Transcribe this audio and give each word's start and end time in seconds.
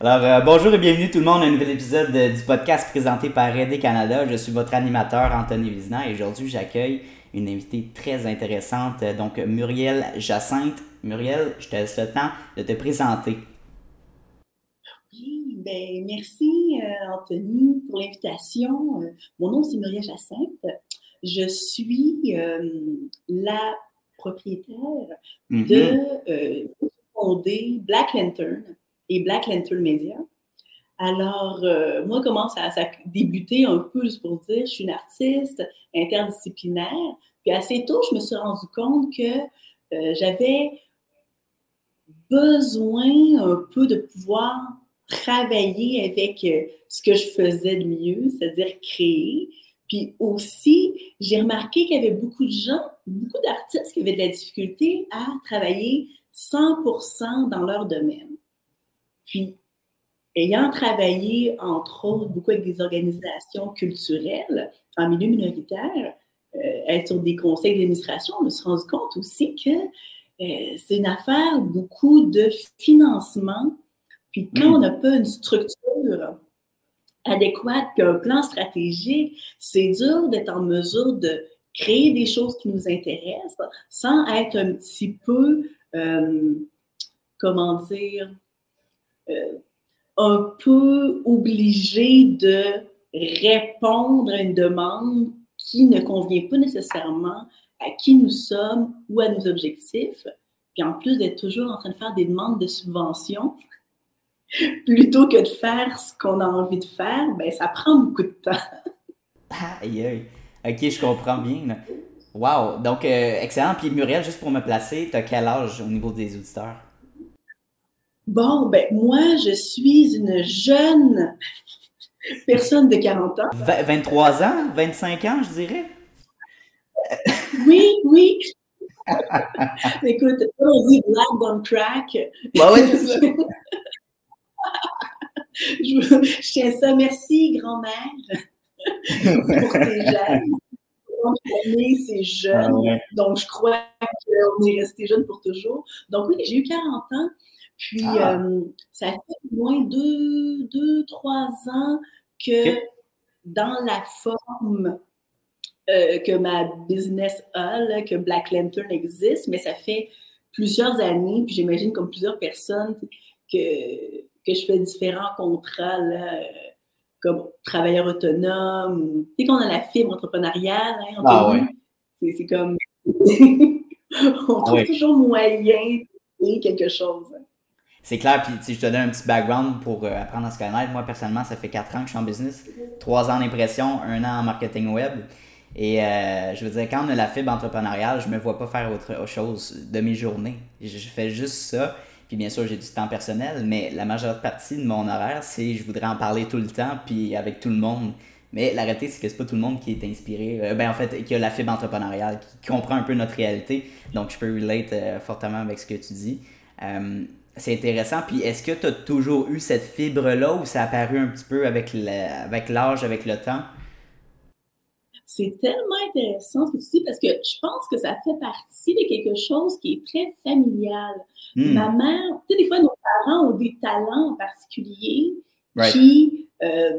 Alors, 0.00 0.24
euh, 0.24 0.40
bonjour 0.44 0.72
et 0.72 0.78
bienvenue 0.78 1.10
tout 1.10 1.18
le 1.18 1.24
monde 1.24 1.42
à 1.42 1.46
un 1.46 1.50
nouvel 1.50 1.70
épisode 1.70 2.12
du 2.12 2.42
podcast 2.42 2.88
présenté 2.90 3.30
par 3.30 3.56
Aider 3.56 3.80
Canada. 3.80 4.28
Je 4.30 4.36
suis 4.36 4.52
votre 4.52 4.72
animateur 4.72 5.32
Anthony 5.34 5.70
Vizina 5.70 6.08
et 6.08 6.14
aujourd'hui 6.14 6.48
j'accueille 6.48 7.02
une 7.34 7.48
invitée 7.48 7.88
très 7.92 8.24
intéressante, 8.24 9.02
donc 9.16 9.38
Muriel 9.38 10.04
Jacinthe. 10.16 10.80
Muriel, 11.02 11.56
je 11.58 11.68
te 11.68 11.74
laisse 11.74 11.98
le 11.98 12.12
temps 12.12 12.30
de 12.56 12.62
te 12.62 12.74
présenter. 12.74 13.38
Oui, 15.12 15.56
ben, 15.64 16.06
merci 16.06 16.80
euh, 16.80 17.14
Anthony 17.20 17.82
pour 17.90 17.98
l'invitation. 17.98 19.02
Euh, 19.02 19.06
mon 19.40 19.50
nom 19.50 19.64
c'est 19.64 19.78
Muriel 19.78 20.04
Jacinthe. 20.04 20.76
Je 21.24 21.48
suis 21.48 22.36
la 23.28 23.74
propriétaire 24.16 24.76
mm-hmm. 25.50 25.66
de 25.66 26.70
fonder 27.12 27.80
Black 27.82 28.14
Lantern 28.14 28.62
et 29.08 29.20
Black 29.22 29.46
Lantern 29.46 29.80
Media. 29.80 30.16
Alors, 30.98 31.60
euh, 31.62 32.04
moi, 32.06 32.20
comment 32.22 32.48
ça, 32.48 32.70
a 32.74 32.90
débuté 33.06 33.64
un 33.64 33.78
peu, 33.78 34.02
juste 34.02 34.20
pour 34.20 34.40
dire, 34.40 34.66
je 34.66 34.72
suis 34.72 34.84
une 34.84 34.90
artiste 34.90 35.62
interdisciplinaire. 35.94 37.16
Puis 37.42 37.52
assez 37.52 37.84
tôt, 37.84 38.02
je 38.10 38.16
me 38.16 38.20
suis 38.20 38.34
rendu 38.34 38.66
compte 38.74 39.12
que 39.16 39.38
euh, 39.94 40.14
j'avais 40.18 40.80
besoin 42.28 43.40
un 43.40 43.64
peu 43.72 43.86
de 43.86 43.96
pouvoir 44.12 44.56
travailler 45.06 46.10
avec 46.10 46.44
euh, 46.44 46.66
ce 46.88 47.02
que 47.02 47.14
je 47.14 47.28
faisais 47.28 47.76
de 47.76 47.84
mieux, 47.84 48.28
c'est-à-dire 48.30 48.78
créer. 48.82 49.50
Puis 49.88 50.16
aussi, 50.18 51.14
j'ai 51.20 51.40
remarqué 51.40 51.86
qu'il 51.86 51.96
y 51.96 52.06
avait 52.06 52.16
beaucoup 52.16 52.44
de 52.44 52.50
gens, 52.50 52.82
beaucoup 53.06 53.40
d'artistes 53.42 53.92
qui 53.94 54.00
avaient 54.00 54.12
de 54.12 54.18
la 54.18 54.28
difficulté 54.28 55.06
à 55.12 55.26
travailler 55.44 56.08
100% 56.34 57.48
dans 57.48 57.62
leur 57.62 57.86
domaine. 57.86 58.36
Puis, 59.28 59.56
ayant 60.34 60.70
travaillé, 60.70 61.56
entre 61.60 62.04
autres, 62.04 62.28
beaucoup 62.28 62.50
avec 62.50 62.64
des 62.64 62.80
organisations 62.80 63.68
culturelles 63.68 64.72
en 64.96 65.08
milieu 65.10 65.28
minoritaire, 65.28 66.14
euh, 66.56 66.58
être 66.88 67.08
sur 67.08 67.20
des 67.20 67.36
conseils 67.36 67.72
d'administration, 67.72 68.34
on 68.40 68.48
se 68.48 68.64
rend 68.64 68.78
compte 68.90 69.16
aussi 69.16 69.54
que 69.54 69.70
euh, 70.40 70.76
c'est 70.78 70.96
une 70.96 71.06
affaire 71.06 71.60
beaucoup 71.60 72.26
de 72.26 72.48
financement. 72.78 73.76
Puis 74.32 74.50
quand 74.56 74.76
on 74.76 74.78
n'a 74.78 74.90
pas 74.90 75.16
une 75.16 75.26
structure 75.26 76.38
adéquate, 77.24 77.88
puis 77.94 78.02
un 78.02 78.14
plan 78.14 78.42
stratégique, 78.42 79.38
c'est 79.58 79.90
dur 79.90 80.28
d'être 80.28 80.48
en 80.48 80.62
mesure 80.62 81.12
de 81.14 81.44
créer 81.74 82.12
des 82.12 82.26
choses 82.26 82.56
qui 82.58 82.68
nous 82.68 82.88
intéressent 82.88 83.68
sans 83.90 84.26
être 84.26 84.56
un 84.56 84.72
petit 84.72 85.18
peu, 85.24 85.68
euh, 85.94 86.54
comment 87.38 87.82
dire, 87.82 88.30
un 90.16 90.52
peu 90.58 91.22
obligé 91.24 92.24
de 92.24 92.62
répondre 93.14 94.32
à 94.32 94.40
une 94.40 94.54
demande 94.54 95.32
qui 95.56 95.84
ne 95.84 96.00
convient 96.00 96.48
pas 96.48 96.58
nécessairement 96.58 97.46
à 97.80 97.90
qui 97.98 98.14
nous 98.14 98.30
sommes 98.30 98.94
ou 99.08 99.20
à 99.20 99.28
nos 99.28 99.46
objectifs. 99.46 100.26
Puis 100.74 100.82
en 100.82 100.94
plus 100.94 101.18
d'être 101.18 101.40
toujours 101.40 101.70
en 101.70 101.78
train 101.78 101.90
de 101.90 101.96
faire 101.96 102.14
des 102.14 102.24
demandes 102.24 102.60
de 102.60 102.66
subventions, 102.66 103.54
plutôt 104.86 105.28
que 105.28 105.40
de 105.40 105.48
faire 105.48 105.98
ce 105.98 106.12
qu'on 106.18 106.40
a 106.40 106.46
envie 106.46 106.78
de 106.78 106.84
faire, 106.84 107.34
ben 107.36 107.50
ça 107.50 107.68
prend 107.68 107.96
beaucoup 107.96 108.22
de 108.22 108.36
temps. 108.42 108.52
Aïe, 109.80 110.04
aïe. 110.04 110.24
Ok, 110.64 110.90
je 110.90 111.00
comprends 111.00 111.38
bien. 111.38 111.76
Wow. 112.34 112.78
Donc, 112.78 113.04
euh, 113.04 113.40
excellent. 113.40 113.74
Puis 113.78 113.90
Muriel, 113.90 114.24
juste 114.24 114.40
pour 114.40 114.50
me 114.50 114.60
placer, 114.60 115.08
tu 115.10 115.16
as 115.16 115.22
quel 115.22 115.46
âge 115.46 115.80
au 115.80 115.86
niveau 115.86 116.12
des 116.12 116.36
auditeurs? 116.36 116.76
Bon, 118.28 118.66
ben 118.66 118.84
moi, 118.92 119.36
je 119.42 119.54
suis 119.54 120.14
une 120.14 120.42
jeune 120.42 121.34
personne 122.46 122.90
de 122.90 122.96
40 122.96 123.40
ans. 123.40 123.48
23 123.54 124.42
ans, 124.42 124.70
25 124.74 125.24
ans, 125.24 125.42
je 125.42 125.54
dirais? 125.54 125.86
Oui, 127.66 127.82
oui. 128.04 128.38
Écoute, 130.04 130.44
on 130.58 130.88
dit 130.88 131.02
black 131.08 131.26
on 131.40 131.62
crack. 131.62 132.18
Bah 132.54 132.70
oui, 132.74 132.80
c'est 132.90 133.06
ça. 133.06 133.18
je, 135.80 136.52
tiens 136.52 136.72
ça. 136.72 136.94
Merci, 136.94 137.56
grand-mère, 137.56 138.12
pour 139.62 139.72
tes 139.72 140.04
jeunes. 140.06 140.52
C'est 142.06 142.22
jeune. 142.22 142.88
Ah 142.90 142.98
donc, 143.12 143.38
je 143.38 143.46
crois 143.46 143.78
qu'on 144.26 144.66
est 144.66 144.80
resté 144.80 145.06
jeune 145.06 145.24
pour 145.24 145.40
toujours. 145.40 145.86
Donc, 146.10 146.28
oui, 146.28 146.44
j'ai 146.44 146.56
eu 146.58 146.62
40 146.62 147.04
ans. 147.12 147.30
Puis, 147.78 148.02
ah. 148.04 148.40
euh, 148.40 148.64
ça 148.92 149.12
fait 149.12 149.48
au 149.50 149.56
moins 149.56 149.80
deux, 149.82 150.64
deux, 150.64 151.06
trois 151.06 151.48
ans 151.72 152.00
que 152.44 152.76
dans 153.44 153.84
la 153.84 154.02
forme 154.22 154.98
euh, 155.88 156.18
que 156.18 156.36
ma 156.36 156.64
business 156.88 157.42
a, 157.54 158.02
que 158.02 158.16
Black 158.16 158.50
Lantern 158.50 158.90
existe, 158.90 159.48
mais 159.48 159.58
ça 159.58 159.74
fait 159.74 160.10
plusieurs 160.52 161.00
années, 161.00 161.44
puis 161.46 161.54
j'imagine 161.54 161.92
comme 161.92 162.10
plusieurs 162.10 162.38
personnes, 162.38 162.96
que, 163.50 164.20
que 164.46 164.54
je 164.54 164.66
fais 164.66 164.78
différents 164.80 165.34
contrats, 165.36 165.98
là, 165.98 166.42
comme 167.22 167.48
travailleur 167.64 168.06
autonome. 168.06 169.24
Tu 169.38 169.44
sais 169.44 169.46
qu'on 169.46 169.56
a 169.56 169.68
la 169.68 169.80
fibre 169.80 170.12
entrepreneuriale, 170.12 170.96
hein, 171.00 171.22
ah, 171.24 171.52
ouais. 171.52 172.34
c'est 172.36 172.46
comme... 172.46 172.76
on 173.06 174.62
trouve 174.62 174.84
toujours 174.84 175.16
moyen 175.16 176.00
de 176.40 176.60
quelque 176.60 176.88
chose. 176.88 177.34
C'est 178.02 178.18
clair, 178.18 178.42
puis 178.42 178.54
si 178.62 178.74
je 178.74 178.80
te 178.80 178.86
donne 178.86 179.02
un 179.02 179.08
petit 179.08 179.26
background 179.26 179.80
pour 179.82 180.04
euh, 180.04 180.22
apprendre 180.22 180.46
à 180.46 180.50
se 180.50 180.58
connaître. 180.58 180.92
Moi, 180.92 181.04
personnellement, 181.04 181.44
ça 181.44 181.56
fait 181.56 181.68
4 181.68 181.96
ans 181.96 182.00
que 182.00 182.06
je 182.06 182.10
suis 182.10 182.18
en 182.18 182.22
business, 182.22 182.64
3 183.00 183.30
ans 183.30 183.38
d'impression, 183.38 184.00
1 184.02 184.24
an 184.24 184.40
en 184.40 184.42
marketing 184.42 184.88
web. 184.92 185.12
Et 185.76 186.02
euh, 186.02 186.54
je 186.54 186.64
veux 186.64 186.70
dire, 186.70 186.88
quand 186.90 187.04
on 187.06 187.08
a 187.08 187.14
la 187.14 187.26
fibre 187.26 187.52
entrepreneuriale, 187.52 188.20
je 188.20 188.28
me 188.28 188.38
vois 188.38 188.58
pas 188.58 188.66
faire 188.66 188.90
autre 188.90 189.26
chose 189.28 189.76
de 189.92 190.00
mes 190.00 190.14
journées. 190.14 190.56
Je, 190.80 190.98
fais 190.98 191.30
juste 191.30 191.54
ça. 191.54 191.96
Puis 192.28 192.36
bien 192.36 192.50
sûr, 192.50 192.66
j'ai 192.66 192.76
du 192.76 192.86
temps 192.86 193.08
personnel, 193.08 193.64
mais 193.64 193.90
la 193.94 194.04
majeure 194.04 194.40
partie 194.40 194.76
de 194.76 194.84
mon 194.84 195.08
horaire, 195.08 195.42
c'est 195.42 195.74
je 195.74 195.84
voudrais 195.84 196.06
en 196.06 196.16
parler 196.16 196.46
tout 196.46 196.58
le 196.58 196.66
temps, 196.66 196.98
puis 197.06 197.36
avec 197.36 197.60
tout 197.60 197.70
le 197.70 197.76
monde. 197.76 198.12
Mais 198.52 198.72
la 198.74 198.82
réalité, 198.82 199.08
c'est 199.08 199.20
que 199.20 199.28
c'est 199.28 199.36
pas 199.36 199.44
tout 199.44 199.54
le 199.54 199.60
monde 199.60 199.80
qui 199.80 199.92
est 199.92 200.04
inspiré. 200.04 200.60
Euh, 200.62 200.74
ben, 200.74 200.90
en 200.90 200.94
fait, 200.94 201.22
qui 201.24 201.34
a 201.34 201.38
la 201.38 201.50
fibre 201.50 201.72
entrepreneuriale, 201.72 202.40
qui, 202.62 202.68
comprend 202.68 202.94
un 202.94 203.02
peu 203.02 203.14
notre 203.14 203.34
réalité. 203.34 203.90
Donc, 204.14 204.30
je 204.30 204.38
peux 204.38 204.54
relate 204.54 204.94
fortement 205.20 205.60
avec 205.60 205.78
ce 205.78 205.86
que 205.86 205.94
tu 205.94 206.14
dis. 206.14 206.40
C'est 207.58 207.74
intéressant. 207.74 208.20
Puis 208.26 208.42
est-ce 208.42 208.62
que 208.62 208.72
tu 208.72 208.86
as 208.86 208.92
toujours 208.92 209.48
eu 209.48 209.60
cette 209.60 209.82
fibre-là 209.82 210.54
ou 210.54 210.64
ça 210.64 210.82
a 210.82 210.84
apparu 210.84 211.18
un 211.18 211.28
petit 211.28 211.44
peu 211.44 211.66
avec 211.66 211.92
l'âge, 211.92 213.04
avec, 213.04 213.26
le 213.26 213.36
temps? 213.36 213.62
C'est 215.26 215.58
tellement 215.60 215.96
intéressant 216.08 216.66
ce 216.66 216.72
que 216.72 216.78
tu 216.78 216.90
dis 216.90 217.04
parce 217.04 217.18
que 217.18 217.28
je 217.28 217.58
pense 217.60 217.86
que 217.90 217.98
ça 217.98 218.16
fait 218.24 218.38
partie 218.40 218.94
de 218.94 219.08
quelque 219.08 219.38
chose 219.38 219.78
qui 219.80 219.92
est 219.92 220.06
très 220.06 220.34
familial. 220.42 221.14
Hmm. 221.54 221.74
Ma 221.74 221.90
mère, 221.90 222.40
tu 222.48 222.56
sais, 222.56 222.62
des 222.62 222.68
fois, 222.68 222.80
nos 222.80 222.94
parents 223.24 223.48
ont 223.48 223.56
des 223.56 223.76
talents 223.82 224.32
en 224.32 224.36
particulier 224.36 225.34
euh, 225.78 226.98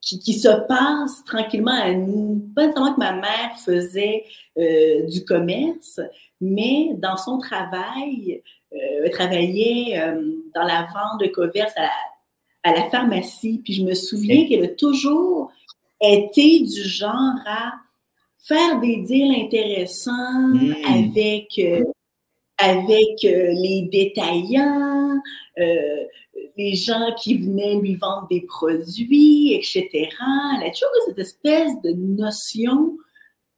qui, 0.00 0.18
qui, 0.20 0.34
se 0.34 0.48
passent 0.68 1.24
tranquillement 1.24 1.72
à 1.72 1.92
nous. 1.92 2.50
Pas 2.54 2.66
nécessairement 2.66 2.94
que 2.94 3.00
ma 3.00 3.12
mère 3.12 3.58
faisait 3.64 4.24
euh, 4.58 5.06
du 5.06 5.24
commerce, 5.24 6.00
mais 6.40 6.94
dans 6.94 7.16
son 7.16 7.38
travail, 7.38 8.42
euh, 8.74 9.08
travaillait 9.10 9.98
euh, 9.98 10.20
dans 10.54 10.64
la 10.64 10.82
vente 10.82 11.20
de 11.20 11.28
commerce 11.28 11.72
à, 11.76 12.70
la 12.70 12.90
pharmacie. 12.90 13.62
Puis 13.64 13.74
je 13.74 13.82
me 13.82 13.94
souviens 13.94 14.46
qu'elle 14.46 14.64
a 14.64 14.68
toujours 14.68 15.50
été 16.02 16.60
du 16.60 16.82
genre 16.82 17.34
à 17.46 17.72
faire 18.38 18.78
des 18.80 18.98
deals 18.98 19.34
intéressants 19.42 20.52
hmm. 20.52 20.74
avec, 20.86 21.58
euh, 21.58 21.84
avec 22.58 23.22
les 23.22 23.88
détaillants, 23.90 25.16
les 26.56 26.74
gens 26.74 27.14
qui 27.16 27.38
venaient 27.38 27.76
lui 27.76 27.94
vendre 27.94 28.26
des 28.28 28.42
produits, 28.42 29.54
etc. 29.54 29.88
Elle 29.90 30.66
a 30.66 30.70
toujours 30.70 30.90
cette 31.06 31.18
espèce 31.18 31.72
de 31.82 31.92
notion 31.92 32.98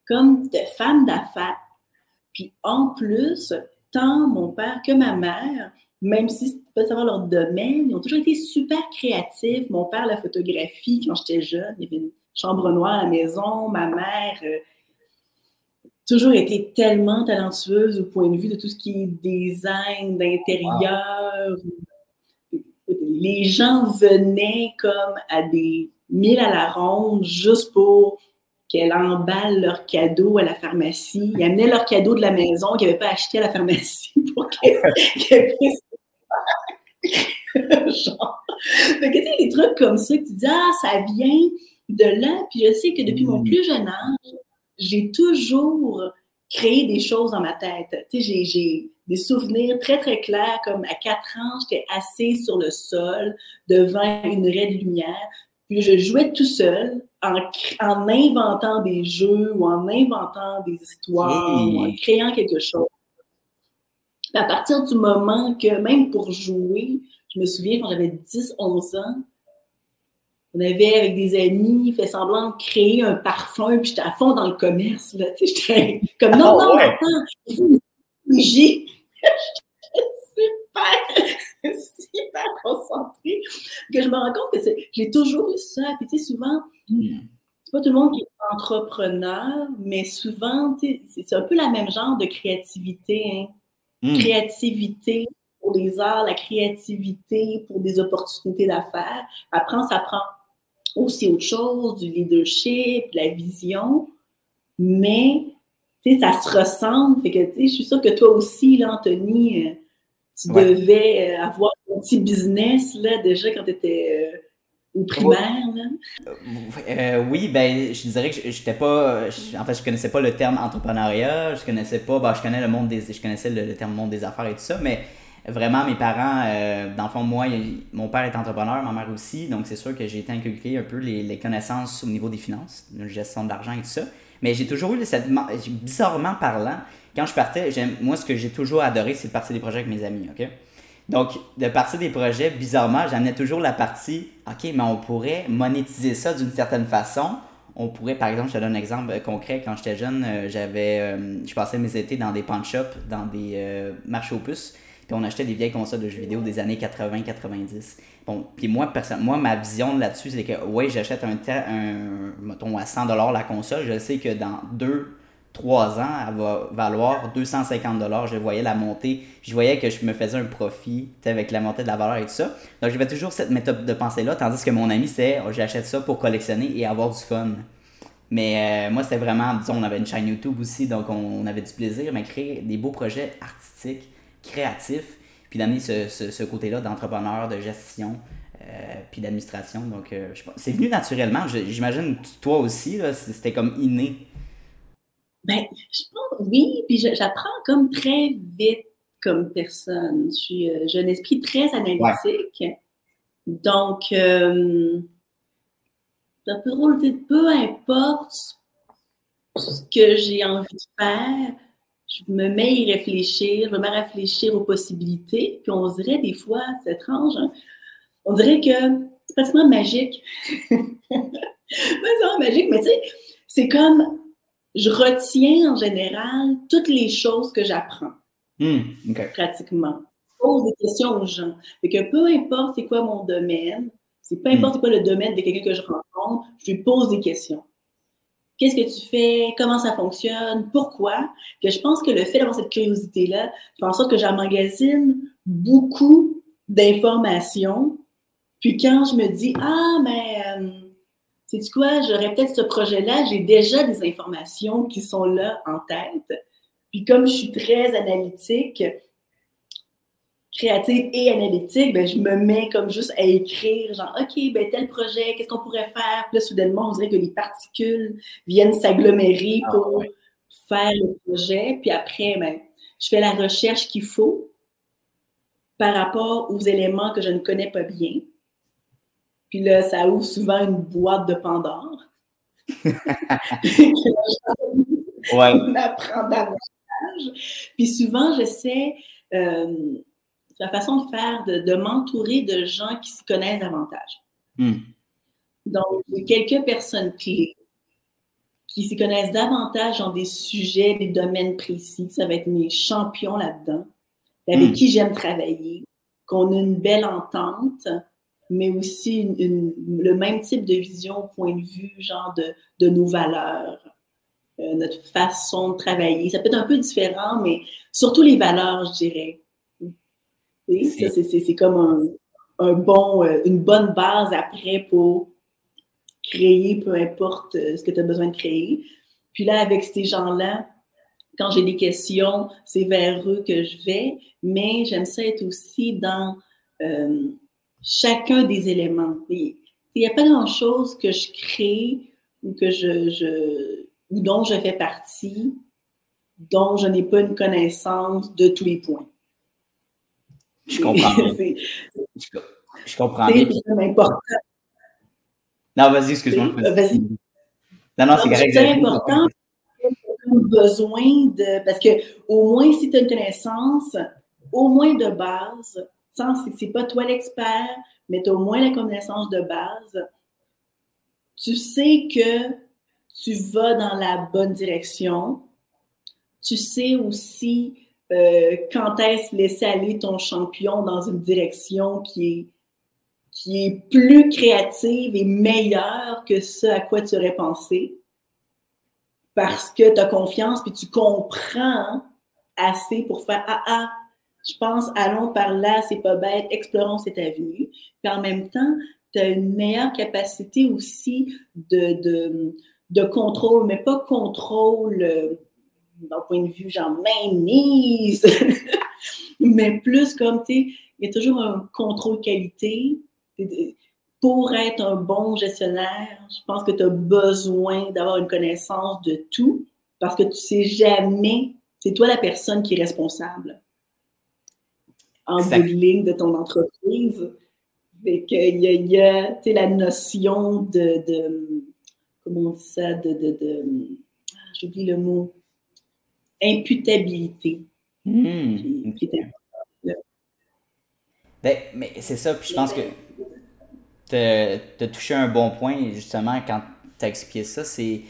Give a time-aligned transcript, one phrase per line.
[0.06, 1.58] comme de femme d'affaires.
[2.32, 3.52] Puis en plus,
[3.92, 5.72] tant mon père que ma mère,
[6.02, 9.68] même si c'est pas savoir leur domaine, ils ont toujours été super créatifs.
[9.70, 13.10] Mon père, la photographie, quand j'étais jeune, il y avait une chambre noire à la
[13.10, 13.68] maison.
[13.68, 14.58] Ma mère, euh,
[16.06, 21.56] toujours été tellement talentueuse au point de vue de tout ce qui est design d'intérieur.
[23.00, 28.18] Les gens venaient comme à des mille à la ronde juste pour
[28.70, 31.32] qu'elles emballent leurs cadeaux à la pharmacie.
[31.36, 34.48] Ils amenaient leurs cadeaux de la maison qu'ils n'avaient pas acheté à la pharmacie pour
[34.48, 34.80] qu'elles
[35.58, 35.80] puissent.
[37.54, 38.44] Genre.
[39.02, 41.48] Tu sais, les trucs comme ça, que tu dis, ah, ça vient
[41.88, 42.46] de là.
[42.50, 43.44] Puis je sais que depuis mon mm.
[43.44, 44.34] plus jeune âge,
[44.78, 46.02] j'ai toujours
[46.48, 48.06] créé des choses dans ma tête.
[48.10, 52.58] Tu sais, j'ai des souvenirs très, très clairs, comme à quatre ans, j'étais assise sur
[52.58, 53.36] le sol
[53.68, 55.28] devant une raie de lumière.
[55.70, 57.36] Puis je jouais tout seul en,
[57.80, 62.88] en inventant des jeux ou en inventant des histoires ou en créant quelque chose.
[64.34, 67.00] à partir du moment que, même pour jouer,
[67.32, 69.22] je me souviens quand j'avais 10, 11 ans,
[70.54, 74.32] on avait, avec des amis, fait semblant de créer un parfum, puis j'étais à fond
[74.32, 77.78] dans le commerce, là, tu sais, j'étais comme, non, ah non, attends,
[78.36, 78.86] j'ai,
[80.74, 81.74] super,
[82.14, 83.40] super concentrée,
[83.92, 87.20] que je me rends compte que j'ai toujours eu ça, puis tu sais, souvent, hmm.
[87.64, 91.90] c'est pas tout le monde qui est entrepreneur, mais souvent, c'est un peu la même
[91.90, 93.54] genre de créativité, hein.
[94.02, 94.16] Hmm.
[94.18, 95.26] Créativité,
[95.60, 99.26] pour les arts, la créativité pour des opportunités d'affaires.
[99.52, 100.22] Après, ça prend
[100.96, 104.08] aussi autre chose, du leadership, de la vision,
[104.78, 105.54] mais
[106.20, 107.22] ça se ressemble.
[107.22, 109.76] Fait que, je suis sûre que toi aussi, là, Anthony,
[110.48, 114.38] euh, tu devais euh, avoir un petit business là, déjà quand tu étais euh,
[115.00, 115.64] au primaire.
[115.74, 117.20] Là?
[117.30, 119.26] oui, ben, je dirais que j'étais pas.
[119.28, 122.18] en fait, je connaissais pas le terme entrepreneuriat, je connaissais pas.
[122.18, 123.00] Ben, je connais le monde des.
[123.00, 125.00] Je connaissais le, le terme monde des affaires et tout ça, mais
[125.48, 127.46] vraiment, mes parents, euh, dans le fond, moi,
[127.92, 130.82] mon père est entrepreneur, ma mère aussi, donc c'est sûr que j'ai été inculqué un
[130.82, 134.02] peu les, connaissances au niveau des finances, de gestion de l'argent et tout ça.
[134.42, 135.28] Mais j'ai toujours eu cette.
[135.68, 136.78] Bizarrement parlant,
[137.14, 137.70] quand je partais,
[138.00, 140.46] moi, ce que j'ai toujours adoré, c'est de partir des projets avec mes amis, OK?
[141.08, 146.14] Donc, de partir des projets, bizarrement, j'amenais toujours la partie, OK, mais on pourrait monétiser
[146.14, 147.36] ça d'une certaine façon.
[147.74, 149.62] On pourrait, par exemple, je te donne un exemple concret.
[149.64, 153.26] Quand j'étais jeune, euh, j'avais, euh, je passais mes étés dans des pawn shops, dans
[153.26, 154.74] des marchés aux puces
[155.12, 157.98] on achetait des vieilles consoles de jeux vidéo des années 80-90.
[158.26, 163.06] Bon, puis moi, moi, ma vision là-dessus, c'est que, oui, j'achète un, un, à 100
[163.32, 165.16] la console, je sais que dans 2
[165.52, 170.12] 3 ans, elle va valoir 250 Je voyais la montée, je voyais que je me
[170.12, 172.54] faisais un profit avec la montée de la valeur et tout ça.
[172.80, 176.00] Donc, j'avais toujours cette méthode de pensée-là, tandis que mon ami, c'est oh, j'achète ça
[176.00, 177.48] pour collectionner et avoir du fun.
[178.30, 181.46] Mais euh, moi, c'était vraiment, disons, on avait une chaîne YouTube aussi, donc on, on
[181.46, 184.08] avait du plaisir, mais créer des beaux projets artistiques
[184.42, 188.18] créatif, puis d'amener ce, ce, côté-là d'entrepreneur, de gestion,
[188.62, 188.66] euh,
[189.10, 189.82] puis d'administration.
[189.82, 191.46] Donc, euh, c'est venu naturellement.
[191.48, 194.26] J'imagine, toi aussi, c'était comme inné.
[195.44, 198.86] Ben, je pense, oui, puis j'apprends comme très vite
[199.22, 200.26] comme personne.
[200.26, 202.64] Je suis, euh, j'ai un esprit très analytique.
[203.46, 205.00] Donc, euh,
[206.44, 208.34] peu importe
[209.56, 211.54] ce que j'ai envie de faire,
[212.10, 215.86] je me mets à y réfléchir, je me mets à réfléchir aux possibilités, puis on
[215.94, 217.52] dirait des fois, c'est étrange, hein,
[218.24, 220.22] on dirait que c'est pratiquement magique.
[220.70, 223.02] c'est magique, mais tu sais,
[223.46, 224.18] c'est comme
[224.74, 228.12] je retiens en général toutes les choses que j'apprends.
[228.58, 228.80] Hmm,
[229.32, 230.00] pratiquement.
[230.28, 231.54] Je pose des questions aux gens.
[231.80, 233.90] Fait que peu importe c'est quoi mon domaine,
[234.20, 237.08] c'est peu importe c'est quoi le domaine de quelqu'un que je rencontre, je lui pose
[237.10, 237.62] des questions
[238.60, 241.30] qu'est-ce que tu fais, comment ça fonctionne, pourquoi,
[241.62, 246.42] que je pense que le fait d'avoir cette curiosité-là fait en sorte que j'emmagasine beaucoup
[246.68, 247.98] d'informations.
[248.60, 250.70] Puis quand je me dis, ah, mais, euh,
[251.46, 256.44] sais-tu quoi, j'aurais peut-être ce projet-là, j'ai déjà des informations qui sont là en tête.
[256.92, 258.84] Puis comme je suis très analytique,
[260.52, 264.88] créative et analytique, ben, je me mets comme juste à écrire, genre, OK, ben, tel
[264.88, 266.26] projet, qu'est-ce qu'on pourrait faire?
[266.28, 270.04] Puis là, soudainement, on dirait que les particules viennent s'agglomérer ah, pour
[270.68, 271.78] faire le projet.
[271.80, 272.58] Puis après, ben,
[273.00, 274.50] je fais la recherche qu'il faut
[275.78, 278.20] par rapport aux éléments que je ne connais pas bien.
[279.48, 282.04] Puis là, ça ouvre souvent une boîte de Pandore.
[282.84, 282.92] ouais.
[285.32, 286.56] On apprend davantage.
[287.76, 288.94] Puis souvent, j'essaie
[289.34, 289.98] euh,
[290.60, 294.22] la façon de faire, de, m'entourer de gens qui s'y connaissent davantage.
[294.58, 294.74] Hmm.
[295.64, 297.56] Donc, j'ai quelques personnes clés
[298.68, 302.08] qui s'y connaissent davantage dans des sujets, des domaines précis.
[302.10, 303.86] Ça va être mes champions là-dedans,
[304.46, 304.72] avec hmm.
[304.74, 305.84] qui j'aime travailler,
[306.26, 307.88] qu'on a une belle entente,
[308.50, 312.34] mais aussi le même type de vision, point de vue, genre
[312.80, 313.78] de, nos valeurs,
[314.58, 316.28] euh, notre façon de travailler.
[316.28, 317.62] Ça peut être un peu différent, mais
[317.92, 319.40] surtout les valeurs, je dirais.
[320.70, 322.16] C'est comme
[322.58, 325.30] un, bon, euh, une bonne base après pour
[326.22, 328.84] créer peu importe euh, ce que tu as besoin de créer.
[329.32, 330.68] Puis là, avec ces gens-là,
[331.38, 335.94] quand j'ai des questions, c'est vers eux que je vais, mais j'aime ça être aussi
[335.94, 336.36] dans
[336.82, 337.28] euh,
[337.82, 339.16] chacun des éléments.
[339.30, 339.56] Il
[339.96, 341.98] n'y a pas grand-chose que je crée
[342.42, 345.54] ou que je, ou dont je fais partie,
[346.38, 349.09] dont je n'ai pas une connaissance de tous les points.
[350.70, 351.14] Je comprends.
[352.86, 353.48] je, comprends bien.
[353.50, 354.18] C'est important.
[355.76, 356.48] Non, vas-y, excuse-moi.
[356.72, 357.00] Vas-y.
[357.98, 358.52] Non, non, c'est correct.
[358.52, 359.26] C'est important
[360.50, 361.64] besoin de.
[361.64, 361.88] Parce que
[362.28, 363.96] au moins, si tu as une connaissance,
[364.52, 367.76] au moins de base, sans que c'est pas toi l'expert,
[368.08, 370.08] mais tu as au moins la connaissance de base,
[371.36, 372.54] tu sais que
[373.22, 375.42] tu vas dans la bonne direction.
[376.42, 382.46] Tu sais aussi euh, quand est-ce laisser aller ton champion dans une direction qui est,
[383.30, 387.96] qui est plus créative et meilleure que ce à quoi tu aurais pensé?
[389.34, 392.02] Parce que tu as confiance puis tu comprends
[392.56, 393.90] assez pour faire Ah, ah,
[394.48, 397.68] je pense, allons par là, c'est pas bête, explorons cette avenue.
[398.02, 398.76] Puis en même temps,
[399.12, 402.56] tu as une meilleure capacité aussi de, de,
[402.90, 405.34] de contrôle, mais pas contrôle euh,
[406.08, 408.24] d'un point de vue genre mainmise,
[409.40, 412.98] mais plus comme, tu sais, il y a toujours un contrôle qualité.
[414.20, 419.24] Pour être un bon gestionnaire, je pense que tu as besoin d'avoir une connaissance de
[419.30, 419.64] tout
[419.98, 423.60] parce que tu sais jamais, c'est toi la personne qui est responsable.
[425.26, 427.30] En bout de ligne de ton entreprise.
[428.04, 431.64] Il y a, y a la notion de, de,
[432.24, 433.64] comment on dit ça, de, de, de
[434.58, 435.32] j'oublie le mot,
[436.42, 437.60] imputabilité.
[438.04, 438.56] Hmm.
[441.42, 442.80] Ben, mais c'est ça, puis je pense que
[444.08, 446.60] tu as touché un bon point, justement, quand
[446.98, 448.02] tu as expliqué ça, c'est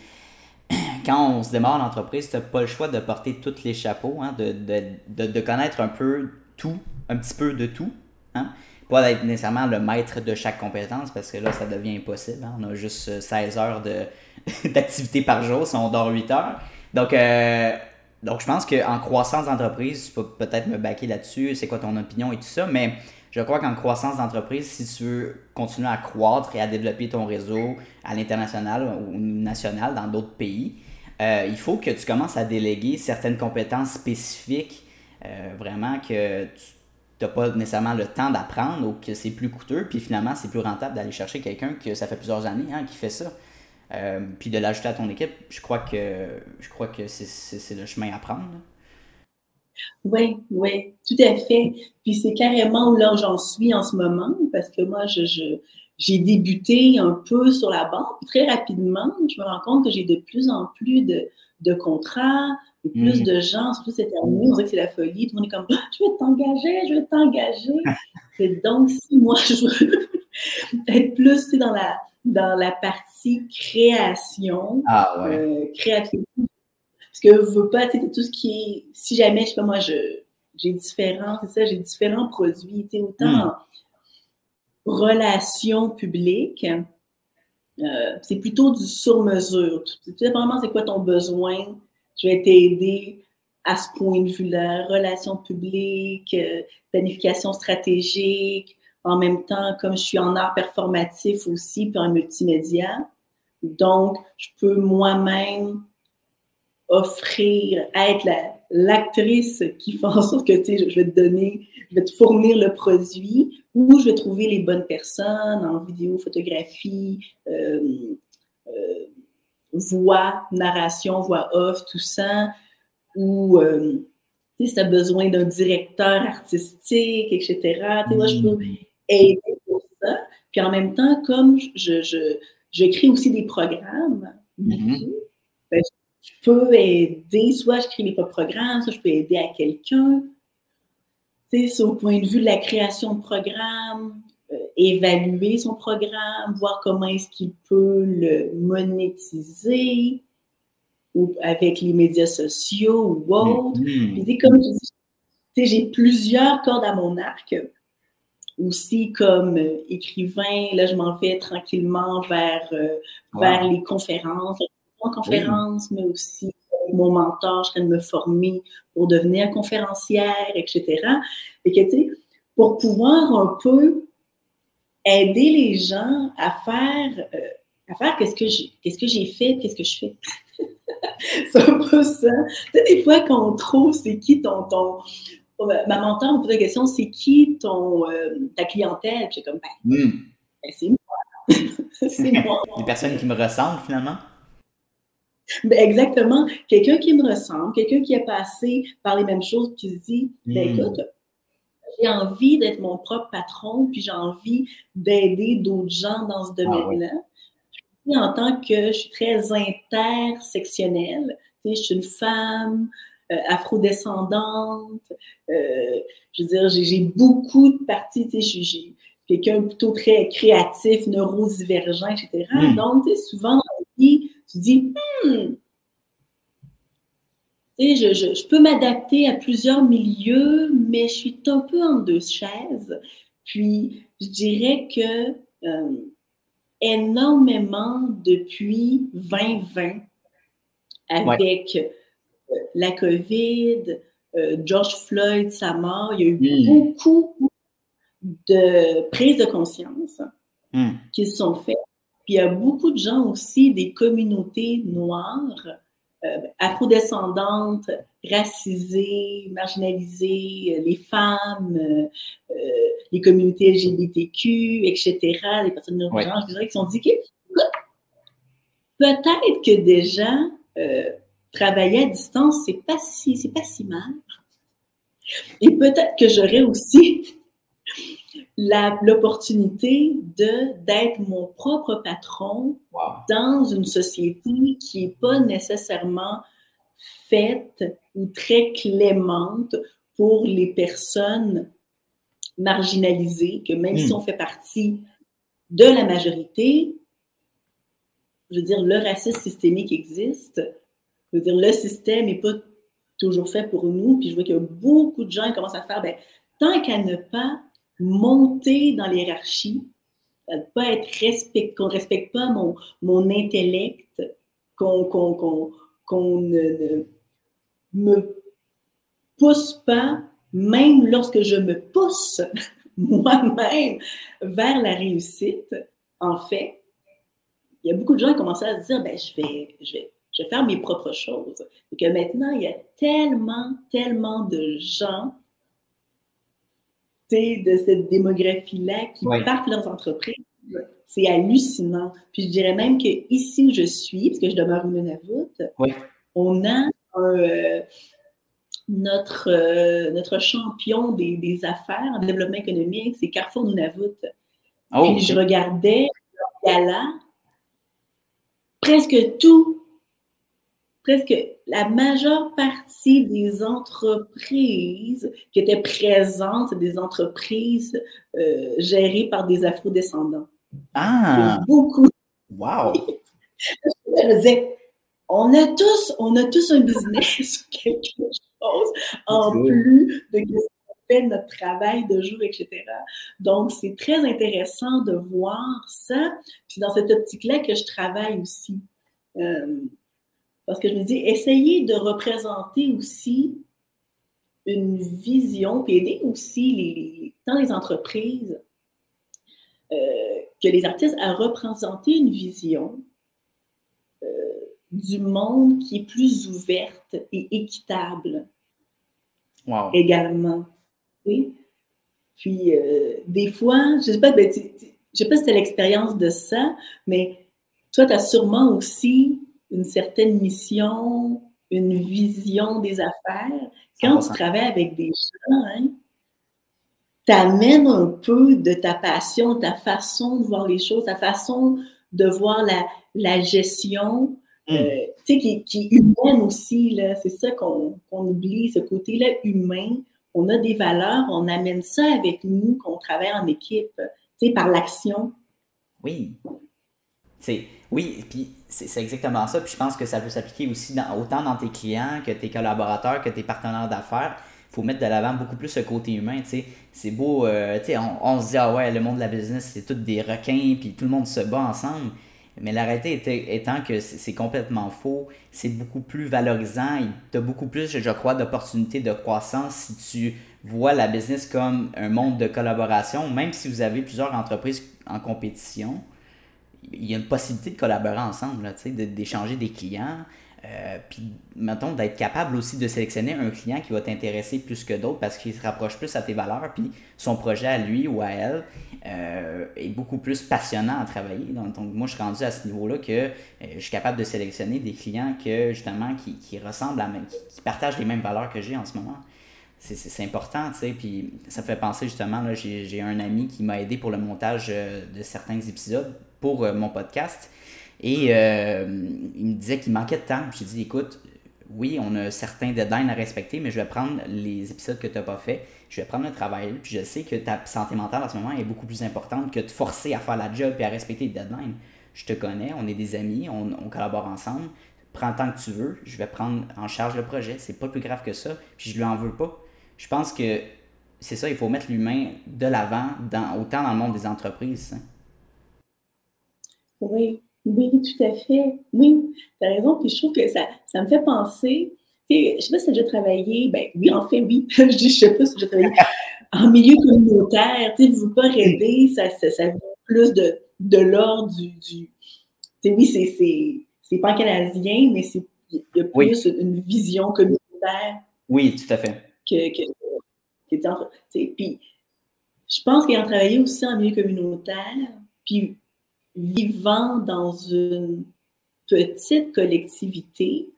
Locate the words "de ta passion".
428.57-429.57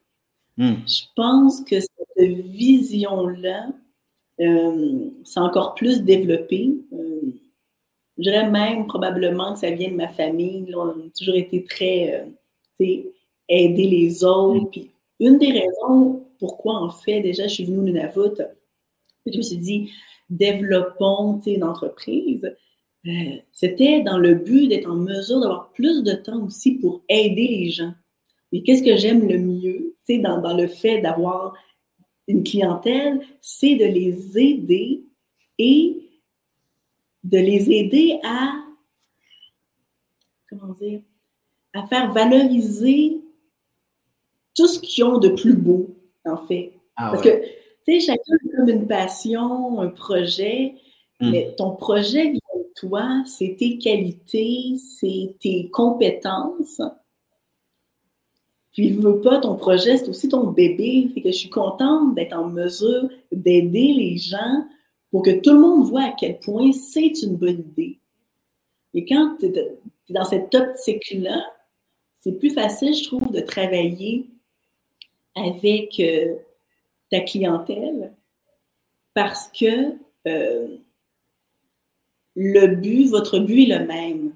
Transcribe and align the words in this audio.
hmm. 0.56 0.74
je 0.86 1.02
pense 1.16 1.62
que 1.62 1.80
cette 1.80 1.90
vision-là, 2.18 3.68
euh, 4.40 5.10
c'est 5.24 5.40
encore 5.40 5.74
plus 5.74 6.02
développé. 6.02 6.72
Euh, 6.92 7.20
je 8.18 8.22
dirais 8.22 8.50
même 8.50 8.86
probablement 8.86 9.54
que 9.54 9.60
ça 9.60 9.70
vient 9.70 9.90
de 9.90 9.96
ma 9.96 10.08
famille. 10.08 10.74
on 10.74 10.88
a 10.88 10.94
toujours 11.16 11.36
été 11.36 11.64
très 11.64 12.26
euh, 12.80 12.94
aider 13.48 13.86
les 13.86 14.24
autres. 14.24 14.64
Hmm. 14.64 14.70
Puis 14.70 14.90
une 15.20 15.38
des 15.38 15.52
raisons 15.52 16.22
pourquoi, 16.42 16.74
en 16.74 16.90
fait, 16.90 17.20
déjà, 17.20 17.46
je 17.46 17.54
suis 17.54 17.64
venue 17.64 17.78
au 17.78 17.82
Nunavut, 17.82 18.42
je 19.26 19.36
me 19.36 19.42
suis 19.42 19.58
dit, 19.58 19.92
développons 20.28 21.40
une 21.46 21.62
entreprise. 21.62 22.52
Euh, 23.06 23.36
c'était 23.52 24.00
dans 24.02 24.18
le 24.18 24.34
but 24.34 24.68
d'être 24.68 24.88
en 24.88 24.94
mesure 24.94 25.40
d'avoir 25.40 25.70
plus 25.72 26.02
de 26.02 26.12
temps 26.12 26.44
aussi 26.44 26.72
pour 26.74 27.02
aider 27.08 27.48
les 27.48 27.70
gens. 27.70 27.94
Et 28.52 28.62
qu'est-ce 28.62 28.82
que 28.82 28.96
j'aime 28.96 29.26
le 29.26 29.38
mieux, 29.38 29.94
dans, 30.08 30.40
dans 30.40 30.56
le 30.56 30.66
fait 30.66 31.00
d'avoir 31.00 31.54
une 32.28 32.44
clientèle, 32.44 33.20
c'est 33.40 33.76
de 33.76 33.84
les 33.84 34.38
aider 34.38 35.04
et 35.58 36.10
de 37.24 37.38
les 37.38 37.70
aider 37.70 38.18
à, 38.24 38.54
comment 40.48 40.72
dire, 40.74 41.00
à 41.72 41.86
faire 41.86 42.12
valoriser 42.12 43.20
tout 44.54 44.66
ce 44.66 44.78
qu'ils 44.80 45.04
ont 45.04 45.18
de 45.18 45.30
plus 45.30 45.54
beau, 45.54 45.96
en 46.24 46.36
fait. 46.36 46.74
Ah 46.96 47.10
Parce 47.10 47.22
que, 47.22 47.42
tu 47.86 48.00
sais, 48.00 48.00
chacun 48.00 48.34
a 48.34 48.56
comme 48.56 48.68
une 48.68 48.86
passion, 48.86 49.80
un 49.80 49.88
projet, 49.88 50.74
hmm. 51.20 51.30
mais 51.30 51.54
ton 51.56 51.74
projet 51.74 52.32
toi, 52.74 53.22
c'est 53.26 53.56
tes 53.58 53.78
qualités, 53.78 54.76
c'est 54.98 55.34
tes 55.40 55.68
compétences. 55.70 56.80
Puis, 58.72 58.92
veux 58.92 59.20
pas, 59.20 59.38
ton 59.38 59.56
projet, 59.56 59.98
c'est 59.98 60.08
aussi 60.08 60.28
ton 60.28 60.46
bébé. 60.46 61.10
Fait 61.14 61.20
que 61.20 61.30
je 61.30 61.36
suis 61.36 61.50
contente 61.50 62.14
d'être 62.14 62.32
en 62.32 62.48
mesure 62.48 63.08
d'aider 63.30 63.92
les 63.92 64.16
gens 64.16 64.64
pour 65.10 65.22
que 65.22 65.40
tout 65.40 65.52
le 65.52 65.60
monde 65.60 65.86
voit 65.86 66.04
à 66.04 66.14
quel 66.18 66.38
point 66.40 66.72
c'est 66.72 67.22
une 67.22 67.36
bonne 67.36 67.60
idée. 67.60 67.98
Et 68.94 69.04
quand 69.04 69.36
tu 69.38 69.46
es 69.46 69.78
dans 70.08 70.24
cette 70.24 70.54
optique-là, 70.54 71.44
c'est 72.20 72.38
plus 72.38 72.50
facile, 72.50 72.94
je 72.94 73.04
trouve, 73.04 73.30
de 73.30 73.40
travailler 73.40 74.26
avec 75.34 75.98
euh, 76.00 76.36
ta 77.10 77.20
clientèle 77.20 78.12
parce 79.14 79.48
que 79.48 79.96
euh, 80.26 80.76
le 82.34 82.74
but, 82.76 83.06
votre 83.08 83.38
but 83.38 83.62
est 83.62 83.78
le 83.78 83.86
même. 83.86 84.32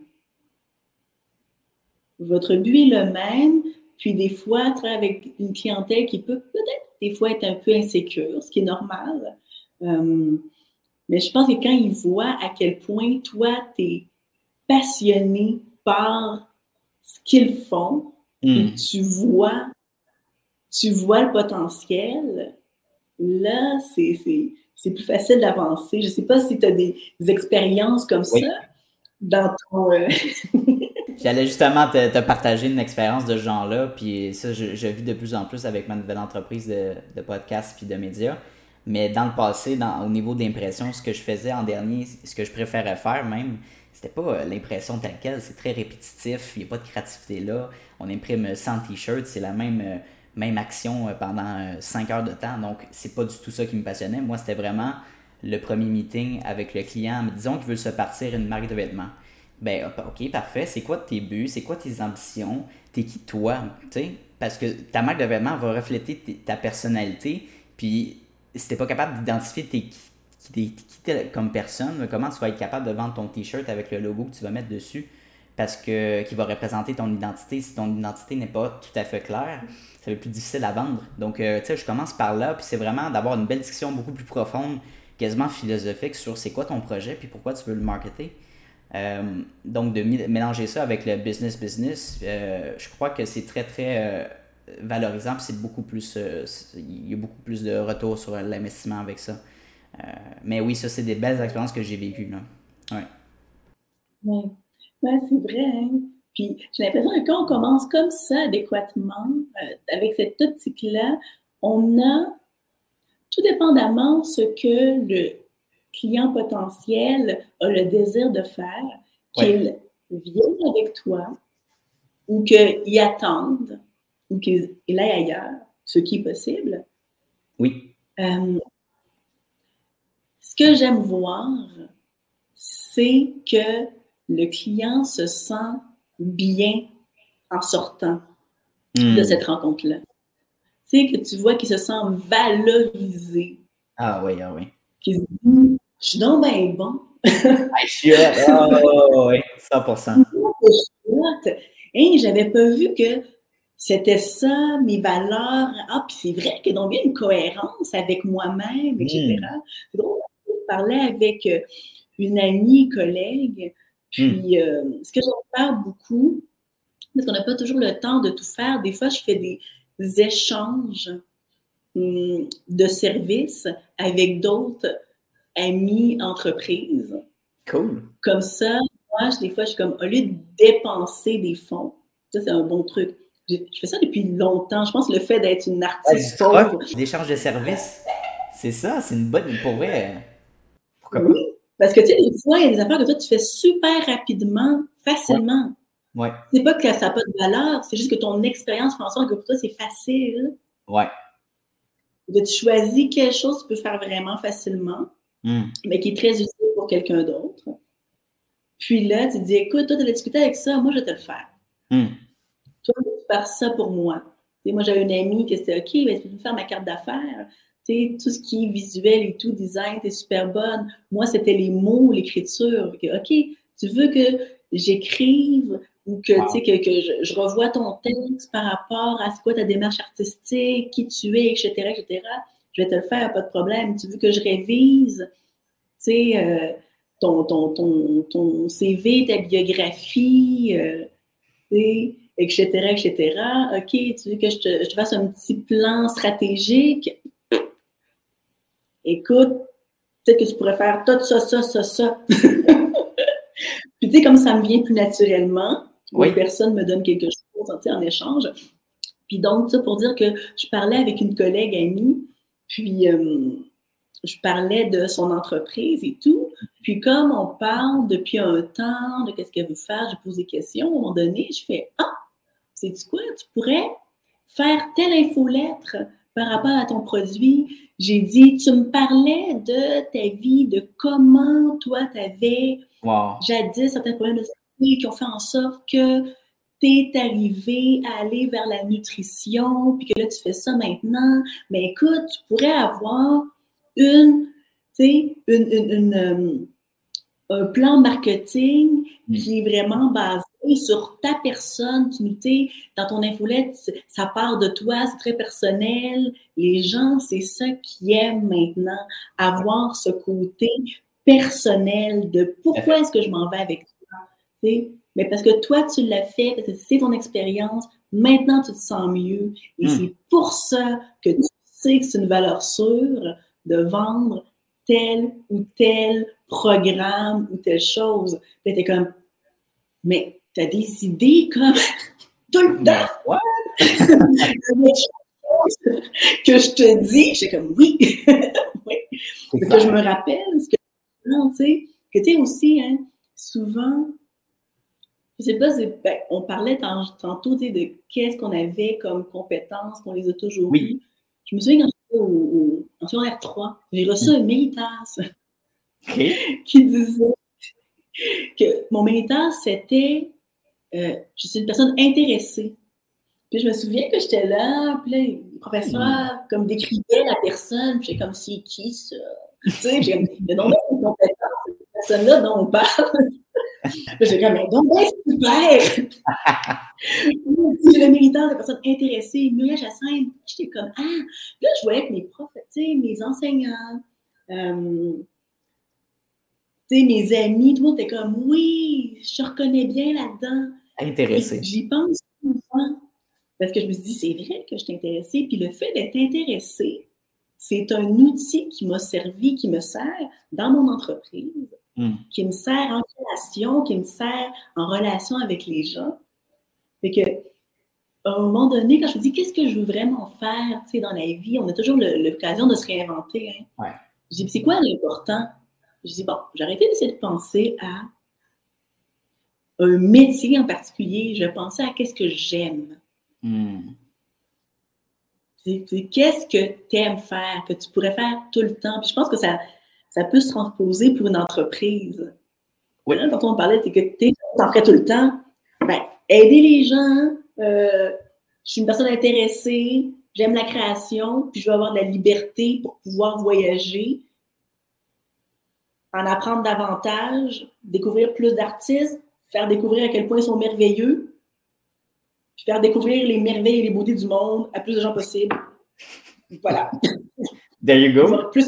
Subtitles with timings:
[2.19, 3.63] Votre but est le même,
[3.99, 8.43] puis des fois, avec une clientèle qui peut peut-être des fois être un peu insécure,
[8.43, 9.37] ce qui est normal.
[9.83, 10.37] Euh,
[11.09, 14.07] mais je pense que quand ils voient à quel point toi, tu es
[14.67, 16.53] passionné par
[17.03, 18.75] ce qu'ils font, hmm.
[18.75, 19.69] tu vois,
[20.71, 22.57] tu vois le potentiel,
[23.19, 26.01] là, c'est c'est plus facile d'avancer.
[26.01, 28.47] Je ne sais pas si tu as des, expériences comme ça
[29.21, 29.93] dans ton.
[29.93, 30.07] Euh,
[31.23, 35.35] J'allais justement te, partager une expérience de ce genre-là, puis ça, je, vis de plus
[35.35, 38.37] en plus avec ma nouvelle entreprise de, de podcast puis de médias.
[38.87, 42.35] Mais dans le passé, dans, au niveau d'impression, ce que je faisais en dernier, ce
[42.35, 43.59] que je préférais faire même,
[43.93, 47.41] c'était pas euh, l'impression telle quelle, c'est très répétitif, il n'y a pas de créativité
[47.41, 47.71] là.
[47.99, 49.97] On imprime 100 t-shirts, c'est la même euh,
[50.37, 52.59] même action euh, pendant 5 euh, heures de temps.
[52.59, 54.21] Donc, c'est pas du tout ça qui me passionnait.
[54.21, 54.95] Moi, c'était vraiment
[55.43, 57.27] le premier meeting avec le client.
[57.35, 59.09] Disons qu'il veut se partir une marque de vêtements.
[59.61, 60.67] Ben, ok, parfait.
[60.67, 61.49] C'est quoi tes buts?
[61.49, 62.65] C'est quoi tes ambitions?
[62.93, 63.59] T'es qui toi?
[64.39, 67.49] Parce que ta marque de vêtements va refléter ta personnalité.
[67.77, 68.19] Puis,
[68.55, 69.85] si t'es pas capable d'identifier t'es
[70.53, 73.99] qui, qui comme personne, comment tu vas être capable de vendre ton t-shirt avec le
[73.99, 75.07] logo que tu vas mettre dessus?
[75.57, 77.61] Parce que qui va représenter ton identité.
[77.63, 79.63] Si ton identité n'est pas tout à fait claire,
[80.07, 81.03] ça va être plus difficile à vendre.
[81.19, 83.91] Donc, euh, tu sais, je commence par là, puis c'est vraiment d'avoir une belle discussion
[83.91, 84.79] beaucoup plus profonde,
[85.19, 88.37] quasiment philosophique sur c'est quoi ton projet, puis pourquoi tu veux le marketer.
[88.95, 94.31] Euh, donc, de mélanger ça avec le business-business, euh, je crois que c'est très, très
[94.81, 96.17] valorisant, puis c'est beaucoup plus,
[96.77, 99.41] il y a beaucoup plus de retour sur l'investissement avec ça.
[100.45, 102.27] mais oui, ça, c'est des belles expériences que j'ai vécues.
[102.27, 102.39] Là.
[102.97, 103.07] Ouais.
[104.25, 104.57] Oui,
[105.07, 105.65] ouais, c'est vrai.
[105.65, 105.91] Hein?
[106.35, 109.27] Puis j'ai l'impression que quand on commence comme ça adéquatement,
[109.63, 111.19] euh, avec cette optique-là,
[111.63, 112.37] on a,
[113.31, 115.37] tout dépendamment ce que le
[115.93, 118.85] client potentiel a le désir de faire,
[119.33, 119.77] qu'il
[120.11, 121.37] vienne avec toi
[122.29, 123.81] ou qu'il attende
[124.31, 126.85] ou qu'il aille ailleurs, ce qui est possible.
[127.59, 127.95] Oui.
[128.19, 128.59] Euh,
[130.41, 131.49] ce que j'aime voir,
[132.55, 133.87] c'est que
[134.29, 135.55] le client se sent
[136.19, 136.83] bien
[137.51, 138.21] en sortant
[138.95, 139.25] de Hmm.
[139.25, 139.97] cette rencontre-là.
[140.91, 143.61] Tu sais, que tu vois qu'il se sent valorisé,
[143.99, 144.69] Ah oui, ah oui.
[145.01, 147.01] qu'il se dit Je suis donc bien bon.
[147.25, 147.31] Ah,
[147.87, 148.13] je suis.
[148.49, 150.25] Ah, ouais, 100%.
[150.63, 151.51] Je suis hot.
[151.99, 153.23] Hein, j'avais pas vu que
[153.77, 155.71] c'était ça, mes valeurs.
[155.91, 159.37] Ah, puis c'est vrai qu'il y a donc bien une cohérence avec moi-même, etc.
[159.93, 161.61] C'est drôle, je parlais avec euh,
[162.19, 163.75] une amie, collègue,
[164.17, 166.43] puis euh, ce que j'aime faire beaucoup,
[167.15, 170.21] parce qu'on n'a pas toujours le temps de tout faire, des fois je fais des
[170.21, 171.11] échanges
[171.95, 174.99] hum, de services avec d'autres
[175.57, 177.17] amis entreprises.
[177.69, 178.03] Cool.
[178.23, 178.79] Comme ça,
[179.11, 181.95] moi, des fois, je suis comme, au lieu de dépenser des fonds,
[182.33, 183.17] ça, c'est un bon truc.
[183.49, 184.85] Je, je fais ça depuis longtemps.
[184.85, 186.43] Je pense que le fait d'être une artiste
[186.97, 188.03] L'échange de services,
[188.55, 189.45] c'est ça, c'est une bonne.
[189.63, 190.27] Pour vrai.
[191.01, 191.29] Pourquoi pas?
[191.29, 191.46] oui.
[191.79, 193.39] Parce que, tu sais, des fois, il y a des affaires que toi, tu fais
[193.39, 195.73] super rapidement, facilement.
[196.15, 196.31] Ouais.
[196.53, 199.11] C'est pas que ça n'a pas de valeur, c'est juste que ton expérience fait en
[199.11, 200.57] sorte que pour toi, c'est facile.
[200.89, 201.09] Ouais.
[202.29, 205.11] Que tu choisis quelque chose que tu peux faire vraiment facilement,
[205.47, 205.67] Hmm.
[205.85, 207.63] mais qui est très utile pour quelqu'un d'autre.
[208.79, 211.05] Puis là, tu te dis, écoute, toi, tu as discuté avec ça, moi, je vais
[211.05, 211.47] te le faire.
[211.91, 212.07] Hmm.
[212.83, 214.25] toi, tu peux faire ça pour moi.
[214.65, 216.85] Sais, moi, j'avais une amie qui c'était OK, ben, tu peux me faire ma carte
[216.85, 217.47] d'affaires.
[217.87, 220.93] Tout ce qui est visuel et tout, design, t'es super bonne.
[221.13, 222.93] Moi, c'était les mots, l'écriture.
[223.03, 223.35] OK,
[223.79, 224.39] tu veux que
[224.73, 226.53] j'écrive ou que, Wow.
[226.61, 230.91] que, que je, je revoie ton texte par rapport à ce quoi ta démarche artistique,
[230.91, 232.23] qui tu es, etc., etc.
[232.73, 233.97] Je vais te le faire, pas de problème.
[233.97, 235.31] Tu veux que je révise,
[235.99, 236.73] tu sais, euh,
[237.21, 241.05] ton, ton, ton, ton CV, ta biographie, euh,
[242.39, 243.35] etc., etc.
[243.77, 247.17] OK, tu veux que je te, je te fasse un petit plan stratégique?
[249.07, 249.49] Écoute,
[250.25, 252.19] peut-être que tu pourrais faire tout ça, ça, ça, ça.
[254.01, 256.33] Puis, tu sais, comme ça me vient plus naturellement, Oui.
[256.35, 258.45] personne me donne quelque chose tu sais, en échange.
[259.29, 260.25] Puis donc, ça pour dire que
[260.57, 262.29] je parlais avec une collègue amie,
[262.69, 263.51] puis euh,
[264.23, 266.53] je parlais de son entreprise et tout.
[266.83, 270.47] Puis comme on parle depuis un temps de qu'est-ce qu'elle veut faire, je pose des
[270.47, 270.87] questions.
[270.87, 272.13] À un moment donné, je fais Ah,
[272.75, 273.21] sais-tu quoi?
[273.39, 273.89] Tu pourrais
[274.47, 275.97] faire telle infolettre
[276.37, 277.67] par rapport à ton produit.
[277.99, 283.37] J'ai dit, tu me parlais de ta vie, de comment toi, tu avais Wow.
[283.47, 286.23] jadis certains problèmes de santé qui ont fait en sorte que
[286.81, 291.43] tu es arrivé à aller vers la nutrition, puis que là, tu fais ça maintenant.
[291.71, 293.45] Mais écoute, tu pourrais avoir
[293.97, 294.49] une,
[294.95, 296.59] tu sais, une, une- une, euh,
[297.49, 299.35] un plan marketing Mm.
[299.37, 300.43] qui est vraiment basé
[300.75, 302.11] sur ta personne.
[302.11, 303.77] Tu tu sais, dans ton infolette,
[304.09, 306.33] ça part de toi, c'est très personnel.
[306.57, 308.99] Les gens, c'est ça qu'ils aiment maintenant,
[309.39, 310.69] avoir ce côté
[311.25, 314.19] personnel de pourquoi est-ce que je m'en vais avec toi.
[314.63, 314.89] tu.
[315.15, 318.77] Mais parce que toi, tu l'as fait, parce que c'est ton expérience, maintenant tu te
[318.79, 319.53] sens mieux.
[319.79, 319.89] Et Mm.
[319.89, 324.45] c'est pour ça que tu sais que c'est une valeur sûre de vendre
[324.87, 328.39] tel ou tel programme ou telle chose.
[328.65, 329.13] T'es comme,
[330.05, 331.73] mais t'as des idées comme
[332.53, 333.07] tout le temps.
[333.79, 335.77] Choses
[336.45, 337.97] que je te dis, j'étais comme oui.
[338.87, 338.97] oui.
[339.53, 340.77] Que je me rappelle ce que
[341.27, 342.99] non, tu sais, que tu sais aussi, hein,
[343.35, 344.09] souvent,
[345.39, 345.69] je sais pas,
[346.05, 350.33] ben, on parlait tant- tantôt tu de qu'est-ce qu'on avait comme compétences, qu'on les a
[350.33, 350.81] toujours Oui.
[350.95, 351.07] eues.
[351.45, 355.19] Je me souviens quand j'étais au, au, en secondaire 3, j'ai reçu un méritas
[356.65, 357.35] qui disait
[358.59, 360.31] que mon méritas, c'était
[360.97, 362.77] euh, je suis une personne intéressée.
[363.51, 365.19] Puis je me souviens que j'étais là, puis là,
[365.53, 369.17] le professeur comme décrivait la personne, puis j'étais comme c'est qui ça?
[369.65, 373.11] Tu sais, j'ai le nom de compétence, cette personne-là dont on parle.
[374.21, 375.81] J'ai comme, mais donc, ben, super!
[376.99, 381.03] Puis le méritant, la personne intéressée, Muriel Jacinthe, j'étais comme, ah!
[381.03, 384.01] Puis Là, je voyais que mes profs, tu sais, mes enseignants,
[384.51, 385.13] euh,
[386.91, 390.73] tu sais, mes amis, tout le monde était comme, oui, je te reconnais bien là-dedans.
[390.99, 391.63] Intéressé.
[391.63, 393.01] J'y pense souvent
[393.59, 395.47] parce que je me suis dit, c'est vrai que je suis intéressée.
[395.49, 397.09] Puis le fait d'être intéressée,
[397.59, 402.17] c'est un outil qui m'a servi, qui me sert dans mon entreprise, Hmm.
[402.31, 406.19] qui me sert en relation, qui me sert en relation avec les gens.
[407.01, 407.23] Fait que,
[408.29, 411.13] à un moment donné, quand je me dis, qu'est-ce que je veux vraiment faire dans
[411.13, 413.49] la vie, on a toujours l'occasion de se réinventer.
[413.49, 413.65] Hein?
[413.79, 413.93] Ouais.
[414.31, 415.49] Je dis, c'est quoi l'important?
[416.05, 418.03] Je dis, bon, j'ai arrêté d'essayer de penser à
[419.79, 421.35] un métier en particulier.
[421.35, 422.99] Je pensais à qu'est-ce que j'aime.
[423.43, 423.91] Hmm.
[425.65, 429.01] Qu'est-ce que tu aimes faire, que tu pourrais faire tout le temps?
[429.01, 429.59] Puis je pense que ça,
[430.11, 432.33] ça peut se transposer pour une entreprise.
[433.07, 433.17] Oui.
[433.31, 435.41] quand on parlait, c'est que tu en ferais tout le temps.
[435.81, 438.13] Ben, aider les gens, euh,
[438.65, 442.81] je suis une personne intéressée, j'aime la création, puis je veux avoir de la liberté
[442.83, 444.23] pour pouvoir voyager,
[446.13, 451.37] en apprendre davantage, découvrir plus d'artistes, faire découvrir à quel point ils sont merveilleux,
[452.57, 455.57] puis faire découvrir les merveilles et les beautés du monde à plus de gens possible.
[456.63, 456.91] Voilà.
[457.85, 458.49] There you go.
[458.53, 458.65] Plus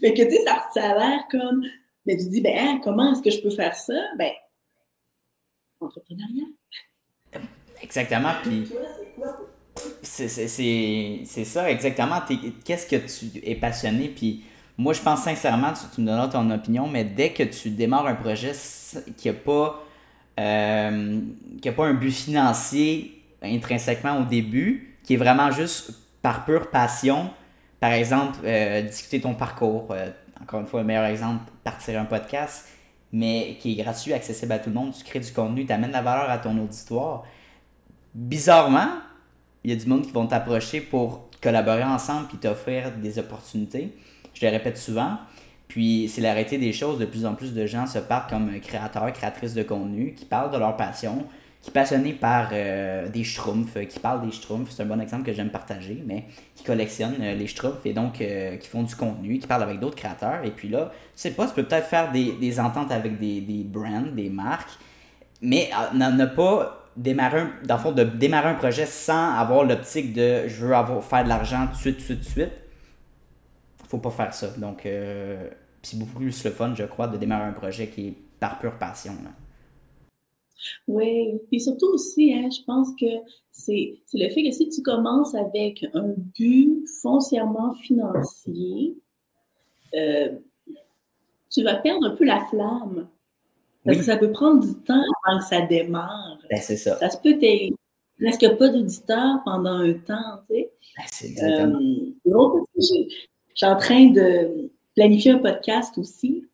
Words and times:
fait 0.00 0.14
que, 0.14 0.22
tu 0.22 0.30
sais, 0.30 0.44
ça, 0.44 0.68
ça, 0.72 0.90
a 0.90 0.94
l'air 0.94 1.20
comme. 1.30 1.64
Mais 2.06 2.16
tu 2.16 2.28
dis, 2.28 2.40
ben, 2.40 2.56
hein, 2.56 2.80
comment 2.82 3.12
est-ce 3.12 3.22
que 3.22 3.30
je 3.30 3.42
peux 3.42 3.50
faire 3.50 3.74
ça? 3.74 4.00
Ben, 4.16 4.32
entrepreneuriat. 5.80 6.46
Exactement. 7.82 8.32
Puis. 8.42 8.68
C'est 10.02 11.44
ça, 11.44 11.70
exactement. 11.70 12.20
Qu'est-ce 12.64 12.86
que 12.86 12.96
tu 12.96 13.38
es 13.44 13.54
passionné? 13.54 14.08
Puis 14.08 14.44
moi, 14.78 14.92
je 14.92 15.00
pense 15.02 15.24
sincèrement, 15.24 15.72
tu, 15.92 16.00
me 16.00 16.06
donneras 16.06 16.28
ton 16.28 16.48
opinion, 16.52 16.86
mais 16.86 17.02
dès 17.02 17.32
que 17.32 17.42
tu 17.42 17.70
démarres 17.70 18.06
un 18.06 18.14
projet 18.14 18.52
qui 19.16 19.28
n'a 19.28 19.34
pas, 19.34 19.84
euh, 20.38 21.20
pas 21.76 21.86
un 21.86 21.94
but 21.94 22.12
financier 22.12 23.24
intrinsèquement 23.42 24.20
au 24.20 24.24
début, 24.24 24.96
qui 25.02 25.14
est 25.14 25.16
vraiment 25.16 25.50
juste 25.50 25.92
par 26.22 26.44
pure 26.44 26.70
passion, 26.70 27.30
par 27.80 27.90
exemple, 27.90 28.38
euh, 28.44 28.82
discuter 28.82 29.20
ton 29.20 29.34
parcours, 29.34 29.88
euh, 29.90 30.10
encore 30.40 30.60
une 30.60 30.66
fois, 30.68 30.80
le 30.80 30.86
meilleur 30.86 31.06
exemple, 31.06 31.50
partir 31.64 32.00
un 32.00 32.04
podcast, 32.04 32.68
mais 33.12 33.56
qui 33.60 33.72
est 33.72 33.82
gratuit, 33.82 34.12
accessible 34.12 34.52
à 34.52 34.60
tout 34.60 34.70
le 34.70 34.76
monde, 34.76 34.92
tu 34.96 35.02
crées 35.02 35.20
du 35.20 35.32
contenu, 35.32 35.66
tu 35.66 35.72
amènes 35.72 35.90
la 35.90 36.02
valeur 36.02 36.30
à 36.30 36.38
ton 36.38 36.56
auditoire. 36.56 37.24
Bizarrement, 38.14 38.90
il 39.64 39.72
y 39.72 39.74
a 39.74 39.76
du 39.76 39.86
monde 39.86 40.02
qui 40.02 40.12
vont 40.12 40.26
t'approcher 40.26 40.80
pour 40.80 41.28
collaborer 41.42 41.82
ensemble 41.82 42.28
et 42.34 42.36
t'offrir 42.36 42.92
des 42.92 43.18
opportunités. 43.18 43.92
Je 44.38 44.46
le 44.46 44.52
répète 44.52 44.78
souvent. 44.78 45.18
Puis 45.66 46.10
c'est 46.12 46.20
l'arrêté 46.20 46.58
des 46.58 46.72
choses. 46.72 46.98
De 46.98 47.04
plus 47.04 47.26
en 47.26 47.34
plus 47.34 47.52
de 47.52 47.66
gens 47.66 47.86
se 47.86 47.98
parlent 47.98 48.28
comme 48.28 48.58
créateurs, 48.60 49.12
créatrices 49.12 49.54
de 49.54 49.62
contenu, 49.62 50.14
qui 50.14 50.24
parlent 50.24 50.50
de 50.50 50.58
leur 50.58 50.76
passion, 50.76 51.24
qui 51.60 51.66
sont 51.66 51.72
passionnés 51.72 52.12
par 52.12 52.50
euh, 52.52 53.08
des 53.08 53.24
schtroumpfs, 53.24 53.86
qui 53.88 53.98
parlent 53.98 54.24
des 54.24 54.32
schtroumpfs. 54.32 54.70
C'est 54.70 54.82
un 54.82 54.86
bon 54.86 55.00
exemple 55.00 55.24
que 55.24 55.32
j'aime 55.32 55.50
partager, 55.50 56.02
mais 56.06 56.24
qui 56.54 56.64
collectionnent 56.64 57.16
euh, 57.20 57.34
les 57.34 57.46
schtroumpfs 57.46 57.84
et 57.84 57.92
donc 57.92 58.20
euh, 58.20 58.56
qui 58.56 58.68
font 58.68 58.84
du 58.84 58.94
contenu, 58.94 59.38
qui 59.38 59.46
parlent 59.46 59.64
avec 59.64 59.80
d'autres 59.80 59.96
créateurs. 59.96 60.44
Et 60.44 60.50
puis 60.50 60.68
là, 60.68 60.92
tu 60.94 61.00
sais 61.16 61.32
pas, 61.32 61.46
tu 61.46 61.54
peux 61.54 61.64
peut-être 61.64 61.86
faire 61.86 62.12
des, 62.12 62.60
ententes 62.60 62.92
avec 62.92 63.18
des, 63.18 63.64
brands, 63.64 64.06
des 64.14 64.30
marques, 64.30 64.70
mais 65.42 65.70
ne 65.94 66.26
pas 66.26 66.86
démarrer, 66.96 67.42
fond, 67.80 67.92
de 67.92 68.04
démarrer 68.04 68.48
un 68.48 68.54
projet 68.54 68.86
sans 68.86 69.34
avoir 69.34 69.64
l'optique 69.64 70.12
de 70.12 70.48
je 70.48 70.64
veux 70.64 70.74
faire 71.00 71.24
de 71.24 71.28
l'argent 71.28 71.66
tout 71.66 71.74
de 71.90 72.00
suite, 72.00 72.06
tout 72.06 72.14
de 72.14 72.24
suite 72.24 72.67
faut 73.88 73.98
pas 73.98 74.10
faire 74.10 74.34
ça. 74.34 74.48
Donc, 74.58 74.86
euh, 74.86 75.50
c'est 75.82 75.98
beaucoup 75.98 76.18
plus 76.18 76.44
le 76.44 76.50
fun, 76.50 76.74
je 76.74 76.84
crois, 76.84 77.08
de 77.08 77.16
démarrer 77.16 77.48
un 77.48 77.52
projet 77.52 77.88
qui 77.88 78.08
est 78.08 78.16
par 78.38 78.58
pure 78.58 78.78
passion. 78.78 79.14
Oui, 80.86 81.40
et 81.50 81.58
surtout 81.58 81.86
aussi, 81.86 82.32
hein, 82.34 82.48
je 82.50 82.62
pense 82.64 82.90
que 83.00 83.06
c'est 83.50 83.98
le 84.12 84.28
fait 84.28 84.42
que 84.42 84.50
si 84.50 84.68
tu 84.68 84.82
commences 84.82 85.34
avec 85.34 85.84
un 85.94 86.14
but 86.36 86.84
foncièrement 87.00 87.74
financier, 87.74 88.96
euh, 89.94 90.38
tu 91.50 91.62
vas 91.62 91.76
perdre 91.76 92.06
un 92.06 92.16
peu 92.16 92.24
la 92.24 92.44
flamme. 92.46 93.08
Parce 93.84 93.98
que 93.98 94.04
ça 94.04 94.16
peut 94.18 94.32
prendre 94.32 94.60
du 94.60 94.74
temps 94.82 95.02
avant 95.24 95.38
que 95.38 95.44
ça 95.46 95.62
démarre. 95.62 96.38
Ben, 96.50 96.60
c'est 96.60 96.76
ça. 96.76 96.96
Ça 96.96 97.08
se 97.08 97.18
peut 97.18 97.38
être 97.40 97.74
presque 98.20 98.58
pas 98.58 98.68
d'auditeurs 98.68 99.40
pendant 99.44 99.78
un 99.78 99.94
temps, 99.94 100.42
tu 100.46 100.56
sais? 100.56 100.72
Ben, 100.96 101.04
c'est 101.06 101.26
exactement. 101.28 101.78
Euh, 101.78 102.12
je 103.58 103.66
suis 103.66 103.74
en 103.74 103.76
train 103.76 104.06
de 104.06 104.70
planifier 104.94 105.32
un 105.32 105.38
podcast 105.38 105.98
aussi. 105.98 106.44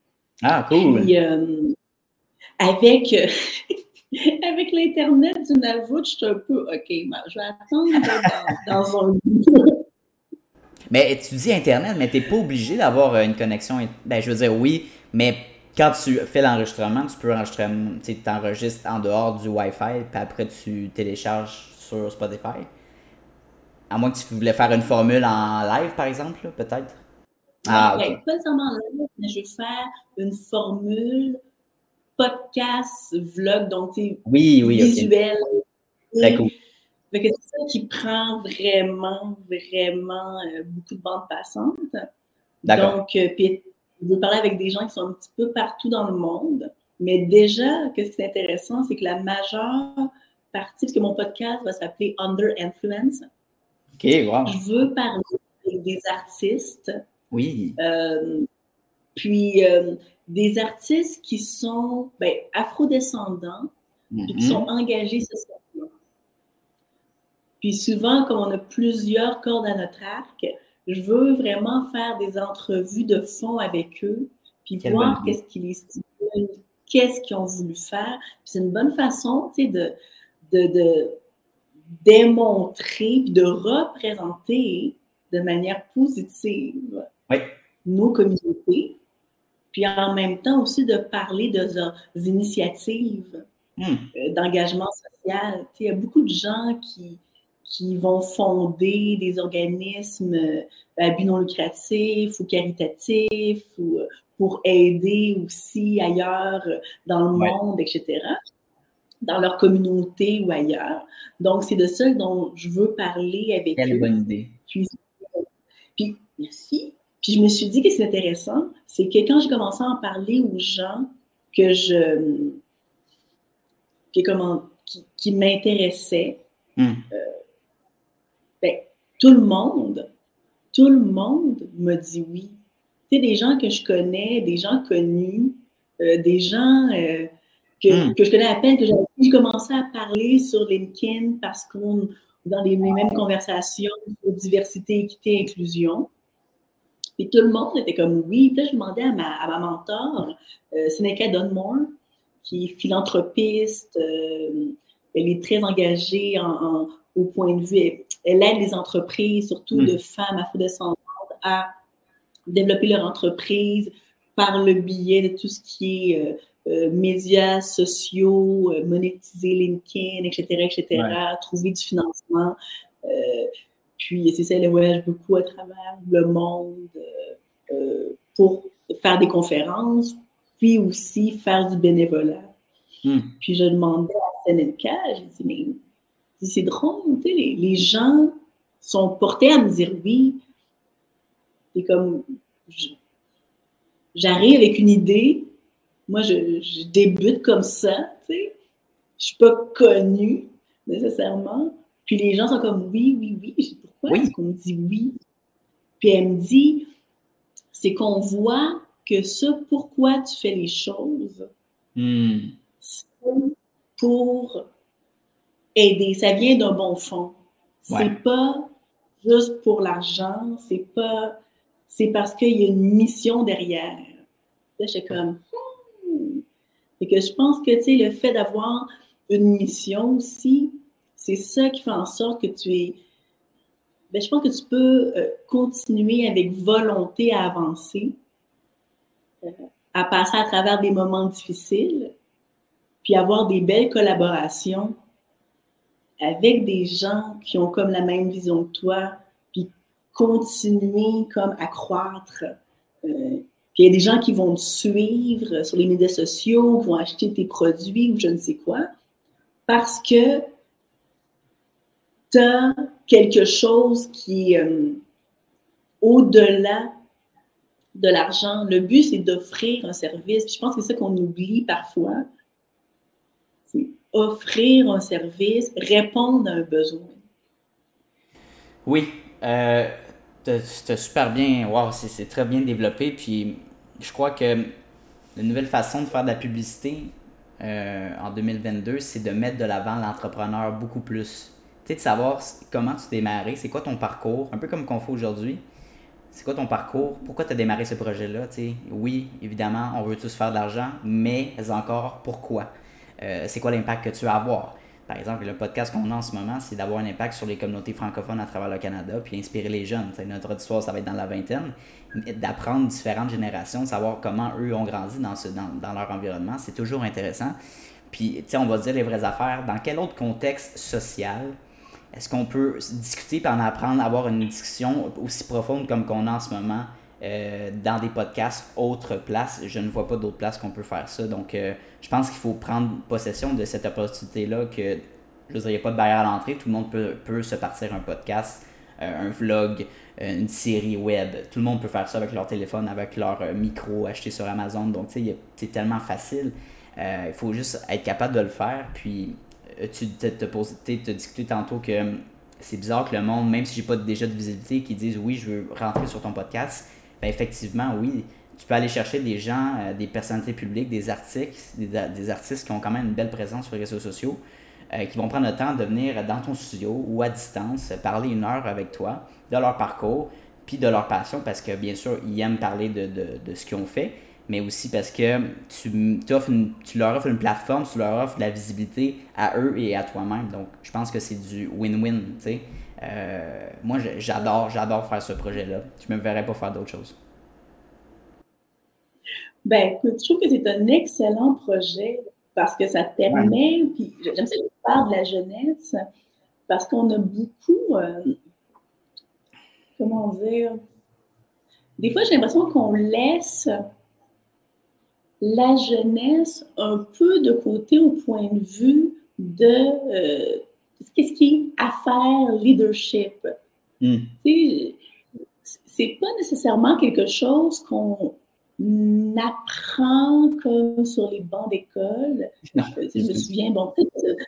Ah, 0.43 0.65
cool. 0.69 1.03
Puis, 1.03 1.19
euh, 1.19 1.73
avec, 2.59 3.13
avec 3.13 4.73
l'Internet 4.73 5.37
du 5.47 5.61
Navout, 5.61 6.03
je 6.05 6.11
suis 6.11 6.27
un 6.27 6.35
peu 6.35 6.63
OK, 6.63 6.87
je 6.89 7.39
vais 7.39 7.45
attendre 7.45 7.91
dans, 8.67 9.07
un 9.07 9.19
Mais 10.91 11.19
tu 11.19 11.35
dis 11.35 11.53
Internet, 11.53 11.97
mais 11.99 12.09
tu 12.09 12.19
n'es 12.19 12.23
pas 12.23 12.37
obligé 12.37 12.77
d'avoir 12.77 13.17
une 13.17 13.35
connexion. 13.35 13.87
Ben, 14.07 14.23
je 14.23 14.31
veux 14.31 14.37
dire, 14.37 14.55
oui, 14.55 14.87
mais 15.13 15.37
quand 15.77 15.93
tu 16.03 16.15
fais 16.15 16.41
l'enregistrement, 16.41 17.05
tu 17.07 17.17
peux 17.19 17.35
enregistrer, 17.35 17.67
tu 18.03 18.31
enregistres 18.31 18.89
en 18.89 18.99
dehors 18.99 19.39
du 19.39 19.49
Wi-Fi, 19.49 20.05
puis 20.11 20.21
après 20.21 20.47
tu 20.47 20.91
télécharges 20.95 21.69
sur 21.79 22.11
Spotify. 22.11 22.65
À 23.91 23.99
moins 23.99 24.11
que 24.11 24.19
tu 24.19 24.35
voulais 24.35 24.53
faire 24.53 24.73
une 24.73 24.83
formule 24.83 25.25
en 25.25 25.63
live, 25.63 25.95
par 25.95 26.07
exemple, 26.07 26.51
peut-être? 26.57 26.95
Ah, 27.67 27.97
okay. 27.97 28.17
Pas 28.25 28.33
nécessairement 28.33 28.73
en 28.73 28.77
live, 28.77 29.09
mais 29.19 29.29
je 29.29 29.35
vais 29.41 29.47
faire 29.47 29.89
une 30.19 30.33
formule 30.33 31.39
podcast, 32.17 33.15
vlog, 33.15 33.69
donc 33.69 33.95
oui, 33.97 34.63
oui, 34.65 34.77
visuel. 34.77 35.37
Très 36.15 36.37
cool. 36.37 36.51
c'est 37.13 37.23
ça 37.23 37.65
qui 37.69 37.87
prend 37.87 38.41
vraiment, 38.41 39.37
vraiment 39.49 40.39
euh, 40.41 40.63
beaucoup 40.65 40.95
de 40.95 41.01
bandes 41.01 41.29
passantes. 41.29 41.97
D'accord. 42.63 42.99
Donc, 42.99 43.17
euh, 43.17 43.29
puis, 43.37 43.63
je 44.03 44.09
veux 44.09 44.21
parler 44.21 44.39
avec 44.39 44.59
des 44.59 44.71
gens 44.71 44.87
qui 44.87 44.93
sont 44.93 45.09
un 45.09 45.13
petit 45.13 45.31
peu 45.37 45.51
partout 45.51 45.89
dans 45.89 46.09
le 46.09 46.17
monde. 46.17 46.71
Mais 47.01 47.27
déjà, 47.27 47.89
qu'est-ce 47.95 48.17
qui 48.17 48.23
est 48.23 48.27
intéressant, 48.27 48.85
c'est 48.85 48.97
que 48.97 49.05
la 49.05 49.21
majeure 49.21 50.09
partie, 50.53 50.87
parce 50.87 50.93
que 50.93 51.01
mon 51.01 51.15
podcast 51.15 51.63
va 51.65 51.73
s'appeler 51.73 52.15
Under 52.19 52.55
Influence, 52.59 53.23
Wow. 54.03 54.47
Je 54.47 54.73
veux 54.73 54.95
parler 54.95 55.23
avec 55.67 55.83
des 55.83 56.01
artistes. 56.11 56.93
Oui. 57.31 57.75
Euh, 57.81 58.45
puis 59.15 59.65
euh, 59.65 59.95
des 60.29 60.59
artistes 60.59 61.23
qui 61.23 61.39
sont 61.39 62.11
ben, 62.21 62.35
afrodescendants 62.53 63.71
et 64.17 64.27
qui 64.27 64.43
sont 64.43 64.65
mm-hmm. 64.65 64.83
engagés 64.83 65.21
socialement. 65.21 65.91
Puis 67.61 67.75
souvent, 67.75 68.25
comme 68.25 68.39
on 68.39 68.51
a 68.51 68.59
plusieurs 68.59 69.41
cordes 69.41 69.67
à 69.67 69.75
notre 69.75 70.03
arc, 70.03 70.47
je 70.87 71.01
veux 71.01 71.35
vraiment 71.35 71.91
faire 71.91 72.19
des 72.19 72.39
entrevues 72.39 73.05
de 73.05 73.23
fond 73.23 73.59
avec 73.59 74.05
eux, 74.05 74.29
puis 74.65 74.77
voir 74.91 75.23
qu'est-ce 75.25 75.45
qui 75.45 75.61
les 75.61 75.75
stimule, 75.75 76.49
qu'est-ce 76.87 77.21
qu'ils 77.23 77.37
ont 77.37 77.47
voulu 77.47 77.75
faire. 77.75 78.19
c'est 78.45 78.59
une 78.59 78.71
bonne 78.71 78.95
façon, 78.95 79.51
tu 79.55 79.65
sais, 79.65 79.69
de, 79.71 79.93
de, 80.53 80.67
de 80.73 81.11
démontrer, 82.05 83.25
de 83.29 83.45
représenter 83.45 84.97
de 85.33 85.41
manière 85.41 85.85
positive 85.95 87.05
nos 87.87 88.11
communautés, 88.11 88.97
puis 89.73 89.87
en 89.87 90.15
même 90.15 90.39
temps 90.39 90.63
aussi 90.63 90.87
de 90.87 90.97
parler 90.97 91.51
de 91.51 91.75
leurs 91.75 91.95
initiatives 92.15 93.45
hmm. 93.77 93.83
euh, 94.17 94.33
d'engagement 94.33 94.89
social. 94.93 95.67
Il 95.81 95.87
y 95.87 95.91
a 95.91 95.95
beaucoup 95.95 96.23
de 96.23 96.33
gens 96.33 96.79
qui, 96.81 97.19
qui 97.65 97.97
vont 97.97 98.23
fonder 98.23 99.19
des 99.21 99.39
organismes 99.39 100.35
euh, 100.35 100.63
à 100.99 101.11
but 101.11 101.25
non 101.25 101.39
lucratif 101.39 102.41
ou 102.41 102.45
caritatifs 102.45 103.67
ou 103.79 103.99
euh, 103.99 104.09
pour 104.39 104.61
aider 104.65 105.43
aussi 105.45 106.01
ailleurs 106.01 106.63
dans 107.07 107.21
le 107.21 107.37
monde, 107.37 107.81
etc 107.81 108.21
dans 109.27 109.39
leur 109.39 109.57
communauté 109.57 110.45
ou 110.45 110.51
ailleurs. 110.51 111.07
Donc, 111.41 111.65
c'est 111.65 111.77
de 111.77 111.87
ça 111.87 112.13
dont 112.15 112.53
je 112.55 112.69
veux 112.69 112.95
parler 112.95 113.59
avec 113.61 113.77
Quelle 113.77 113.99
bonne 113.99 114.21
idée. 114.21 114.49
Puis, 114.69 114.87
puis, 115.97 116.17
merci. 116.39 116.95
Puis, 117.23 117.35
je 117.35 117.41
me 117.41 117.49
suis 117.49 117.69
dit 117.69 117.83
que 117.83 117.91
c'est 117.91 118.05
intéressant, 118.05 118.69
c'est 118.87 119.09
que 119.09 119.19
quand 119.27 119.41
j'ai 119.41 119.49
commencé 119.49 119.83
à 119.83 119.89
en 119.89 119.97
parler 119.97 120.41
aux 120.41 120.59
gens 120.59 121.09
que 121.57 121.73
je. 121.73 122.51
que 124.15 124.21
comment, 124.25 124.65
qui, 125.17 125.33
m'intéressaient, 125.33 126.39
hmm. 126.77 126.93
euh, 127.13 127.17
ben, 128.63 128.77
tout 129.19 129.33
le 129.33 129.41
monde, 129.41 130.11
tout 130.73 130.89
le 130.89 131.01
monde 131.01 131.69
me 131.77 131.95
dit 131.97 132.25
oui. 132.31 132.51
Tu 133.11 133.17
sais, 133.17 133.23
des 133.23 133.37
gens 133.37 133.59
que 133.59 133.69
je 133.69 133.85
connais, 133.85 134.41
des 134.43 134.57
gens 134.57 134.83
connus, 134.89 135.53
euh, 136.01 136.21
des 136.23 136.41
gens 136.41 136.89
euh, 136.93 137.27
Hmm. 137.93 138.15
que, 138.15 138.25
je 138.25 138.31
connais 138.31 138.47
à 138.47 138.57
peine, 138.57 138.77
que 138.77 138.85
j'ai 138.85 139.31
commencé 139.31 139.75
à 139.75 139.87
parler 139.93 140.39
sur 140.39 140.67
LinkedIn 140.69 141.39
parce 141.41 141.65
qu'on 141.65 142.09
dans 142.47 142.63
les, 142.63 142.77
mêmes 142.77 143.13
conversations 143.15 143.91
sur 144.23 144.33
diversité, 144.33 145.01
équité, 145.01 145.41
inclusion. 145.41 146.09
Et 147.19 147.29
tout 147.29 147.41
le 147.41 147.51
monde 147.51 147.79
était 147.79 147.95
comme 147.95 148.23
oui. 148.27 148.51
Puis 148.51 148.57
là, 148.57 148.65
je 148.67 148.73
demandais 148.73 149.03
à 149.03 149.13
ma, 149.13 149.37
à 149.37 149.49
ma 149.49 149.59
mentor, 149.59 150.37
euh, 150.75 150.89
Seneca 150.91 151.29
Dunmore, 151.29 151.87
qui 152.43 152.65
est 152.65 152.81
philanthropiste. 152.81 153.97
Euh, 153.97 154.67
elle 155.15 155.29
est 155.29 155.43
très 155.43 155.63
engagée 155.63 156.39
en, 156.41 156.89
au 157.15 157.25
point 157.25 157.55
de 157.55 157.65
vue. 157.65 158.05
elle 158.25 158.43
aide 158.43 158.59
les 158.59 158.75
entreprises, 158.75 159.49
surtout 159.49 159.81
Mm. 159.81 159.87
de 159.87 159.97
femmes 159.99 160.39
afrodescendantes, 160.39 160.99
à 161.43 161.69
développer 162.47 162.89
leur 162.89 163.07
entreprise 163.07 163.91
par 164.35 164.63
le 164.63 164.75
biais 164.75 165.23
de 165.23 165.37
tout 165.37 165.49
ce 165.49 165.61
qui 165.61 166.13
est 166.13 166.37
euh, 166.67 166.91
médias 166.91 167.61
sociaux, 167.61 168.73
euh, 168.73 168.87
monétiser 168.87 169.55
LinkedIn, 169.55 170.25
etc., 170.25 170.47
etc., 170.65 171.03
trouver 171.43 171.73
du 171.73 171.83
financement. 171.83 172.57
Euh, 173.05 173.09
puis, 173.99 174.33
c'est 174.35 174.45
ça, 174.45 174.55
elle 174.55 174.71
voyage 174.71 175.05
beaucoup 175.05 175.37
à 175.37 175.43
travers 175.43 175.99
le 176.11 176.27
monde 176.27 176.89
pour 178.37 178.65
faire 179.03 179.19
des 179.19 179.29
conférences, 179.29 180.15
puis 180.59 180.79
aussi 180.79 181.33
faire 181.33 181.69
du 181.69 181.77
bénévolat. 181.77 182.43
Hmm. 183.05 183.21
Puis, 183.41 183.55
je 183.55 183.65
demandais 183.65 184.15
à 184.15 184.51
Seneca, 184.51 184.97
j'ai 185.17 185.45
dit, 185.45 185.77
mais 186.41 186.47
c'est 186.47 186.63
drôle, 186.63 187.21
tu 187.23 187.29
sais, 187.29 187.35
les, 187.35 187.57
les 187.57 187.77
gens 187.77 188.31
sont 188.81 189.11
portés 189.11 189.53
à 189.53 189.59
me 189.59 189.69
dire 189.69 189.93
oui. 190.05 190.35
C'est 191.75 191.85
comme, 191.85 192.23
j'arrive 194.15 194.57
avec 194.57 194.79
une 194.79 194.89
idée, 194.89 195.45
moi, 196.09 196.23
je, 196.23 196.61
je 196.61 196.85
débute 196.89 197.43
comme 197.43 197.63
ça, 197.63 198.11
tu 198.27 198.35
sais. 198.35 198.57
Je 199.19 199.27
suis 199.27 199.37
pas 199.37 199.55
connue 199.75 200.49
nécessairement. 200.87 201.75
Puis 202.05 202.17
les 202.17 202.35
gens 202.35 202.49
sont 202.49 202.61
comme 202.61 202.91
oui, 202.93 203.17
oui, 203.19 203.39
oui. 203.41 203.55
Je 203.59 203.63
dis 203.71 203.79
pourquoi 203.83 204.11
Oui. 204.11 204.21
est-ce 204.21 204.31
qu'on 204.33 204.43
me 204.43 204.53
dit 204.53 204.79
oui? 204.91 205.13
Puis 205.99 206.11
elle 206.11 206.29
me 206.29 206.41
dit, 206.41 206.87
c'est 207.73 207.95
qu'on 207.95 208.21
voit 208.21 208.81
que 209.09 209.23
ça, 209.23 209.59
pourquoi 209.71 210.21
tu 210.23 210.37
fais 210.37 210.55
les 210.55 210.67
choses, 210.69 211.47
Hmm. 211.97 212.39
c'est 212.81 213.07
pour 213.99 214.67
aider. 215.77 216.15
Ça 216.15 216.33
vient 216.33 216.57
d'un 216.57 216.73
bon 216.73 216.97
fond. 216.97 217.33
C'est 217.83 217.95
Ouais. 217.95 218.15
pas 218.25 218.69
juste 219.25 219.63
pour 219.63 219.81
l'argent, 219.81 220.57
c'est 220.59 220.85
pas. 220.95 221.39
C'est 221.87 222.09
parce 222.09 222.35
qu'il 222.35 222.61
y 222.61 222.65
a 222.65 222.69
une 222.69 222.95
mission 222.95 223.45
derrière. 223.45 223.97
Là, 224.81 224.87
j'étais 224.87 225.07
comme. 225.07 225.39
Fait 226.99 227.07
que 227.07 227.21
je 227.21 227.33
pense 227.35 227.59
que, 227.61 227.75
tu 227.77 227.83
sais, 227.83 227.97
le 227.97 228.11
fait 228.11 228.33
d'avoir 228.33 228.87
une 229.31 229.57
mission 229.57 230.17
aussi, 230.17 230.73
c'est 231.17 231.37
ça 231.37 231.71
qui 231.71 231.83
fait 231.83 231.91
en 231.91 232.07
sorte 232.07 232.43
que 232.43 232.47
tu 232.47 232.71
es. 232.71 232.95
Ben, 234.13 234.23
je 234.23 234.29
pense 234.29 234.43
que 234.43 234.57
tu 234.57 234.65
peux 234.69 235.13
euh, 235.17 235.29
continuer 235.49 236.29
avec 236.29 236.53
volonté 236.53 237.33
à 237.33 237.47
avancer, 237.47 238.13
euh, 239.45 239.51
à 239.93 240.05
passer 240.05 240.37
à 240.37 240.45
travers 240.45 240.81
des 240.81 240.91
moments 240.91 241.27
difficiles, 241.27 242.13
puis 243.03 243.17
avoir 243.17 243.47
des 243.47 243.61
belles 243.61 243.91
collaborations 243.91 244.95
avec 246.21 246.65
des 246.65 246.85
gens 246.85 247.39
qui 247.45 247.59
ont 247.59 247.71
comme 247.71 247.91
la 247.91 248.03
même 248.03 248.31
vision 248.31 248.65
que 248.65 248.73
toi, 248.79 249.13
puis 249.53 249.71
continuer 250.13 251.29
comme 251.33 251.57
à 251.59 251.67
croître. 251.67 252.45
Euh, 253.05 253.41
puis 253.75 253.83
il 253.83 253.87
y 253.87 253.89
a 253.89 253.93
des 253.93 254.01
gens 254.01 254.21
qui 254.21 254.33
vont 254.33 254.55
te 254.55 254.61
suivre 254.61 255.65
sur 255.65 255.77
les 255.77 255.87
médias 255.87 256.09
sociaux, 256.09 256.79
qui 256.79 256.87
vont 256.87 256.95
acheter 256.95 257.33
tes 257.33 257.45
produits 257.45 258.13
ou 258.13 258.21
je 258.21 258.29
ne 258.29 258.37
sais 258.37 258.55
quoi, 258.55 258.87
parce 259.67 260.01
que 260.01 260.41
tu 262.31 262.39
as 262.39 262.75
quelque 263.07 263.45
chose 263.45 264.09
qui 264.13 264.55
est 264.55 264.61
euh, 264.61 264.93
au-delà 266.01 266.93
de 267.97 268.09
l'argent. 268.09 268.65
Le 268.65 268.81
but, 268.81 269.03
c'est 269.03 269.19
d'offrir 269.19 269.85
un 269.85 269.93
service. 269.93 270.45
Puis 270.45 270.55
je 270.55 270.59
pense 270.59 270.77
que 270.77 270.81
c'est 270.81 270.89
ça 270.93 270.95
qu'on 270.95 271.17
oublie 271.17 271.63
parfois. 271.63 272.25
C'est 273.67 273.89
offrir 274.13 274.91
un 274.91 275.01
service, 275.01 275.73
répondre 275.77 276.49
à 276.49 276.55
un 276.55 276.63
besoin. 276.63 277.01
Oui, 278.87 279.09
euh, 279.43 279.89
t'as 280.45 280.59
t'as 280.87 280.97
super 280.97 281.33
bien, 281.33 281.69
wow, 281.69 281.91
c'est 281.93 282.29
très 282.29 282.45
bien 282.45 282.61
développé. 282.61 283.13
Puis 283.13 283.57
je 284.01 284.13
crois 284.13 284.31
que 284.33 284.65
la 285.37 285.43
nouvelle 285.43 285.67
façon 285.67 286.03
de 286.03 286.07
faire 286.07 286.23
de 286.23 286.29
la 286.29 286.35
publicité 286.35 287.05
euh, 287.61 288.11
en 288.21 288.31
2022, 288.31 289.01
c'est 289.01 289.23
de 289.23 289.31
mettre 289.31 289.59
de 289.59 289.65
l'avant 289.65 289.97
l'entrepreneur 289.97 290.73
beaucoup 290.73 291.01
plus. 291.01 291.53
Tu 291.85 291.89
sais, 291.89 291.95
de 291.97 292.01
savoir 292.01 292.41
comment 292.71 292.95
tu 292.95 293.09
démarrais, 293.11 293.57
c'est 293.57 293.69
quoi 293.69 293.81
ton 293.81 293.97
parcours, 293.97 294.49
un 294.53 294.59
peu 294.59 294.69
comme 294.69 294.85
qu'on 294.85 295.01
fait 295.01 295.13
aujourd'hui. 295.13 295.59
C'est 296.31 296.45
quoi 296.45 296.55
ton 296.55 296.67
parcours? 296.67 297.19
Pourquoi 297.25 297.45
tu 297.45 297.53
as 297.53 297.57
démarré 297.57 297.85
ce 297.85 297.95
projet-là? 297.95 298.49
Oui, 298.91 299.29
évidemment, 299.41 299.93
on 299.97 300.03
veut 300.03 300.17
tous 300.17 300.35
faire 300.35 300.51
de 300.51 300.55
l'argent, 300.57 300.89
mais 301.05 301.53
encore, 301.71 302.23
pourquoi? 302.25 302.73
Euh, 303.23 303.45
c'est 303.47 303.61
quoi 303.61 303.71
l'impact 303.71 304.05
que 304.05 304.11
tu 304.11 304.25
veux 304.25 304.31
avoir? 304.31 304.77
Par 305.07 305.19
exemple, 305.19 305.45
le 305.45 305.55
podcast 305.55 305.93
qu'on 305.93 306.11
a 306.11 306.15
en 306.15 306.23
ce 306.23 306.35
moment, 306.35 306.59
c'est 306.61 306.77
d'avoir 306.77 307.01
un 307.01 307.07
impact 307.07 307.35
sur 307.35 307.47
les 307.47 307.59
communautés 307.59 307.93
francophones 307.93 308.41
à 308.41 308.47
travers 308.47 308.71
le 308.71 308.79
Canada, 308.79 309.15
puis 309.23 309.39
inspirer 309.39 309.69
les 309.69 309.85
jeunes. 309.85 310.11
Notre 310.27 310.53
auditoire, 310.53 310.83
ça 310.83 310.93
va 310.93 310.99
être 310.99 311.05
dans 311.05 311.13
la 311.13 311.27
vingtaine. 311.27 311.73
D'apprendre 312.37 312.89
différentes 312.89 313.31
générations, 313.31 313.83
de 313.83 313.89
savoir 313.89 314.21
comment 314.23 314.53
eux 314.59 314.75
ont 314.75 314.85
grandi 314.85 315.19
dans, 315.19 315.93
leur 315.93 316.11
environnement, 316.11 316.57
c'est 316.59 316.75
toujours 316.75 317.03
intéressant. 317.03 317.53
Puis, 318.11 318.45
on 318.55 318.67
va 318.67 318.79
dire 318.79 318.95
les 318.95 319.03
vraies 319.03 319.25
affaires. 319.25 319.65
Dans 319.67 319.79
quel 319.79 319.99
autre 319.99 320.15
contexte 320.15 320.79
social 320.79 321.53
est-ce 322.17 322.29
qu'on 322.29 322.45
peut 322.45 322.79
discuter 322.79 323.43
et 323.43 323.49
en 323.49 323.59
apprendre, 323.59 324.01
avoir 324.01 324.29
une 324.29 324.39
discussion 324.39 325.13
aussi 325.21 325.45
profonde 325.45 325.89
comme 325.89 326.07
qu'on 326.07 326.27
a 326.29 326.33
en 326.33 326.41
ce 326.41 326.55
moment 326.55 326.85
euh, 327.25 327.71
dans 327.83 327.99
des 327.99 328.09
podcasts 328.09 328.71
autres 328.77 329.17
places? 329.17 329.63
Je 329.67 329.79
ne 329.79 329.89
vois 329.89 330.07
pas 330.07 330.17
d'autres 330.17 330.37
places 330.37 330.59
qu'on 330.59 330.71
peut 330.71 330.83
faire 330.83 331.09
ça. 331.09 331.27
Donc, 331.27 331.55
euh, 331.55 331.73
je 332.03 332.09
pense 332.09 332.29
qu'il 332.29 332.39
faut 332.39 332.53
prendre 332.53 332.99
possession 333.09 333.55
de 333.55 333.65
cette 333.65 333.87
opportunité-là 333.87 334.67
que, 334.67 334.99
je 335.49 335.59
dire, 335.59 335.69
il 335.69 335.71
n'y 335.71 335.77
a 335.77 335.81
pas 335.81 335.91
de 335.91 335.97
barrière 335.97 336.19
à 336.19 336.25
l'entrée. 336.25 336.57
Tout 336.57 336.69
le 336.69 336.75
monde 336.75 336.91
peut, 336.91 337.43
se 337.43 337.55
partir 337.55 337.95
un 337.95 338.01
podcast, 338.01 338.67
euh, 339.01 339.29
un 339.29 339.31
vlog, 339.31 339.87
une 340.21 340.49
série 340.49 340.99
web. 340.99 341.31
Tout 341.51 341.61
le 341.61 341.65
monde 341.65 341.81
peut 341.81 341.89
faire 341.89 342.07
ça 342.07 342.19
avec 342.19 342.33
leur 342.33 342.47
téléphone, 342.47 342.89
avec 342.89 343.17
leur 343.17 343.41
micro 343.55 344.07
acheté 344.07 344.31
sur 344.31 344.45
Amazon. 344.45 344.87
Donc, 344.87 345.09
tu 345.09 345.25
sais, 345.25 345.37
c'est 345.57 345.73
tellement 345.73 346.01
facile. 346.01 346.53
Il 346.97 347.33
faut 347.33 347.53
juste 347.53 347.85
être 347.89 348.03
capable 348.05 348.35
de 348.35 348.41
le 348.41 348.49
faire. 348.49 348.87
Puis, 348.95 349.35
tu 349.93 350.09
te, 350.09 351.11
discuté 351.11 351.45
tantôt 351.47 351.79
que 351.79 352.01
hum, 352.01 352.19
c'est 352.61 352.77
bizarre 352.77 353.09
que 353.09 353.15
le 353.15 353.23
monde, 353.23 353.51
même 353.51 353.65
si 353.65 353.75
j'ai 353.75 353.87
pas 353.87 353.97
déjà 353.97 354.27
de 354.27 354.33
visibilité, 354.33 354.83
qui 354.83 354.95
disent 354.95 355.19
oui, 355.19 355.35
je 355.35 355.51
veux 355.51 355.69
rentrer 355.79 356.07
sur 356.07 356.21
ton 356.21 356.33
podcast, 356.33 356.89
ben 357.25 357.31
effectivement, 357.31 357.95
oui, 357.99 358.23
tu 358.59 358.67
peux 358.67 358.75
aller 358.75 358.89
chercher 358.89 359.19
des 359.19 359.39
gens, 359.39 359.77
euh, 359.79 359.95
des 359.95 360.07
personnalités 360.07 360.53
publiques, 360.53 360.91
des 360.91 361.09
artistes, 361.09 361.75
des, 361.79 362.29
artistes 362.31 362.67
qui 362.67 362.73
ont 362.73 362.81
quand 362.81 362.91
même 362.91 363.07
une 363.07 363.15
belle 363.15 363.31
présence 363.31 363.65
sur 363.65 363.77
les 363.77 363.81
réseaux 363.81 363.99
sociaux, 363.99 364.39
euh, 364.93 365.07
qui 365.07 365.17
vont 365.17 365.29
prendre 365.29 365.47
le 365.47 365.57
temps 365.57 365.75
de 365.75 365.85
venir 365.85 366.23
dans 366.27 366.43
ton 366.43 366.53
studio 366.53 367.03
ou 367.09 367.23
à 367.23 367.31
distance, 367.31 367.95
parler 368.03 368.29
une 368.29 368.45
heure 368.45 368.67
avec 368.67 368.93
toi 368.93 369.27
de 369.51 369.57
leur 369.57 369.79
parcours, 369.79 370.31
puis 370.67 370.77
de 370.77 370.87
leur 370.87 371.09
passion, 371.09 371.41
parce 371.43 371.63
que 371.63 371.75
bien 371.75 371.95
sûr, 371.95 372.19
ils 372.27 372.39
aiment 372.41 372.59
parler 372.59 372.91
de, 372.91 373.55
ce 373.55 373.65
qu'ils 373.65 373.79
ont 373.79 373.87
fait, 373.87 374.13
mais 374.51 374.61
aussi 374.61 374.91
parce 374.91 375.11
que 375.11 375.41
tu, 375.71 376.21
tu 376.85 376.99
leur 376.99 377.17
offres 377.17 377.29
une 377.29 377.39
plateforme, 377.39 377.85
tu 377.91 377.99
leur 377.99 378.23
offres 378.23 378.37
de 378.37 378.41
la 378.43 378.51
visibilité 378.51 379.17
à 379.35 379.59
eux 379.59 379.79
et 379.79 379.97
à 379.97 380.03
toi-même. 380.03 380.49
Donc, 380.53 380.69
je 380.83 380.91
pense 380.91 381.11
que 381.11 381.21
c'est 381.21 381.49
du 381.49 381.69
win-win, 381.69 382.21
tu 382.37 382.43
sais. 382.43 382.61
Euh, 383.03 383.69
moi, 383.83 383.99
j'adore, 384.19 384.71
j'adore 384.71 385.07
faire 385.07 385.23
ce 385.23 385.33
projet-là. 385.33 385.83
Je 386.07 386.13
me 386.13 386.19
verrais 386.21 386.45
pas 386.45 386.55
faire 386.55 386.73
d'autre 386.73 386.89
chose. 386.89 387.17
Ben, 389.65 389.95
écoute, 389.95 390.21
je 390.21 390.25
trouve 390.25 390.41
que 390.41 390.49
c'est 390.49 390.67
un 390.67 390.87
excellent 390.87 391.55
projet 391.55 392.21
parce 392.55 392.77
que 392.77 392.87
ça 392.87 393.03
te 393.05 393.17
permet, 393.17 393.85
puis 393.95 394.15
j'aime 394.23 394.47
ça 394.47 394.55
parles 394.85 395.11
de 395.11 395.17
la 395.17 395.25
jeunesse, 395.25 395.97
parce 396.69 396.87
qu'on 396.87 397.11
a 397.11 397.19
beaucoup, 397.19 397.97
euh, 397.97 398.23
comment 399.99 400.35
dire, 400.35 400.73
des 401.99 402.11
fois 402.11 402.23
j'ai 402.25 402.35
l'impression 402.35 402.71
qu'on 402.71 402.93
laisse 402.93 403.69
la 405.41 405.77
jeunesse 405.77 406.67
un 406.77 407.07
peu 407.19 407.41
de 407.41 407.53
côté 407.53 407.99
au 407.99 408.11
point 408.11 408.49
de 408.53 408.65
vue 408.65 409.15
de 409.39 409.67
euh, 409.67 410.59
qu'est-ce 411.15 411.33
qui 411.33 411.73
est 411.79 411.83
affaire 411.83 412.53
leadership? 412.61 413.47
Mm. 414.01 414.17
Sais, 414.45 414.95
c'est 415.87 416.19
pas 416.21 416.27
nécessairement 416.39 416.97
quelque 416.99 417.27
chose 417.27 417.81
qu'on 417.81 418.35
apprend 419.37 420.51
comme 420.63 421.05
sur 421.05 421.31
les 421.31 421.41
bancs 421.41 421.71
d'école. 421.71 422.51
Non. 422.75 422.85
Euh, 422.99 423.09
Je 423.15 423.21
me 423.29 423.35
souviens, 423.35 423.71
bon, 423.71 423.93
peut-être 423.97 424.11
que- 424.15 424.43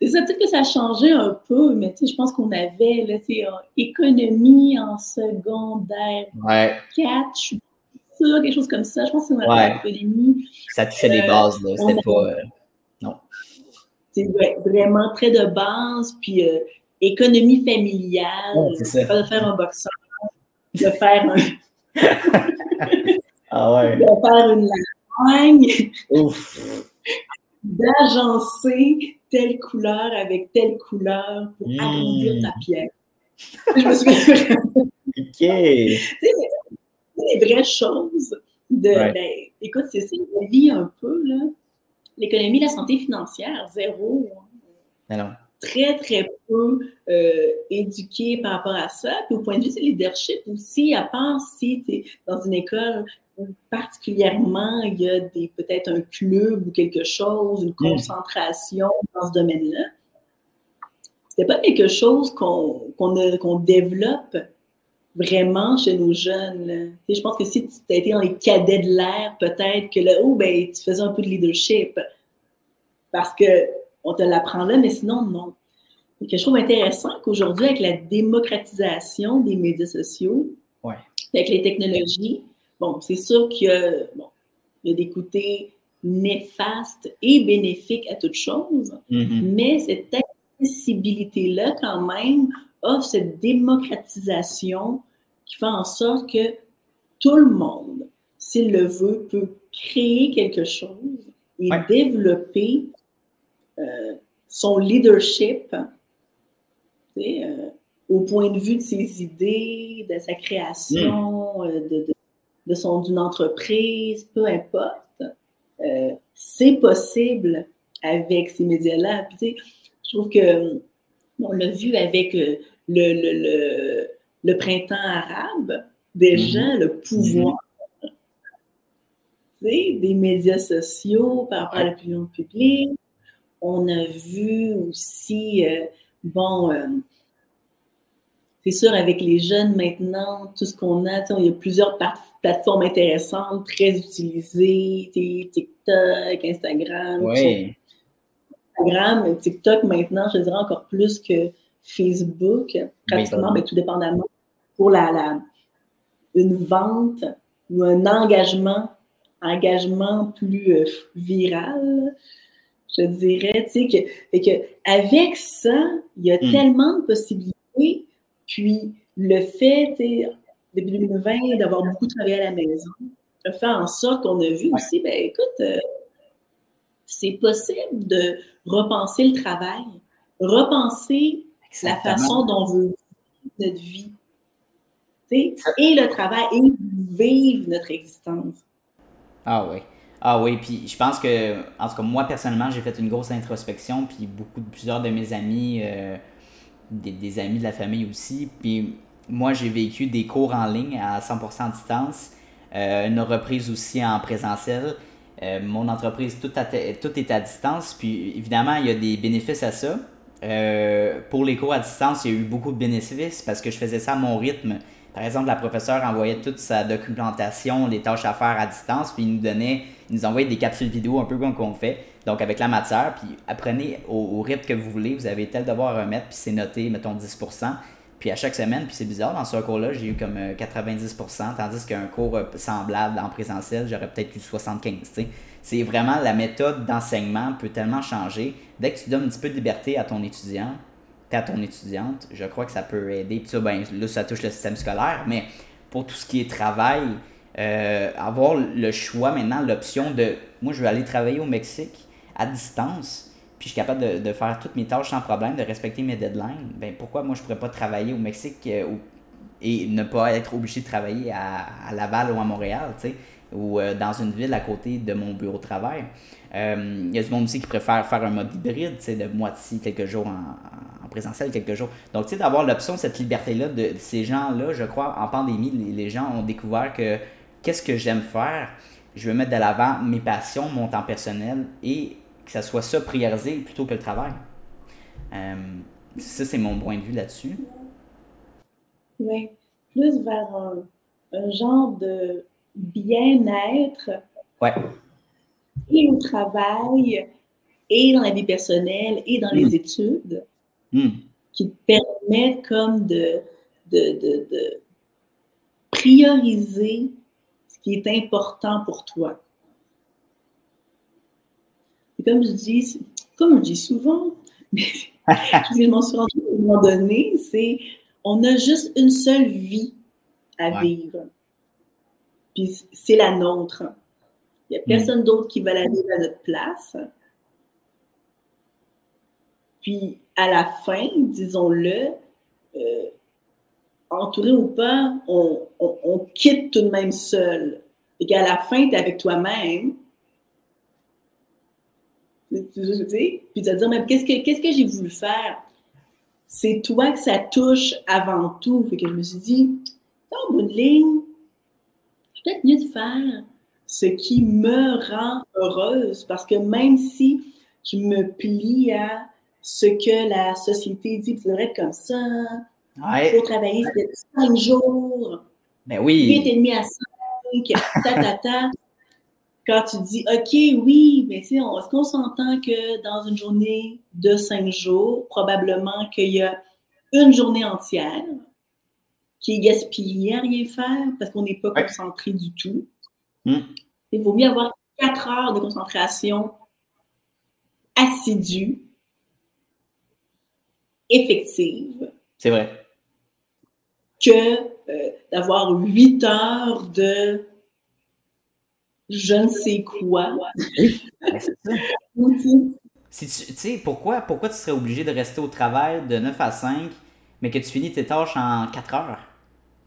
c'est 0.00 0.08
ça, 0.08 0.22
peut-être 0.22 0.38
que 0.40 0.46
ça 0.48 0.60
a 0.60 0.64
changé 0.64 1.10
un 1.12 1.38
peu, 1.48 1.74
mais 1.74 1.92
tu 1.92 2.06
sais, 2.06 2.12
je 2.12 2.16
pense 2.16 2.32
qu'on 2.32 2.50
avait 2.52 3.04
là, 3.08 3.18
tu 3.18 3.34
sais, 3.36 3.46
en 3.48 3.52
économie 3.76 4.78
en 4.78 4.98
secondaire 4.98 6.26
Ouais, 6.44 6.76
4, 6.96 7.28
je 7.34 7.40
suis 7.40 7.60
sûre, 8.16 8.42
quelque 8.42 8.54
chose 8.54 8.68
comme 8.68 8.84
ça. 8.84 9.04
Je 9.04 9.10
pense 9.12 9.28
qu'on 9.28 9.38
avait 9.38 9.48
Ouais. 9.48 9.80
l'économie. 9.92 10.48
ça 10.74 10.86
touchait 10.86 11.08
les 11.08 11.20
Euh, 11.22 11.26
bases, 11.28 11.62
là. 11.62 11.70
C'était 11.76 12.00
pas. 12.04 12.24
euh, 12.26 12.34
C'est 14.18 14.26
ouais, 14.28 14.58
vraiment 14.66 15.12
très 15.14 15.30
de 15.30 15.44
base, 15.46 16.16
puis 16.20 16.48
euh, 16.48 16.58
économie 17.00 17.64
familiale, 17.64 18.56
Ouais, 18.56 19.06
pas 19.06 19.22
de 19.22 19.26
faire 19.28 19.46
un 19.46 19.54
boxeur, 19.56 19.92
de 20.74 20.90
faire, 20.90 21.24
un, 21.30 21.36
Ah 23.50 23.74
ouais. 23.74 23.96
de 24.00 24.04
faire 24.04 24.50
une 24.50 24.68
lasagne, 24.68 25.90
Ouf. 26.10 26.84
d'agencer 27.62 29.18
telle 29.30 29.58
couleur 29.60 30.10
avec 30.16 30.52
telle 30.52 30.76
couleur 30.78 31.50
pour 31.58 31.68
Mm. 31.68 31.78
agrandir 31.80 32.42
ta 32.42 32.54
pièce. 32.60 32.90
je 33.76 33.86
me 33.88 33.94
souviens. 33.94 34.56
OK. 35.18 35.40
les 35.40 35.98
vraies 37.40 37.64
choses. 37.64 38.34
De, 38.70 38.92
ben, 39.12 39.30
écoute, 39.62 39.84
c'est 39.90 40.00
ça, 40.02 40.16
la 40.40 40.46
vie 40.48 40.70
un 40.70 40.90
peu, 41.00 41.22
là. 41.24 41.36
L'économie, 42.18 42.60
la 42.60 42.68
santé 42.68 42.98
financière, 42.98 43.68
zéro. 43.72 44.28
Alors. 45.08 45.30
Très, 45.60 45.96
très 45.96 46.30
peu 46.48 46.78
euh, 47.08 47.46
éduqué 47.68 48.38
par 48.38 48.52
rapport 48.52 48.76
à 48.76 48.88
ça. 48.88 49.12
Puis 49.26 49.36
au 49.36 49.40
point 49.40 49.58
de 49.58 49.64
vue 49.64 49.70
du 49.70 49.80
leadership 49.80 50.40
aussi, 50.46 50.94
à 50.94 51.02
part 51.02 51.40
si 51.40 51.82
tu 51.84 51.94
es 51.94 52.04
dans 52.28 52.40
une 52.42 52.54
école 52.54 53.04
particulièrement, 53.70 54.82
il 54.82 55.00
y 55.00 55.08
a 55.08 55.20
des 55.20 55.52
peut-être 55.56 55.88
un 55.88 56.00
club 56.00 56.66
ou 56.66 56.70
quelque 56.70 57.04
chose, 57.04 57.62
une 57.62 57.70
hmm. 57.70 57.74
concentration 57.74 58.88
dans 59.14 59.28
ce 59.28 59.32
domaine-là. 59.32 59.84
C'était 61.28 61.46
pas 61.46 61.58
quelque 61.60 61.88
chose 61.88 62.34
qu'on 62.34 62.92
qu'on 62.96 63.58
développe 63.60 64.36
vraiment 65.14 65.76
chez 65.76 65.96
nos 65.96 66.12
jeunes. 66.12 66.92
Je 67.08 67.20
pense 67.20 67.36
que 67.36 67.44
si 67.44 67.66
tu 67.66 67.74
étais 67.88 68.12
dans 68.12 68.20
les 68.20 68.34
cadets 68.34 68.80
de 68.80 68.88
l'air, 68.88 69.36
peut-être 69.40 69.92
que 69.92 70.00
là, 70.00 70.12
oh, 70.22 70.34
ben, 70.34 70.70
tu 70.70 70.82
faisais 70.82 71.02
un 71.02 71.12
peu 71.12 71.22
de 71.22 71.28
leadership 71.28 71.98
parce 73.10 73.30
qu'on 73.34 74.14
te 74.14 74.22
l'apprend 74.22 74.64
là, 74.64 74.76
mais 74.76 74.90
sinon, 74.90 75.22
non. 75.22 75.54
Que 76.20 76.36
je 76.36 76.42
trouve 76.42 76.56
intéressant 76.56 77.20
qu'aujourd'hui, 77.22 77.66
avec 77.66 77.80
la 77.80 77.92
démocratisation 77.92 79.40
des 79.40 79.56
médias 79.56 79.86
sociaux, 79.86 80.48
avec 81.34 81.48
les 81.48 81.62
technologies, 81.62 82.42
bon, 82.80 83.00
c'est 83.00 83.16
sûr 83.16 83.48
qu'il 83.48 83.68
y, 83.68 83.70
a, 83.70 83.92
il 84.82 84.90
y 84.90 84.92
a 84.92 84.96
des 84.96 85.10
côtés 85.10 85.72
néfastes 86.02 87.12
et 87.22 87.44
bénéfiques 87.44 88.10
à 88.10 88.14
toute 88.14 88.34
chose, 88.34 88.94
mm-hmm. 89.10 89.42
mais 89.42 89.78
cette 89.80 90.14
accessibilité-là, 90.60 91.76
quand 91.80 92.00
même, 92.00 92.48
offre 92.82 93.04
cette 93.04 93.40
démocratisation 93.40 95.02
qui 95.46 95.56
fait 95.56 95.66
en 95.66 95.84
sorte 95.84 96.30
que 96.30 96.54
tout 97.20 97.36
le 97.36 97.50
monde, 97.50 98.06
s'il 98.38 98.72
le 98.72 98.86
veut, 98.86 99.26
peut 99.30 99.48
créer 99.72 100.30
quelque 100.30 100.64
chose 100.64 101.28
et 101.58 101.70
développer 101.88 102.86
euh, 103.78 104.14
son 104.48 104.78
leadership 104.78 105.74
euh, 107.16 107.68
au 108.08 108.20
point 108.20 108.50
de 108.50 108.58
vue 108.58 108.76
de 108.76 108.80
ses 108.80 109.22
idées, 109.22 110.06
de 110.08 110.18
sa 110.18 110.34
création, 110.34 111.64
mm. 111.64 111.66
euh, 111.66 112.06
de, 112.66 112.74
son 112.74 113.00
d'une 113.00 113.18
entreprise, 113.18 114.28
peu 114.34 114.46
importe. 114.46 115.22
c'est 116.34 116.76
possible 116.76 117.66
avec 118.02 118.50
ces 118.50 118.64
médias-là. 118.64 119.28
je 119.40 119.56
trouve 120.12 120.28
que 120.28 120.80
on 121.40 121.52
l'a 121.52 121.70
vu 121.70 121.94
avec 121.96 122.36
le, 122.88 123.12
le 123.14 124.08
le 124.44 124.56
printemps 124.56 124.94
arabe, 124.94 125.84
déjà 126.14 126.74
mhm. 126.74 126.80
le 126.80 127.00
pouvoir 127.00 127.56
des 129.60 130.14
médias 130.14 130.58
sociaux 130.58 131.46
par 131.50 131.64
rapport 131.64 131.80
à 131.80 131.84
l'opinion 131.84 132.26
publique. 132.26 132.98
On 133.60 133.88
a 133.88 134.04
vu 134.04 134.72
aussi, 134.74 135.66
euh, 135.66 135.84
bon, 136.22 136.70
euh, 136.70 136.86
c'est 138.64 138.70
sûr, 138.70 138.94
avec 138.94 139.20
les 139.20 139.40
jeunes 139.40 139.74
maintenant, 139.74 140.52
tout 140.56 140.64
ce 140.64 140.76
qu'on 140.76 141.06
a, 141.06 141.24
il 141.38 141.44
y 141.44 141.48
a 141.48 141.52
plusieurs 141.52 141.98
plateformes 142.40 142.82
intéressantes, 142.82 143.66
très 143.66 143.98
utilisées, 143.98 145.10
TikTok, 145.12 146.44
Instagram. 146.44 147.26
Instagram, 148.78 149.38
TikTok 149.40 149.82
maintenant, 149.82 150.28
je 150.32 150.38
dirais 150.38 150.56
encore 150.56 150.86
plus 150.86 151.18
que 151.18 151.50
Facebook, 151.88 152.78
pratiquement, 153.06 153.52
mais 153.52 153.62
tout 153.62 153.74
dépendamment, 153.74 154.28
pour 154.76 154.90
la, 154.90 155.10
la, 155.10 155.40
une 156.34 156.54
vente 156.54 157.24
ou 157.70 157.82
un 157.82 158.04
engagement, 158.06 158.90
engagement 159.42 160.32
plus 160.36 160.76
euh, 160.76 160.84
viral, 161.16 162.14
je 162.96 163.04
dirais, 163.04 163.68
tu 163.72 163.88
sais, 163.88 164.08
que, 164.32 164.38
que 164.38 164.64
avec 164.84 165.36
ça, 165.36 165.90
il 166.16 166.26
y 166.26 166.32
a 166.32 166.36
hmm. 166.36 166.50
tellement 166.50 166.98
de 166.98 167.06
possibilités, 167.06 168.06
puis 168.46 168.94
le 169.16 169.40
fait, 169.40 169.96
depuis 170.74 170.98
2020, 170.98 171.56
d'avoir 171.58 171.82
beaucoup 171.84 172.06
travaillé 172.06 172.40
à 172.40 172.44
la 172.44 172.52
maison, 172.52 172.90
a 173.44 173.52
fait 173.52 173.66
en 173.66 173.86
sorte 173.86 174.22
qu'on 174.22 174.40
a 174.40 174.50
vu 174.50 174.70
aussi, 174.72 175.00
ben 175.00 175.12
écoute, 175.12 175.60
euh, 175.60 175.78
c'est 177.06 177.38
possible 177.40 178.06
de 178.06 178.36
repenser 178.66 179.24
le 179.24 179.42
travail, 179.42 179.84
repenser 180.40 181.46
la 181.82 181.96
façon 181.96 182.44
dont 182.44 182.62
on 182.62 182.72
veut 182.72 182.82
vivre 182.82 183.58
notre 183.58 183.82
vie. 183.82 184.12
Et 185.30 185.54
le 185.94 186.08
travail 186.08 186.44
et 186.52 186.72
vivre 186.80 187.68
notre 187.68 187.90
existence. 187.90 188.56
Ah 189.44 189.66
oui. 189.70 189.80
Ah 190.20 190.42
oui, 190.42 190.58
puis 190.60 190.88
je 190.88 190.96
pense 190.96 191.20
que, 191.20 191.60
en 191.78 191.88
tout 191.88 191.94
cas, 191.96 192.02
moi 192.02 192.24
personnellement, 192.24 192.70
j'ai 192.70 192.80
fait 192.80 192.98
une 192.98 193.08
grosse 193.08 193.30
introspection, 193.30 194.06
puis 194.06 194.26
beaucoup, 194.26 194.60
plusieurs 194.60 195.00
de 195.00 195.10
mes 195.10 195.32
amis, 195.32 195.80
euh, 195.82 196.16
des, 196.90 197.38
amis 197.38 197.58
de 197.58 197.62
la 197.62 197.72
famille 197.72 198.08
aussi. 198.10 198.48
Puis 198.60 198.96
moi, 199.28 199.52
j'ai 199.52 199.68
vécu 199.68 200.06
des 200.06 200.26
cours 200.26 200.54
en 200.54 200.66
ligne 200.66 200.98
à 200.98 201.20
100% 201.20 201.66
à 201.66 201.68
distance, 201.68 202.32
euh, 202.74 203.06
une 203.06 203.20
reprise 203.20 203.70
aussi 203.70 204.04
en 204.04 204.18
présentiel. 204.18 204.96
Euh, 205.40 205.60
mon 205.62 205.86
entreprise, 205.88 206.40
tout, 206.40 206.48
tout 206.48 207.18
est 207.18 207.30
à 207.30 207.40
distance, 207.40 207.94
puis 207.94 208.32
évidemment, 208.36 208.74
il 208.74 208.86
y 208.86 208.90
a 208.90 208.94
des 208.94 209.16
bénéfices 209.16 209.62
à 209.62 209.70
ça. 209.70 209.98
Euh, 210.42 211.20
pour 211.30 211.44
les 211.44 211.56
cours 211.56 211.72
à 211.72 211.80
distance, 211.80 212.24
il 212.24 212.32
y 212.32 212.36
a 212.36 212.40
eu 212.40 212.44
beaucoup 212.44 212.72
de 212.72 212.78
bénéfices 212.78 213.42
parce 213.42 213.60
que 213.60 213.70
je 213.70 213.76
faisais 213.76 213.98
ça 213.98 214.12
à 214.12 214.16
mon 214.16 214.38
rythme. 214.38 214.78
Par 215.14 215.24
exemple, 215.24 215.46
la 215.46 215.56
professeure 215.56 216.04
envoyait 216.04 216.36
toute 216.36 216.58
sa 216.58 216.84
documentation, 216.84 217.88
les 217.88 218.00
tâches 218.00 218.24
à 218.24 218.34
faire 218.34 218.56
à 218.58 218.66
distance, 218.66 219.12
puis 219.12 219.24
il 219.24 219.34
nous 219.34 219.40
donnait, 219.40 219.82
il 220.08 220.16
nous 220.16 220.24
envoyait 220.24 220.46
des 220.46 220.58
capsules 220.58 220.88
vidéo 220.88 221.18
un 221.18 221.24
peu 221.24 221.36
comme 221.38 221.54
qu'on 221.54 221.74
fait, 221.74 222.04
donc 222.24 222.40
avec 222.40 222.60
la 222.60 222.68
matière, 222.68 223.14
puis 223.16 223.36
apprenez 223.48 223.98
au, 224.06 224.40
rythme 224.42 224.64
que 224.64 224.74
vous 224.74 224.90
voulez, 224.90 225.14
vous 225.14 225.26
avez 225.26 225.46
tel 225.46 225.64
devoir 225.64 225.96
à 225.96 226.02
remettre, 226.02 226.26
puis 226.26 226.36
c'est 226.36 226.52
noté, 226.52 226.88
mettons 226.88 227.14
10%. 227.14 227.72
Puis 228.20 228.30
à 228.30 228.36
chaque 228.36 228.54
semaine, 228.54 228.84
puis 228.86 228.94
c'est 228.94 229.06
bizarre, 229.06 229.34
dans 229.34 229.44
ce 229.44 229.56
cours-là, 229.56 229.92
j'ai 229.92 230.08
eu 230.08 230.14
comme 230.14 230.36
90%, 230.36 230.36
euh, 230.38 231.44
tandis 231.56 231.86
qu'un 231.86 232.06
cours 232.06 232.36
euh, 232.36 232.44
semblable 232.56 233.18
en 233.18 233.28
présentiel, 233.28 233.88
j'aurais 233.88 234.08
peut-être 234.08 234.36
eu 234.36 234.40
75%. 234.40 235.26
C'est 235.62 235.82
vraiment 235.82 236.20
la 236.22 236.32
méthode 236.32 236.86
d'enseignement 236.86 237.52
peut 237.58 237.68
tellement 237.68 238.02
changer. 238.02 238.54
Dès 238.80 238.92
que 238.92 238.98
tu 238.98 239.10
donnes 239.10 239.24
un 239.24 239.28
petit 239.28 239.40
peu 239.40 239.50
de 239.50 239.54
liberté 239.54 239.98
à 239.98 240.04
ton 240.04 240.22
étudiant, 240.22 240.72
à 241.36 241.42
ton 241.42 241.60
étudiante, 241.60 242.26
je 242.32 242.44
crois 242.46 242.64
que 242.64 242.72
ça 242.72 242.82
peut 242.82 243.10
aider. 243.10 243.40
Puis 243.40 243.48
ça, 243.48 243.60
ben, 243.60 243.84
là, 243.92 244.08
ça 244.08 244.24
touche 244.24 244.42
le 244.42 244.50
système 244.50 244.76
scolaire, 244.76 245.24
mais 245.26 245.44
pour 245.90 246.06
tout 246.06 246.14
ce 246.14 246.26
qui 246.26 246.40
est 246.40 246.50
travail, 246.50 247.02
euh, 247.58 248.10
avoir 248.16 248.54
le 248.54 248.90
choix 248.92 249.32
maintenant, 249.32 249.60
l'option 249.60 250.10
de 250.10 250.36
moi, 250.62 250.72
je 250.72 250.82
vais 250.82 250.88
aller 250.88 251.04
travailler 251.04 251.40
au 251.40 251.44
Mexique 251.44 252.06
à 252.36 252.46
distance, 252.46 253.32
puis 253.58 253.68
je 253.68 253.72
suis 253.74 253.80
capable 253.80 254.22
de, 254.22 254.32
faire 254.32 254.58
toutes 254.60 254.76
mes 254.76 254.84
tâches 254.84 255.10
sans 255.10 255.20
problème, 255.20 255.56
de 255.56 255.62
respecter 255.62 256.02
mes 256.02 256.16
deadlines. 256.16 256.72
Ben, 256.76 256.94
pourquoi 256.96 257.22
moi, 257.22 257.34
je 257.34 257.42
pourrais 257.42 257.58
pas 257.58 257.68
travailler 257.68 258.12
au 258.12 258.18
Mexique 258.18 258.66
euh, 258.66 258.94
et 259.60 259.86
ne 259.88 260.04
pas 260.04 260.32
être 260.32 260.54
obligé 260.54 260.80
de 260.80 260.86
travailler 260.86 261.32
à, 261.32 261.66
à 261.88 261.92
Laval 261.92 262.30
ou 262.32 262.40
à 262.40 262.44
Montréal, 262.44 262.94
tu 263.00 263.08
sais? 263.08 263.14
Ou 263.52 263.80
euh, 263.80 263.94
dans 263.94 264.12
une 264.12 264.32
ville 264.32 264.52
à 264.52 264.60
côté 264.60 264.98
de 264.98 265.12
mon 265.14 265.32
bureau 265.32 265.58
de 265.58 265.62
travail. 265.62 266.04
Euh, 266.54 267.04
il 267.08 267.14
y 267.14 267.18
a 267.18 267.22
du 267.22 267.30
monde 267.30 267.44
aussi 267.44 267.60
qui 267.60 267.66
préfère 267.66 268.06
faire 268.06 268.24
un 268.24 268.30
mode 268.30 268.54
hybride, 268.54 268.96
de 268.96 269.26
moitié 269.26 269.78
quelques 269.78 270.06
jours 270.06 270.26
en, 270.26 271.08
présentiel, 271.08 271.50
quelques 271.50 271.74
jours. 271.74 271.88
Donc, 272.12 272.24
tu 272.26 272.30
sais, 272.30 272.36
d'avoir 272.36 272.64
l'option, 272.64 272.98
cette 272.98 273.18
liberté-là, 273.18 273.68
de, 273.68 273.92
ces 273.96 274.24
gens-là, 274.24 274.74
je 274.74 274.84
crois, 274.84 275.18
en 275.18 275.28
pandémie, 275.28 275.70
les, 275.70 276.10
gens 276.10 276.30
ont 276.34 276.42
découvert 276.42 276.92
que 276.92 277.16
qu'est-ce 277.62 277.82
que 277.82 277.96
j'aime 277.96 278.20
faire, 278.20 278.68
je 279.16 279.30
veux 279.30 279.34
mettre 279.34 279.50
de 279.50 279.56
l'avant 279.56 280.02
mes 280.02 280.20
passions, 280.20 280.68
mon 280.68 280.86
temps 280.86 281.02
personnel 281.02 281.64
et 281.82 282.18
que 282.44 282.50
ça 282.50 282.60
soit 282.60 282.82
ça 282.82 283.00
priorisé 283.00 283.56
plutôt 283.56 283.86
que 283.86 283.94
le 283.94 284.00
travail. 284.00 284.32
Euh, 285.32 285.54
ça, 286.18 286.44
c'est 286.44 286.58
mon 286.58 286.78
point 286.78 286.98
de 286.98 287.02
vue 287.02 287.12
là-dessus. 287.12 287.56
Oui, 289.18 289.48
plus 289.92 290.22
vers 290.22 290.48
un 291.32 291.50
genre 291.50 291.92
de 291.98 292.44
bien-être 292.78 294.10
et 295.90 296.08
au 296.08 296.16
travail, 296.16 297.28
et 297.90 298.12
dans 298.12 298.22
la 298.22 298.30
vie 298.30 298.44
personnelle, 298.44 299.22
et 299.26 299.38
dans 299.38 299.50
les 299.52 299.66
hmm. 299.66 299.74
études, 299.74 300.44
hmm. 300.92 301.08
qui 301.52 301.70
te 301.70 301.76
permettent 301.86 302.66
comme 302.66 303.06
de, 303.06 303.40
de, 303.90 304.80
prioriser 305.90 307.10
ce 307.66 307.78
qui 307.80 307.94
est 307.94 308.06
important 308.06 308.84
pour 308.84 309.04
toi. 309.04 309.42
Et 312.18 312.22
comme 312.22 312.44
je 312.44 312.52
dis, 312.52 313.00
comme 313.36 313.56
je 313.58 313.62
dis 313.62 313.76
souvent, 313.76 314.34
mais 314.72 314.82
je 315.26 315.88
m'en 315.88 316.02
suis 316.02 316.16
rendu 316.16 316.38
à 316.38 316.54
un 316.54 316.58
moment 316.58 316.82
donné, 316.82 317.36
c'est 317.36 317.78
on 318.24 318.42
a 318.44 318.56
juste 318.56 318.92
une 318.96 319.10
seule 319.10 319.48
vie 319.48 319.94
à 320.58 320.82
vivre 320.82 321.26
c'est 322.66 323.16
la 323.16 323.36
nôtre. 323.36 323.84
Il 324.68 324.74
n'y 324.74 324.78
a 324.78 324.82
personne 324.86 325.24
d'autre 325.24 325.48
qui 325.48 325.60
va 325.60 325.74
la 325.74 325.84
vivre 325.84 326.08
à 326.16 326.20
notre 326.20 326.40
place. 326.40 326.96
Puis 329.80 330.18
à 330.36 330.50
la 330.50 330.66
fin, 330.84 331.08
disons-le, 331.16 332.08
euh, 332.76 333.10
entouré 334.10 334.52
ou 334.52 334.68
pas, 334.68 335.14
on, 335.26 335.60
on, 335.78 336.18
quitte 336.34 336.72
tout 336.72 336.82
de 336.82 336.90
même 336.90 337.12
seul. 337.12 337.82
Et 338.20 338.26
qu'à 338.26 338.42
la 338.42 338.58
fin, 338.58 338.88
tu 338.88 338.94
es 338.94 338.98
avec 338.98 339.18
toi-même. 339.18 339.94
Puis 342.50 342.66
tu 342.72 342.80
vas 342.80 343.04
te 343.04 343.78
dire, 343.78 343.88
mais 343.88 344.06
qu'est-ce 344.06 344.24
que, 344.24 344.42
qu'est-ce 344.42 344.60
que 344.60 344.72
j'ai 344.72 344.84
voulu 344.84 345.10
faire? 345.10 345.62
C'est 346.46 346.80
toi 346.82 347.12
que 347.12 347.18
ça 347.18 347.38
touche 347.38 347.94
avant 348.06 348.50
tout. 348.60 348.86
Fait 348.88 348.96
que 348.96 349.08
je 349.08 349.12
me 349.12 349.22
suis 349.22 349.38
dit, 349.38 349.70
bout 350.50 350.62
de 350.62 350.72
ligne, 350.72 351.20
peut-être 352.44 352.64
mieux 352.64 352.76
de 352.76 352.90
faire 352.92 353.44
ce 353.86 354.06
qui 354.06 354.42
me 354.42 354.96
rend 355.10 355.42
heureuse. 355.56 356.24
Parce 356.24 356.46
que 356.46 356.54
même 356.54 356.98
si 356.98 357.54
je 357.84 357.96
me 357.96 358.30
plie 358.32 358.92
à 358.92 359.26
ce 359.62 359.86
que 359.86 360.28
la 360.28 360.54
société 360.54 361.18
dit, 361.18 361.36
tu 361.36 361.48
devrais 361.48 361.64
être 361.64 361.76
comme 361.76 361.92
ça, 361.92 362.16
il 362.96 363.30
faut 363.34 363.46
travailler 363.46 363.84
cinq 364.34 364.56
jours, 364.56 365.40
ben 365.86 366.00
oui. 366.00 366.26
8 366.26 366.46
et 366.46 366.56
demi 366.56 366.72
à 366.72 366.82
5, 366.82 366.92
ta, 368.04 368.22
ta, 368.22 368.32
ta. 368.34 368.70
Quand 369.66 369.84
tu 369.90 370.02
dis, 370.02 370.24
OK, 370.32 370.82
oui, 370.84 371.26
mais 371.28 371.38
est-ce 371.38 371.88
qu'on 371.88 372.04
s'entend 372.04 372.60
que 372.60 373.02
dans 373.02 373.26
une 373.28 373.36
journée 373.36 374.00
de 374.14 374.36
cinq 374.36 374.70
jours, 374.70 375.26
probablement 375.28 376.08
qu'il 376.12 376.30
y 376.30 376.42
a 376.42 376.62
une 377.12 377.32
journée 377.32 377.64
entière 377.64 378.24
qui 379.40 379.56
est 379.56 379.60
gaspillée 379.60 380.34
à 380.34 380.40
rien 380.40 380.64
faire 380.64 381.06
parce 381.18 381.30
qu'on 381.30 381.42
n'est 381.42 381.60
pas 381.60 381.70
concentré 381.70 382.32
du 382.32 382.52
tout. 382.52 382.86
Hmm. 383.44 383.60
Il 384.12 384.22
vaut 384.22 384.34
mieux 384.34 384.48
avoir 384.48 384.72
quatre 384.96 385.28
heures 385.28 385.54
de 385.54 385.60
concentration 385.60 386.52
assidue, 387.94 388.82
effective. 391.08 392.10
C'est 392.38 392.50
vrai 392.50 392.84
que 394.20 394.30
euh, 394.30 395.10
d'avoir 395.30 395.70
huit 395.70 396.24
heures 396.24 396.88
de 396.88 397.46
je 399.08 399.34
ne 399.34 399.48
sais 399.48 399.84
quoi. 399.84 400.36
si 403.10 403.26
tu 403.26 403.54
sais, 403.54 403.80
pourquoi, 403.82 404.20
pourquoi 404.20 404.50
tu 404.50 404.56
serais 404.56 404.72
obligé 404.72 405.04
de 405.04 405.10
rester 405.10 405.40
au 405.40 405.48
travail 405.48 406.06
de 406.06 406.18
9 406.18 406.38
à 406.40 406.50
5, 406.50 406.90
mais 407.40 407.50
que 407.50 407.58
tu 407.58 407.70
finis 407.70 407.92
tes 407.92 408.04
tâches 408.04 408.36
en 408.36 408.66
4 408.70 408.94
heures? 408.94 409.27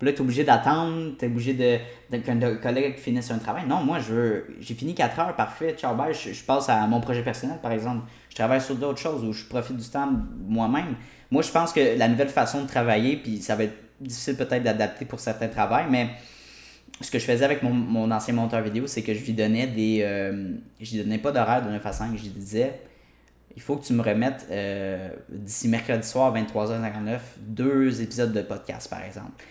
Puis 0.01 0.07
là, 0.07 0.13
tu 0.13 0.17
es 0.17 0.21
obligé 0.21 0.43
d'attendre, 0.43 1.11
tu 1.19 1.25
es 1.25 1.27
obligé 1.27 1.53
de, 1.53 2.17
qu'un 2.17 2.55
collègue 2.55 2.97
finisse 2.97 3.29
un 3.29 3.37
travail. 3.37 3.67
Non, 3.67 3.83
moi, 3.83 3.99
je 3.99 4.41
j'ai 4.59 4.73
fini 4.73 4.95
4 4.95 5.19
heures, 5.19 5.35
parfait, 5.35 5.75
ciao, 5.77 5.93
bye, 5.93 6.11
je, 6.11 6.43
passe 6.43 6.69
à 6.69 6.87
mon 6.87 6.99
projet 6.99 7.21
personnel, 7.21 7.59
par 7.61 7.71
exemple. 7.71 8.07
Je 8.31 8.33
travaille 8.33 8.61
sur 8.61 8.73
d'autres 8.73 8.97
choses 8.97 9.23
où 9.23 9.31
je 9.31 9.45
profite 9.45 9.77
du 9.77 9.87
temps 9.87 10.11
moi-même. 10.47 10.95
Moi, 11.29 11.43
je 11.43 11.51
pense 11.51 11.71
que 11.71 11.99
la 11.99 12.07
nouvelle 12.07 12.29
façon 12.29 12.63
de 12.63 12.67
travailler, 12.67 13.15
puis 13.15 13.43
ça 13.43 13.55
va 13.55 13.65
être 13.65 13.77
difficile 13.99 14.37
peut-être 14.37 14.63
d'adapter 14.63 15.05
pour 15.05 15.19
certains 15.19 15.49
travails, 15.49 15.85
mais 15.87 16.09
ce 16.99 17.11
que 17.11 17.19
je 17.19 17.25
faisais 17.25 17.45
avec 17.45 17.61
mon, 17.61 18.09
ancien 18.09 18.33
monteur 18.33 18.63
vidéo, 18.63 18.87
c'est 18.87 19.03
que 19.03 19.13
je 19.13 19.23
lui 19.23 19.33
donnais 19.33 19.67
des. 19.67 19.99
Euh, 20.01 20.55
je 20.79 20.95
lui 20.95 21.03
donnais 21.03 21.19
pas 21.19 21.31
d'horaire 21.31 21.63
de 21.63 21.69
9 21.69 21.85
à 21.85 21.93
5. 21.93 22.17
Je 22.17 22.23
lui 22.23 22.29
disais 22.29 22.73
il 23.55 23.61
faut 23.61 23.75
que 23.75 23.85
tu 23.85 23.93
me 23.93 24.01
remettes 24.01 24.47
euh, 24.49 25.09
d'ici 25.29 25.67
mercredi 25.67 26.07
soir, 26.07 26.35
23h59, 26.35 27.19
deux 27.39 28.01
épisodes 28.01 28.33
de 28.33 28.41
podcast, 28.41 28.89
par 28.89 29.03
exemple. 29.03 29.43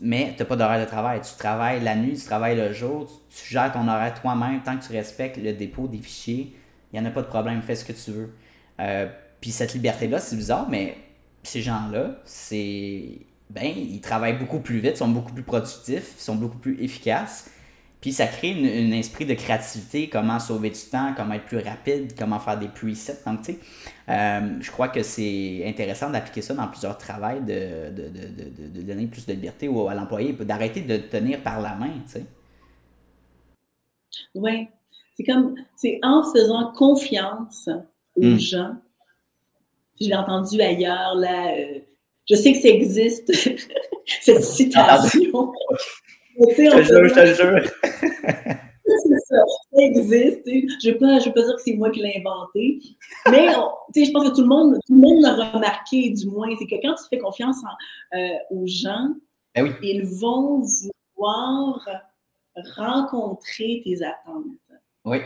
Mais 0.00 0.32
tu 0.36 0.42
n'as 0.42 0.46
pas 0.46 0.56
d'horaire 0.56 0.80
de 0.80 0.90
travail. 0.90 1.20
Tu 1.20 1.36
travailles 1.36 1.82
la 1.82 1.94
nuit, 1.94 2.16
tu 2.16 2.24
travailles 2.24 2.56
le 2.56 2.72
jour, 2.72 3.10
tu, 3.28 3.52
gères 3.52 3.72
ton 3.72 3.86
horaire 3.86 4.14
toi-même 4.20 4.62
tant 4.62 4.76
que 4.78 4.84
tu 4.84 4.92
respectes 4.92 5.36
le 5.36 5.52
dépôt 5.52 5.88
des 5.88 5.98
fichiers. 5.98 6.56
Il 6.92 7.00
n'y 7.00 7.06
en 7.06 7.08
a 7.08 7.12
pas 7.12 7.22
de 7.22 7.26
problème, 7.26 7.60
fais 7.62 7.74
ce 7.74 7.84
que 7.84 7.92
tu 7.92 8.10
veux. 8.12 8.34
Euh, 8.80 9.06
puis 9.40 9.50
cette 9.50 9.74
liberté-là, 9.74 10.18
c'est 10.20 10.36
bizarre, 10.36 10.68
mais 10.70 10.96
ces 11.42 11.60
gens-là, 11.60 12.16
c'est 12.24 13.18
ben, 13.50 13.66
ils 13.66 14.00
travaillent 14.00 14.38
beaucoup 14.38 14.60
plus 14.60 14.80
vite, 14.80 14.96
sont 14.96 15.08
beaucoup 15.08 15.32
plus 15.32 15.42
productifs, 15.42 16.18
sont 16.18 16.34
beaucoup 16.34 16.58
plus 16.58 16.82
efficaces. 16.82 17.50
Puis 18.04 18.12
ça 18.12 18.26
crée 18.26 18.50
un 18.52 18.92
esprit 18.92 19.24
de 19.24 19.32
créativité, 19.32 20.10
comment 20.10 20.38
sauver 20.38 20.68
du 20.68 20.78
temps, 20.92 21.14
comment 21.16 21.32
être 21.32 21.46
plus 21.46 21.60
rapide, 21.60 22.12
comment 22.18 22.38
faire 22.38 22.58
des 22.58 22.68
presets. 22.68 23.16
Donc, 23.24 23.40
tu 23.40 23.54
sais, 23.54 23.58
euh, 24.10 24.58
je 24.60 24.70
crois 24.70 24.88
que 24.88 25.02
c'est 25.02 25.62
intéressant 25.66 26.10
d'appliquer 26.10 26.42
ça 26.42 26.52
dans 26.52 26.68
plusieurs 26.68 26.98
travails, 26.98 27.40
de, 27.40 27.88
de, 27.96 28.08
de, 28.10 28.78
de 28.78 28.82
donner 28.82 29.06
plus 29.06 29.24
de 29.24 29.32
liberté 29.32 29.68
à 29.68 29.94
l'employé, 29.94 30.34
d'arrêter 30.34 30.82
de 30.82 30.98
tenir 30.98 31.42
par 31.42 31.62
la 31.62 31.76
main, 31.76 31.92
tu 32.04 32.12
sais. 32.12 32.26
Oui, 34.34 34.68
c'est 35.16 35.24
comme, 35.24 35.54
c'est 35.74 35.98
en 36.02 36.30
faisant 36.30 36.72
confiance 36.72 37.70
aux 38.16 38.22
hmm. 38.22 38.38
gens. 38.38 38.76
Je 39.98 40.08
l'ai 40.08 40.14
entendu 40.14 40.60
ailleurs, 40.60 41.14
là. 41.14 41.54
Euh, 41.56 41.78
je 42.28 42.34
sais 42.34 42.52
que 42.52 42.60
ça 42.60 42.68
existe, 42.68 43.32
cette 44.20 44.44
citation. 44.44 45.54
Je 46.38 46.54
te 46.54 46.62
jure, 46.62 47.08
je 47.08 47.14
te 47.14 47.34
jure. 47.34 47.72
c'est 48.84 49.18
ça, 49.26 49.36
ça 49.72 49.82
existe. 49.82 50.42
Je 50.46 50.88
ne 50.88 50.92
vais, 50.92 50.98
pas 50.98 51.18
dire 51.20 51.32
que 51.32 51.62
c'est 51.62 51.74
moi 51.74 51.90
qui 51.90 52.00
l'ai 52.00 52.16
inventé, 52.18 52.80
mais 53.30 53.48
je 53.94 54.10
pense 54.12 54.28
que 54.28 54.34
tout 54.34 54.42
le 54.42 54.48
monde, 54.48 54.78
tout 54.86 54.94
le 54.94 55.00
monde 55.00 55.22
l'a 55.22 55.50
remarqué, 55.50 56.10
du 56.10 56.26
moins. 56.26 56.48
C'est 56.58 56.66
que 56.66 56.80
quand 56.82 56.94
tu 56.94 57.04
fais 57.08 57.18
confiance 57.18 57.58
euh, 58.14 58.18
aux 58.50 58.66
gens, 58.66 59.14
ben 59.54 59.74
ils 59.82 60.04
vont 60.04 60.62
vouloir 61.16 61.88
rencontrer 62.76 63.82
tes 63.84 64.02
attentes. 64.02 64.44
Oui. 65.04 65.18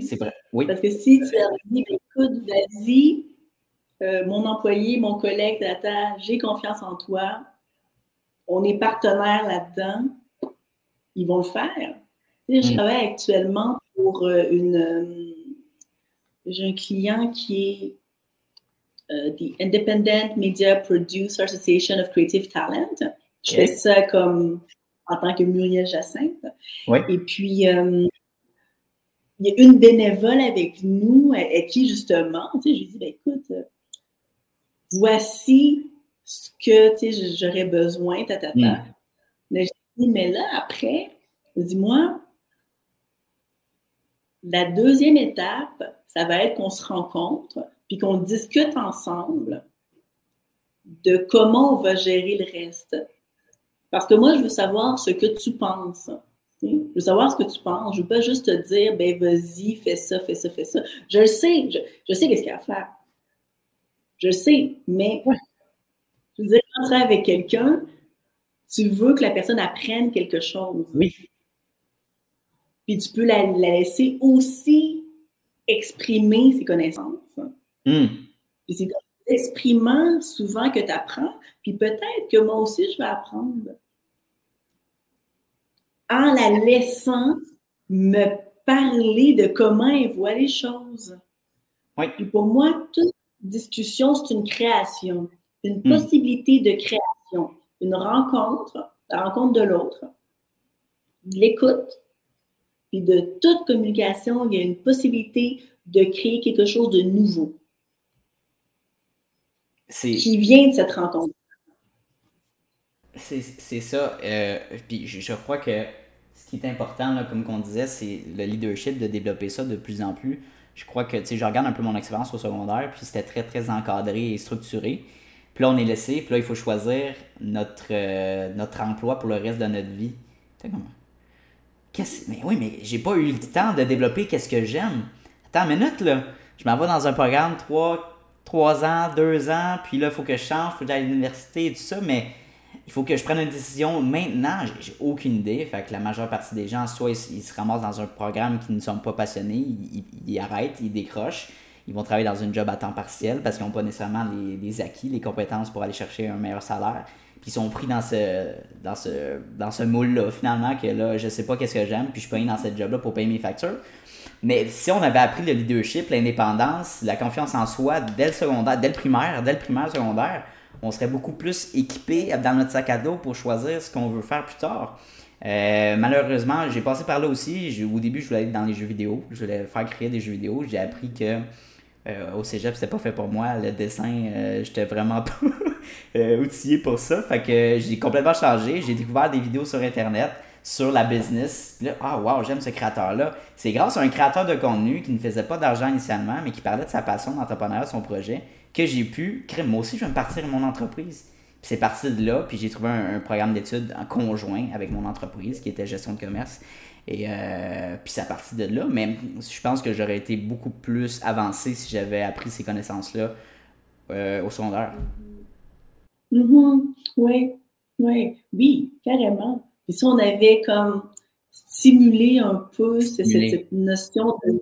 C'est 0.00 0.18
vrai. 0.18 0.34
Oui. 0.52 0.66
Parce 0.66 0.80
que 0.80 0.90
si 0.90 1.20
tu 1.20 1.36
leur 1.36 1.50
dis, 1.66 1.84
écoute, 1.88 2.42
vas-y, 2.48 3.26
euh, 4.02 4.26
mon 4.26 4.44
employé, 4.44 4.98
mon 4.98 5.18
collègue, 5.18 5.60
tata, 5.60 6.18
j'ai 6.18 6.38
confiance 6.38 6.82
en 6.82 6.96
toi, 6.96 7.46
on 8.48 8.64
est 8.64 8.78
partenaire 8.78 9.46
là-dedans, 9.46 10.04
ils 11.14 11.26
vont 11.26 11.38
le 11.38 11.42
faire. 11.42 11.96
je 12.48 12.72
mm. 12.72 12.74
travaille 12.74 13.06
actuellement 13.06 13.78
pour 13.94 14.24
euh, 14.26 14.44
une. 14.50 14.76
Euh, 14.76 15.32
j'ai 16.46 16.68
un 16.68 16.74
client 16.74 17.30
qui 17.32 17.98
est 19.08 19.36
The 19.36 19.60
Independent 19.60 20.36
Media 20.36 20.76
Producer 20.76 21.42
Association 21.42 21.98
of 21.98 22.10
Creative 22.10 22.48
Talent. 22.48 22.94
Je 23.42 23.54
fais 23.54 23.66
ça 23.66 24.02
comme 24.02 24.60
en 25.06 25.16
tant 25.16 25.34
que 25.34 25.42
Muriel 25.42 25.86
Jacinthe. 25.86 26.46
Et 27.08 27.18
puis, 27.18 27.48
il 27.48 27.58
y 27.58 27.68
a 27.68 29.54
une 29.56 29.78
bénévole 29.78 30.40
avec 30.40 30.82
nous, 30.82 31.34
et 31.34 31.66
qui 31.66 31.88
justement, 31.88 32.48
tu 32.54 32.62
sais, 32.62 32.74
je 32.74 32.80
lui 32.80 32.86
dis, 32.86 32.98
ben, 32.98 33.08
écoute, 33.08 33.52
voici 34.92 35.90
ce 36.26 36.50
que 36.62 36.92
j'aurais 37.38 37.64
besoin, 37.64 38.24
ta, 38.24 38.36
ta, 38.36 38.50
ta. 38.52 38.84
Mais, 39.50 39.66
mais 39.96 40.32
là, 40.32 40.44
après, 40.54 41.12
dis-moi, 41.54 42.20
la 44.42 44.70
deuxième 44.72 45.16
étape, 45.16 46.02
ça 46.08 46.24
va 46.24 46.42
être 46.42 46.56
qu'on 46.56 46.68
se 46.68 46.84
rencontre, 46.84 47.64
puis 47.88 47.98
qu'on 47.98 48.18
discute 48.18 48.76
ensemble 48.76 49.64
de 50.84 51.16
comment 51.30 51.78
on 51.78 51.82
va 51.82 51.94
gérer 51.94 52.36
le 52.36 52.44
reste. 52.44 52.96
Parce 53.90 54.06
que 54.06 54.14
moi, 54.14 54.34
je 54.34 54.42
veux 54.42 54.48
savoir 54.48 54.98
ce 54.98 55.12
que 55.12 55.26
tu 55.26 55.52
penses. 55.52 56.10
Je 56.60 56.92
veux 56.94 57.00
savoir 57.00 57.30
ce 57.30 57.36
que 57.36 57.48
tu 57.48 57.60
penses. 57.60 57.94
Je 57.94 58.00
ne 58.00 58.02
veux 58.02 58.08
pas 58.08 58.20
juste 58.20 58.46
te 58.46 58.66
dire, 58.66 58.96
ben 58.96 59.16
vas-y, 59.20 59.76
fais 59.76 59.94
ça, 59.94 60.18
fais 60.20 60.34
ça, 60.34 60.50
fais 60.50 60.64
ça. 60.64 60.80
Je 61.08 61.20
le 61.20 61.26
sais, 61.26 61.70
je, 61.70 61.78
je 62.08 62.14
sais 62.14 62.28
qu'est-ce 62.28 62.42
qu'il 62.42 62.50
y 62.50 62.52
a 62.52 62.56
à 62.56 62.60
faire. 62.60 62.88
Je 64.16 64.30
sais, 64.32 64.76
mais 64.88 65.22
je 66.36 66.42
veux 66.42 66.48
dire, 66.48 66.60
quand 66.74 66.88
tu 66.88 66.94
avec 66.94 67.24
quelqu'un, 67.24 67.82
tu 68.70 68.88
veux 68.88 69.14
que 69.14 69.22
la 69.22 69.30
personne 69.30 69.58
apprenne 69.58 70.10
quelque 70.10 70.40
chose. 70.40 70.86
Oui. 70.94 71.14
Puis 72.86 72.98
tu 72.98 73.12
peux 73.12 73.24
la, 73.24 73.44
laisser 73.52 74.18
aussi 74.20 75.04
exprimer 75.66 76.52
ses 76.52 76.64
connaissances. 76.64 77.38
Hmm. 77.84 78.06
Puis 78.66 78.74
c'est 78.76 78.84
en 78.84 79.32
exprimant 79.32 80.20
souvent 80.20 80.70
que 80.70 80.80
tu 80.80 80.90
apprends, 80.90 81.34
puis 81.62 81.74
peut-être 81.74 82.28
que 82.30 82.38
moi 82.38 82.56
aussi 82.56 82.92
je 82.92 82.98
vais 82.98 83.08
apprendre. 83.08 83.70
En 86.08 86.32
la 86.34 86.50
laissant 86.64 87.36
me 87.88 88.26
parler 88.64 89.34
de 89.34 89.48
comment 89.48 89.88
elle 89.88 90.12
voit 90.12 90.34
les 90.34 90.48
choses. 90.48 91.18
Oui. 91.96 92.06
Puis 92.16 92.26
pour 92.26 92.46
moi, 92.46 92.86
tout 92.92 93.10
discussion, 93.40 94.14
c'est 94.14 94.34
une 94.34 94.48
création, 94.48 95.28
une 95.66 95.80
hmm. 95.80 95.88
possibilité 95.88 96.60
de 96.60 96.72
création, 96.72 97.50
une 97.80 97.94
rencontre, 97.94 98.92
la 99.10 99.24
rencontre 99.24 99.52
de 99.54 99.62
l'autre, 99.62 100.04
de 101.24 101.38
l'écoute, 101.38 102.00
puis 102.90 103.02
de 103.02 103.38
toute 103.40 103.66
communication, 103.66 104.48
il 104.50 104.58
y 104.58 104.60
a 104.60 104.64
une 104.64 104.76
possibilité 104.76 105.62
de 105.86 106.04
créer 106.04 106.40
quelque 106.40 106.64
chose 106.64 106.90
de 106.90 107.02
nouveau 107.02 107.54
qui 109.88 110.36
vient 110.38 110.68
de 110.68 110.72
cette 110.72 110.90
rencontre. 110.92 111.32
C'est 113.14 113.80
ça. 113.80 114.18
Euh, 114.22 114.58
puis 114.88 115.06
je, 115.06 115.32
crois 115.32 115.58
que 115.58 115.84
ce 116.34 116.50
qui 116.50 116.56
est 116.56 116.68
important, 116.68 117.14
là, 117.14 117.24
comme 117.24 117.44
on 117.48 117.60
disait, 117.60 117.86
c'est 117.86 118.22
le 118.36 118.44
leadership, 118.44 118.98
de 118.98 119.06
développer 119.06 119.48
ça 119.48 119.64
de 119.64 119.76
plus 119.76 120.02
en 120.02 120.12
plus 120.12 120.42
je 120.76 120.84
crois 120.84 121.04
que, 121.04 121.16
tu 121.16 121.26
sais, 121.26 121.36
je 121.36 121.44
regarde 121.44 121.66
un 121.66 121.72
peu 121.72 121.82
mon 121.82 121.96
expérience 121.96 122.32
au 122.34 122.38
secondaire, 122.38 122.92
puis 122.94 123.04
c'était 123.04 123.22
très, 123.22 123.42
très 123.42 123.70
encadré 123.70 124.34
et 124.34 124.38
structuré. 124.38 125.04
Puis 125.56 125.62
là, 125.62 125.70
on 125.70 125.76
est 125.78 125.84
laissé, 125.84 126.20
puis 126.20 126.32
là, 126.32 126.36
il 126.36 126.44
faut 126.44 126.54
choisir 126.54 127.14
notre, 127.40 127.86
euh, 127.90 128.52
notre 128.54 128.82
emploi 128.82 129.18
pour 129.18 129.30
le 129.30 129.36
reste 129.36 129.58
de 129.58 129.64
notre 129.64 129.88
vie. 129.88 130.12
Comme... 130.60 130.82
Mais 132.28 132.40
oui, 132.44 132.58
mais 132.60 132.78
j'ai 132.82 132.98
pas 132.98 133.14
eu 133.14 133.32
le 133.32 133.40
temps 133.40 133.72
de 133.72 133.82
développer 133.82 134.26
qu'est-ce 134.26 134.50
que 134.50 134.66
j'aime. 134.66 135.06
Attends 135.46 135.68
une 135.68 135.78
minute, 135.78 136.02
là. 136.02 136.24
Je 136.58 136.68
m'en 136.68 136.76
vais 136.76 136.86
dans 136.86 137.06
un 137.06 137.12
programme 137.14 137.56
3, 137.56 138.18
3 138.44 138.84
ans, 138.84 139.10
2 139.16 139.48
ans, 139.48 139.78
puis 139.82 139.96
là, 139.96 140.08
il 140.08 140.12
faut 140.12 140.22
que 140.22 140.36
je 140.36 140.42
change, 140.42 140.72
il 140.74 140.78
faut 140.78 140.84
que 140.84 140.88
j'aille 140.88 141.04
à 141.04 141.06
l'université 141.06 141.66
et 141.66 141.72
tout 141.72 141.80
ça, 141.80 142.00
mais 142.02 142.26
il 142.86 142.92
faut 142.92 143.02
que 143.02 143.16
je 143.16 143.24
prenne 143.24 143.38
une 143.38 143.48
décision 143.48 144.02
maintenant. 144.02 144.58
J'ai 144.78 144.94
aucune 145.00 145.36
idée. 145.36 145.64
Fait 145.64 145.82
que 145.84 145.92
la 145.92 146.00
majeure 146.00 146.28
partie 146.28 146.54
des 146.54 146.68
gens, 146.68 146.86
soit 146.86 147.10
ils, 147.10 147.42
se 147.42 147.54
ramassent 147.54 147.80
dans 147.80 148.00
un 148.00 148.06
programme 148.06 148.58
qui 148.58 148.72
ne 148.72 148.80
sont 148.80 148.98
pas 148.98 149.14
passionnés, 149.14 149.64
ils, 150.26 150.38
arrêtent, 150.38 150.76
ils 150.82 150.92
décrochent. 150.92 151.48
Ils 151.88 151.94
vont 151.94 152.02
travailler 152.02 152.26
dans 152.26 152.34
une 152.34 152.52
job 152.52 152.68
à 152.68 152.76
temps 152.76 152.92
partiel 152.92 153.40
parce 153.42 153.56
qu'ils 153.56 153.66
n'ont 153.66 153.72
pas 153.72 153.82
nécessairement 153.82 154.26
les, 154.60 154.80
acquis, 154.80 155.08
les 155.08 155.20
compétences 155.20 155.70
pour 155.70 155.82
aller 155.82 155.92
chercher 155.92 156.28
un 156.28 156.36
meilleur 156.36 156.62
salaire. 156.62 157.04
Puis 157.40 157.50
ils 157.50 157.52
sont 157.52 157.68
pris 157.68 157.86
dans 157.86 158.02
ce, 158.02 158.54
dans 158.82 158.96
ce, 158.96 159.38
dans 159.56 159.70
ce 159.70 159.84
moule-là, 159.84 160.30
finalement, 160.30 160.76
que 160.76 160.88
là, 160.88 161.16
je 161.16 161.28
sais 161.28 161.46
pas 161.46 161.56
qu'est-ce 161.56 161.74
que 161.74 161.86
j'aime, 161.86 162.06
puis 162.06 162.16
je 162.16 162.26
suis 162.26 162.30
payé 162.30 162.44
dans 162.44 162.56
cette 162.56 162.76
job-là 162.76 162.98
pour 162.98 163.14
payer 163.14 163.28
mes 163.28 163.38
factures. 163.38 163.76
Mais 164.42 164.66
si 164.68 164.90
on 164.90 165.00
avait 165.02 165.18
appris 165.18 165.44
le 165.44 165.52
leadership, 165.52 166.10
l'indépendance, 166.10 167.02
la 167.02 167.14
confiance 167.14 167.54
en 167.54 167.66
soi 167.66 168.00
dès 168.00 168.26
le 168.26 168.32
secondaire, 168.32 168.80
dès 168.80 168.88
le 168.88 168.94
primaire, 168.94 169.42
dès 169.44 169.52
le 169.52 169.58
primaire, 169.58 169.90
secondaire, 169.92 170.42
on 170.82 170.90
serait 170.90 171.06
beaucoup 171.06 171.32
plus 171.32 171.74
équipé 171.74 172.34
dans 172.42 172.54
notre 172.54 172.70
sac 172.70 172.90
à 172.90 172.98
dos 172.98 173.16
pour 173.16 173.34
choisir 173.34 173.80
ce 173.80 173.90
qu'on 173.90 174.08
veut 174.08 174.22
faire 174.22 174.44
plus 174.44 174.56
tard. 174.56 174.98
Euh, 175.44 175.96
malheureusement, 175.96 176.68
j'ai 176.70 176.80
passé 176.80 177.04
par 177.04 177.18
là 177.18 177.28
aussi. 177.28 177.84
Au 177.92 178.00
début, 178.00 178.20
je 178.20 178.28
voulais 178.28 178.42
être 178.42 178.52
dans 178.52 178.64
les 178.64 178.74
jeux 178.74 178.86
vidéo. 178.86 179.24
Je 179.30 179.44
voulais 179.44 179.64
faire 179.64 179.88
créer 179.88 180.08
des 180.08 180.20
jeux 180.20 180.32
vidéo. 180.32 180.64
J'ai 180.68 180.78
appris 180.78 181.12
que 181.12 181.40
euh, 182.06 182.32
au 182.34 182.44
cégep, 182.44 182.74
c'était 182.74 182.86
pas 182.86 182.98
fait 182.98 183.12
pour 183.12 183.28
moi. 183.28 183.58
Le 183.62 183.72
dessin, 183.72 184.10
euh, 184.10 184.64
j'étais 184.64 184.84
vraiment 184.84 185.22
pas 186.12 186.20
outillé 186.40 186.78
pour 186.78 186.98
ça. 186.98 187.22
Fait 187.22 187.42
que 187.42 187.78
j'ai 187.78 187.98
complètement 187.98 188.34
changé. 188.34 188.82
J'ai 188.82 188.94
découvert 188.94 189.30
des 189.30 189.40
vidéos 189.40 189.64
sur 189.64 189.80
Internet 189.80 190.30
sur 190.66 190.90
la 190.90 191.04
business. 191.04 191.78
Là, 191.80 191.92
ah, 192.00 192.18
wow, 192.18 192.42
j'aime 192.42 192.60
ce 192.60 192.70
créateur-là. 192.70 193.36
C'est 193.54 193.70
grâce 193.70 193.96
à 193.96 194.00
un 194.00 194.08
créateur 194.08 194.44
de 194.44 194.56
contenu 194.56 195.00
qui 195.00 195.12
ne 195.12 195.18
faisait 195.18 195.44
pas 195.44 195.58
d'argent 195.58 195.86
initialement, 195.86 196.38
mais 196.42 196.50
qui 196.50 196.60
parlait 196.60 196.84
de 196.84 196.90
sa 196.90 197.02
passion 197.02 197.36
d'entrepreneuriat, 197.36 197.86
son 197.86 198.00
projet, 198.00 198.42
que 198.74 198.84
j'ai 198.84 199.04
pu 199.04 199.44
créer. 199.46 199.64
Moi 199.64 199.80
aussi, 199.80 199.96
je 199.96 200.04
vais 200.04 200.10
me 200.10 200.14
partir 200.14 200.42
de 200.42 200.48
mon 200.48 200.64
entreprise. 200.64 201.26
c'est 201.62 201.76
parti 201.76 202.10
de 202.10 202.26
là, 202.26 202.44
puis 202.48 202.58
j'ai 202.58 202.68
trouvé 202.68 202.88
un, 202.88 203.20
programme 203.20 203.54
d'études 203.54 203.94
en 203.96 204.04
conjoint 204.06 204.66
avec 204.74 204.90
mon 204.90 205.04
entreprise 205.06 205.60
qui 205.60 205.68
était 205.68 205.86
gestion 205.86 206.14
de 206.14 206.20
commerce. 206.20 206.60
Et 207.08 207.26
euh, 207.28 207.96
puis 208.02 208.12
ça 208.12 208.22
a 208.22 208.24
parti 208.26 208.56
de 208.56 208.64
là, 208.64 208.86
mais 208.90 209.16
je 209.40 209.60
pense 209.60 209.80
que 209.80 209.92
j'aurais 209.92 210.16
été 210.16 210.36
beaucoup 210.36 210.70
plus 210.70 211.22
avancé 211.22 211.74
si 211.74 211.90
j'avais 211.90 212.22
appris 212.22 212.50
ces 212.50 212.64
connaissances-là 212.64 213.32
euh, 214.10 214.44
au 214.44 214.50
secondaire. 214.50 214.92
Mm-hmm. 216.32 216.80
Oui, 217.16 217.52
oui, 218.00 218.36
oui, 218.52 218.92
carrément. 219.04 219.70
Et 219.88 219.92
si 219.92 220.04
on 220.04 220.18
avait 220.18 220.62
comme 220.66 221.10
stimulé 221.52 222.40
un 222.40 222.68
peu 222.76 223.00
cette, 223.00 223.70
notion 223.70 224.36
de 224.44 224.60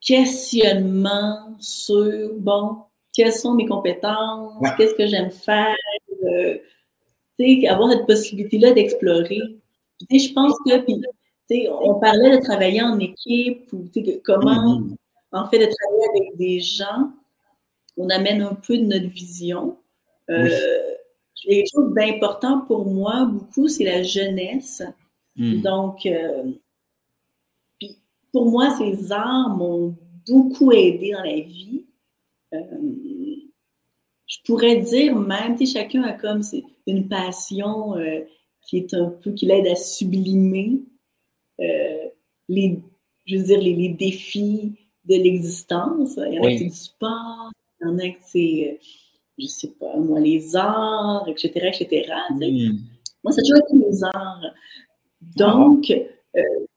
questionnement 0.00 1.56
sur, 1.60 2.34
bon, 2.38 2.78
quelles 3.12 3.32
sont 3.32 3.54
mes 3.54 3.66
compétences, 3.66 4.54
qu'est-ce 4.76 4.94
que 4.94 5.06
j'aime 5.06 5.30
faire, 5.30 5.76
euh, 6.24 6.58
avoir 7.68 7.92
cette 7.92 8.06
possibilité-là 8.06 8.72
d'explorer. 8.72 9.40
Je 10.10 10.32
pense 10.32 10.54
que, 10.66 10.78
puis, 10.84 11.00
on 11.50 11.94
parlait 11.94 12.36
de 12.36 12.42
travailler 12.42 12.82
en 12.82 12.98
équipe, 12.98 13.72
ou 13.72 13.88
comment, 14.24 14.80
mm-hmm. 14.80 14.96
en 15.32 15.48
fait, 15.48 15.58
de 15.58 15.72
travailler 15.72 16.08
avec 16.10 16.36
des 16.36 16.60
gens, 16.60 17.12
on 17.96 18.08
amène 18.10 18.42
un 18.42 18.54
peu 18.54 18.78
de 18.78 18.84
notre 18.84 19.08
vision. 19.08 19.78
Euh, 20.30 20.48
quelque 21.42 21.68
chose 21.72 21.94
d'important 21.94 22.60
pour 22.60 22.86
moi, 22.86 23.24
beaucoup, 23.24 23.68
c'est 23.68 23.84
la 23.84 24.02
jeunesse. 24.02 24.82
Mm. 25.36 25.62
Donc, 25.62 26.06
euh, 26.06 26.44
pour 28.32 28.50
moi, 28.50 28.70
ces 28.76 29.12
arts 29.12 29.56
m'ont 29.56 29.96
beaucoup 30.26 30.72
aidé 30.72 31.12
dans 31.12 31.22
la 31.22 31.40
vie. 31.40 31.86
Euh, 32.52 32.58
je 34.26 34.36
pourrais 34.44 34.76
dire 34.76 35.16
même, 35.16 35.56
tu 35.56 35.66
chacun 35.66 36.02
a 36.02 36.12
comme 36.12 36.42
une 36.86 37.08
passion 37.08 37.96
euh, 37.96 38.20
qui 38.62 38.78
est 38.78 38.94
un 38.94 39.06
peu, 39.06 39.32
qui 39.32 39.46
l'aide 39.46 39.66
à 39.66 39.76
sublimer 39.76 40.82
les, 41.58 42.78
je 43.26 43.36
veux 43.36 43.42
dire, 43.42 43.60
les, 43.60 43.88
défis 43.90 44.72
de 45.04 45.14
l'existence. 45.14 46.18
Il 46.26 46.34
y 46.34 46.38
en 46.38 46.44
a 46.44 46.50
qui 46.50 46.58
c'est 46.58 46.64
du 46.64 46.70
sport, 46.70 47.50
il 47.80 47.86
y 47.86 47.90
en 47.90 47.98
a 47.98 48.08
qui 48.08 48.16
c'est, 48.22 48.80
je 49.38 49.46
sais 49.46 49.72
pas, 49.78 49.96
moi, 49.96 50.20
les 50.20 50.56
arts, 50.56 51.28
etc., 51.28 51.70
etc. 51.72 52.12
Hmm. 52.30 52.78
Moi, 53.24 53.32
c'est 53.32 53.42
toujours 53.42 53.58
été 53.58 53.76
les 53.88 54.04
arts. 54.04 54.42
Donc, 55.36 55.92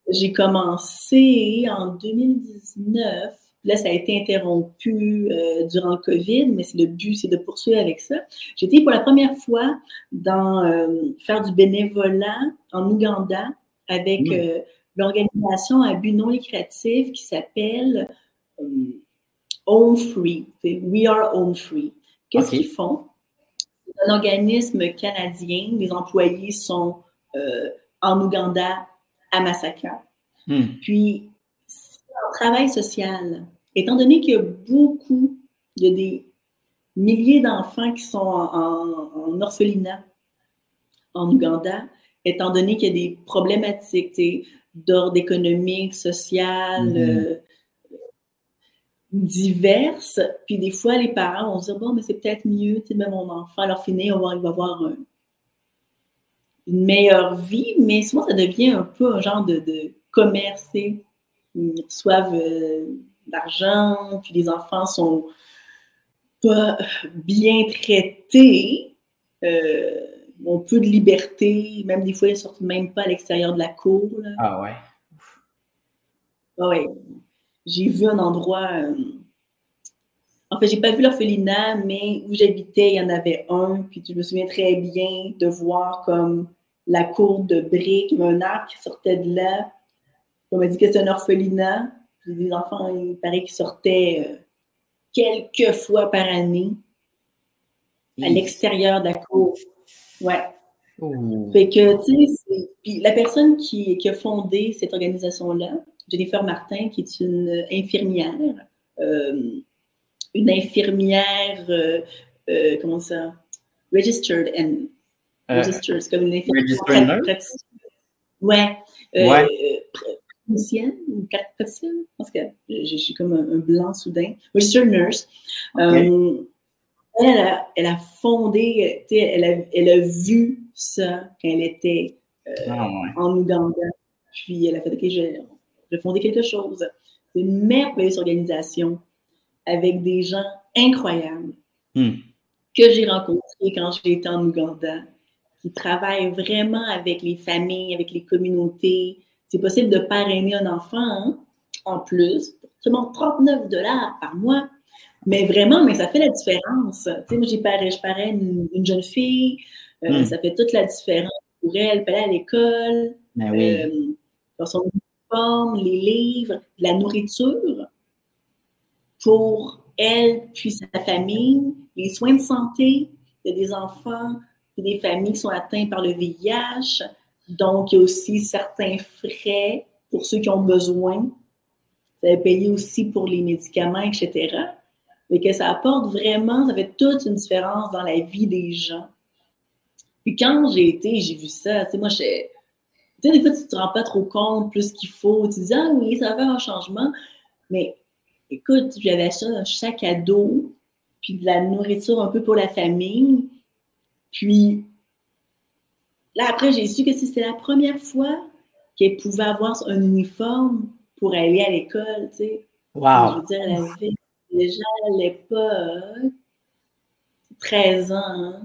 j'ai 0.09 0.31
commencé 0.33 1.65
en 1.69 1.95
2019 1.95 3.35
Là, 3.63 3.77
ça 3.77 3.89
a 3.89 3.91
été 3.91 4.19
interrompu 4.19 5.27
euh, 5.31 5.67
durant 5.67 5.91
le 5.91 5.97
COVID, 5.97 6.47
mais 6.47 6.63
le 6.73 6.85
but, 6.85 7.15
c'est 7.15 7.27
de 7.27 7.37
poursuivre 7.37 7.79
avec 7.79 7.99
ça. 7.99 8.15
J'étais 8.55 8.81
pour 8.81 8.89
la 8.89 8.99
première 8.99 9.35
fois 9.37 9.79
dans 10.11 10.65
euh, 10.65 10.87
faire 11.19 11.43
du 11.43 11.51
bénévolat 11.53 12.39
en 12.71 12.89
Ouganda 12.89 13.49
avec 13.91 14.21
mmh. 14.21 14.33
euh, 14.33 14.59
l'organisation 14.95 15.81
à 15.81 15.93
but 15.93 16.13
non 16.13 16.29
lucratif 16.29 17.11
qui 17.11 17.23
s'appelle 17.23 18.09
Home 19.65 19.97
Free. 19.97 20.47
We 20.63 21.07
are 21.07 21.35
Home 21.35 21.55
Free. 21.55 21.93
Qu'est-ce 22.29 22.51
qu'ils 22.51 22.67
font? 22.67 23.05
C'est 23.57 24.09
un 24.09 24.15
organisme 24.15 24.93
canadien. 24.93 25.69
Les 25.73 25.91
employés 25.91 26.51
sont 26.51 26.97
en 28.01 28.21
Ouganda, 28.21 28.87
à 29.31 29.39
Masaka. 29.39 30.03
Mmh. 30.47 30.61
Puis, 30.81 31.31
travail 32.33 32.69
social, 32.69 33.45
étant 33.75 33.95
donné 33.95 34.21
qu'il 34.21 34.33
y 34.33 34.37
a 34.37 34.41
beaucoup, 34.41 35.37
il 35.75 35.83
y 35.83 35.91
a 35.91 35.95
des 35.95 36.25
milliers 36.95 37.41
d'enfants 37.41 37.93
qui 37.93 38.03
sont 38.03 38.19
en, 38.19 39.41
orphelinat 39.41 40.03
en 41.13 41.29
Ouganda, 41.29 41.83
étant 42.25 42.51
donné 42.51 42.77
qu'il 42.77 42.89
y 42.89 42.91
a 42.91 43.09
des 43.09 43.17
problématiques 43.25 44.19
d'ordre 44.73 45.17
économique, 45.17 45.93
social, 45.95 46.87
mm-hmm. 46.87 47.19
euh, 47.19 47.35
diverses. 49.11 50.19
Puis 50.47 50.57
des 50.57 50.71
fois, 50.71 50.97
les 50.97 51.13
parents 51.13 51.53
vont 51.53 51.59
se 51.59 51.71
dire 51.71 51.79
Bon, 51.79 51.93
mais 51.93 52.01
c'est 52.01 52.15
peut-être 52.15 52.45
mieux, 52.45 52.81
tu 52.81 52.87
sais, 52.87 53.09
mon 53.09 53.29
enfant, 53.29 53.63
alors 53.63 53.83
finir, 53.83 54.19
il 54.33 54.41
va 54.41 54.49
avoir 54.49 54.91
une 56.67 56.85
meilleure 56.85 57.35
vie, 57.35 57.75
mais 57.79 58.01
souvent, 58.03 58.27
ça 58.27 58.33
devient 58.33 58.71
un 58.71 58.83
peu 58.83 59.13
un 59.13 59.21
genre 59.21 59.45
de, 59.45 59.59
de 59.59 59.93
commerce 60.11 60.69
ils 61.55 61.83
reçoivent 61.83 62.33
euh, 62.33 62.85
l'argent, 63.31 64.21
puis 64.23 64.33
les 64.33 64.49
enfants 64.49 64.85
sont 64.85 65.27
pas 66.41 66.77
bien 67.13 67.65
traités, 67.65 68.95
euh, 69.43 70.10
ont 70.45 70.59
peu 70.59 70.79
de 70.79 70.85
liberté, 70.85 71.83
même 71.85 72.03
des 72.03 72.13
fois, 72.13 72.29
ils 72.29 72.37
sortent 72.37 72.61
même 72.61 72.93
pas 72.93 73.03
à 73.03 73.07
l'extérieur 73.07 73.53
de 73.53 73.59
la 73.59 73.69
cour. 73.69 74.09
Ah 74.37 74.61
ouais? 74.61 74.73
Ah 76.59 76.67
ouais. 76.69 76.87
J'ai 77.65 77.89
vu 77.89 78.07
un 78.07 78.19
endroit... 78.19 78.69
Euh, 78.73 78.95
en 80.49 80.59
fait, 80.59 80.67
j'ai 80.67 80.81
pas 80.81 80.91
vu 80.91 81.01
l'orphelinat, 81.01 81.75
mais 81.75 82.23
où 82.27 82.33
j'habitais, 82.33 82.89
il 82.91 82.95
y 82.95 83.01
en 83.01 83.09
avait 83.09 83.45
un, 83.49 83.83
puis 83.89 84.03
je 84.07 84.13
me 84.13 84.21
souviens 84.21 84.47
très 84.47 84.75
bien 84.75 85.31
de 85.39 85.47
voir 85.47 86.03
comme 86.05 86.49
la 86.87 87.05
cour 87.05 87.45
de 87.45 87.61
briques, 87.61 88.11
il 88.11 88.19
y 88.19 88.21
avait 88.21 88.33
un 88.33 88.41
arbre 88.41 88.67
qui 88.69 88.81
sortait 88.81 89.17
de 89.17 89.35
là, 89.35 89.71
on 90.51 90.57
m'a 90.57 90.67
dit 90.67 90.77
que 90.77 90.91
c'est 90.91 90.99
un 90.99 91.07
orphelinat. 91.07 91.91
Des 92.27 92.51
enfants, 92.51 92.93
il 92.93 93.17
paraît 93.17 93.41
qu'ils 93.41 93.55
sortaient 93.55 94.27
euh, 94.29 94.35
quelques 95.11 95.73
fois 95.73 96.11
par 96.11 96.27
année 96.27 96.71
à 98.21 98.29
l'extérieur 98.29 98.99
de 98.99 99.05
la 99.05 99.13
cour. 99.15 99.57
Ouais. 100.21 100.43
Fait 101.51 101.67
que, 101.69 102.05
tu 102.05 102.27
sais, 102.27 102.69
puis 102.83 102.99
la 102.99 103.11
personne 103.11 103.57
qui, 103.57 103.97
a 104.07 104.13
fondé 104.13 104.75
cette 104.79 104.93
organisation-là, 104.93 105.83
Jennifer 106.11 106.43
Martin, 106.43 106.89
qui 106.89 107.01
est 107.01 107.19
une 107.19 107.65
infirmière, 107.71 108.67
euh, 108.99 109.51
une 110.35 110.49
infirmière, 110.49 111.65
euh, 111.69 112.01
comment 112.81 112.99
ça, 112.99 113.33
registered 113.91 114.51
and 114.57 114.89
registered, 115.49 116.01
c'est 116.01 116.11
comme 116.11 116.27
une 116.27 116.35
infirmière. 116.35 117.21
Ouais. 118.41 118.77
ouais 119.15 119.47
ou 121.07 121.27
praticienne, 121.57 122.05
parce 122.17 122.31
que 122.31 122.39
j'ai 122.67 123.13
comme 123.15 123.33
un, 123.33 123.57
blanc 123.57 123.93
soudain. 123.93 124.33
Registered 124.53 124.89
nurse. 124.89 125.27
Euh, 125.79 126.43
elle, 127.19 127.85
a, 127.85 127.97
fondé, 128.21 129.05
elle 129.11 129.43
a, 129.43 129.57
elle 129.73 129.89
a 129.89 129.99
vu 129.99 130.63
ça 130.73 131.29
quand 131.41 131.49
elle 131.49 131.63
était 131.63 132.17
euh, 132.47 132.53
ah, 132.69 132.89
en 133.17 133.37
Ouganda. 133.37 133.87
Puis 134.33 134.65
elle 134.65 134.77
a 134.77 134.81
fait, 134.81 134.91
OK, 134.91 134.99
je 135.03 135.21
vais 135.91 136.01
fonder 136.01 136.19
quelque 136.19 136.41
chose. 136.41 136.85
C'est 137.33 137.41
une 137.41 137.65
merveilleuse 137.65 138.17
organisation 138.17 138.99
avec 139.65 140.01
des 140.03 140.23
gens 140.23 140.43
incroyables. 140.75 141.53
Hmm. 141.93 142.11
que 142.77 142.89
j'ai 142.89 143.05
rencontrés 143.05 143.73
quand 143.75 143.91
j'étais 143.91 144.29
en 144.29 144.45
Ouganda, 144.45 145.01
qui 145.61 145.73
travaillent 145.73 146.31
vraiment 146.31 146.85
avec 146.87 147.21
les 147.21 147.35
familles, 147.35 147.93
avec 147.93 148.11
les 148.11 148.23
communautés. 148.23 149.25
C'est 149.49 149.59
possible 149.59 149.89
de 149.89 149.99
parrainer 149.99 150.55
un 150.55 150.65
enfant 150.73 150.97
hein, 150.97 151.37
en 151.83 151.99
plus, 151.99 152.53
seulement 152.79 153.11
39 153.11 153.67
dollars 153.67 154.17
par 154.21 154.35
mois. 154.35 154.69
Mais 155.25 155.45
vraiment, 155.45 155.83
mais 155.83 155.95
ça 155.95 156.07
fait 156.07 156.19
la 156.19 156.29
différence. 156.29 157.03
Tu 157.03 157.11
sais, 157.29 157.37
moi, 157.37 157.47
j'ai 157.47 157.59
parrainé, 157.59 157.91
je 157.91 158.01
parraine 158.01 158.67
une, 158.73 158.85
jeune 158.85 159.03
fille, 159.03 159.57
euh, 160.03 160.21
hmm. 160.21 160.25
ça 160.25 160.39
fait 160.39 160.55
toute 160.55 160.71
la 160.73 160.85
différence 160.85 161.31
pour 161.61 161.75
elle, 161.75 162.03
elle 162.07 162.15
à 162.15 162.27
l'école, 162.27 163.15
ben 163.35 163.51
oui. 163.51 163.73
euh, 163.73 164.15
dans 164.57 164.65
son 164.65 164.81
uniforme, 164.81 165.75
les 165.75 165.99
livres, 165.99 166.61
la 166.79 166.93
nourriture 166.93 167.87
pour 169.23 169.83
elle 169.97 170.49
puis 170.53 170.71
sa 170.71 170.87
famille, 171.05 171.73
les 171.95 172.09
soins 172.13 172.33
de 172.33 172.41
santé. 172.41 173.09
Il 173.43 173.51
y 173.51 173.51
a 173.51 173.55
des 173.55 173.73
enfants 173.73 174.39
et 174.77 174.81
des 174.81 174.99
familles 174.99 175.33
qui 175.33 175.39
sont 175.39 175.49
atteints 175.49 175.85
par 175.87 176.01
le 176.01 176.13
VIH. 176.13 177.03
Donc, 177.49 177.91
il 177.91 177.97
y 177.97 177.99
a 177.99 178.03
aussi 178.03 178.39
certains 178.39 178.97
frais 178.97 179.85
pour 180.09 180.25
ceux 180.25 180.39
qui 180.39 180.49
ont 180.49 180.61
besoin. 180.61 181.29
Ça 182.21 182.29
va 182.29 182.37
payer 182.37 182.69
aussi 182.69 183.05
pour 183.05 183.27
les 183.27 183.41
médicaments, 183.41 184.01
etc. 184.01 184.57
Mais 185.31 185.39
que 185.39 185.53
ça 185.53 185.69
apporte 185.69 186.11
vraiment, 186.11 186.67
ça 186.67 186.75
fait 186.75 186.93
toute 186.97 187.25
une 187.25 187.35
différence 187.35 187.89
dans 187.91 188.03
la 188.03 188.19
vie 188.19 188.47
des 188.47 188.71
gens. 188.73 189.07
Puis 190.23 190.35
quand 190.35 190.69
j'ai 190.71 190.89
été, 190.89 191.19
j'ai 191.19 191.35
vu 191.35 191.47
ça, 191.47 191.85
tu 191.85 191.91
sais, 191.91 191.97
moi, 191.97 192.09
je, 192.09 192.17
tu 192.17 193.29
sais, 193.29 193.31
des 193.31 193.41
fois, 193.41 193.51
tu 193.51 193.67
te 193.67 193.75
rends 193.75 193.93
pas 193.93 194.03
trop 194.03 194.23
compte 194.23 194.71
plus 194.71 194.91
qu'il 194.91 195.09
faut. 195.09 195.47
Tu 195.47 195.61
dis, 195.61 195.73
ah 195.73 195.89
oui, 195.93 196.17
ça 196.17 196.29
va 196.29 196.35
faire 196.37 196.49
un 196.49 196.59
changement. 196.59 197.11
Mais 197.69 197.95
écoute, 198.49 198.93
j'avais 198.99 199.31
ça 199.31 199.47
un 199.47 199.65
sac 199.65 200.03
à 200.03 200.15
dos, 200.15 200.73
puis 201.21 201.35
de 201.35 201.45
la 201.45 201.61
nourriture 201.61 202.21
un 202.21 202.27
peu 202.27 202.43
pour 202.43 202.55
la 202.55 202.67
famille. 202.67 203.47
Puis 204.31 204.85
là, 206.35 206.45
après, 206.49 206.71
j'ai 206.71 206.87
su 206.87 207.03
que 207.03 207.13
c'était 207.13 207.41
la 207.41 207.53
première 207.53 207.99
fois 207.99 208.43
qu'elle 208.95 209.17
pouvait 209.17 209.43
avoir 209.43 209.81
un 209.87 210.01
uniforme 210.01 210.89
pour 211.17 211.33
aller 211.33 211.61
à 211.61 211.69
l'école, 211.69 212.29
tu 212.31 212.37
sais. 212.37 212.67
Wow. 212.93 213.03
Je 213.05 213.35
veux 213.35 213.45
dire, 213.45 213.61
elle 213.63 213.71
avait 213.75 214.13
déjà 214.53 214.83
à 215.07 215.17
l'époque 215.17 216.33
13 217.61 218.11
ans. 218.11 218.61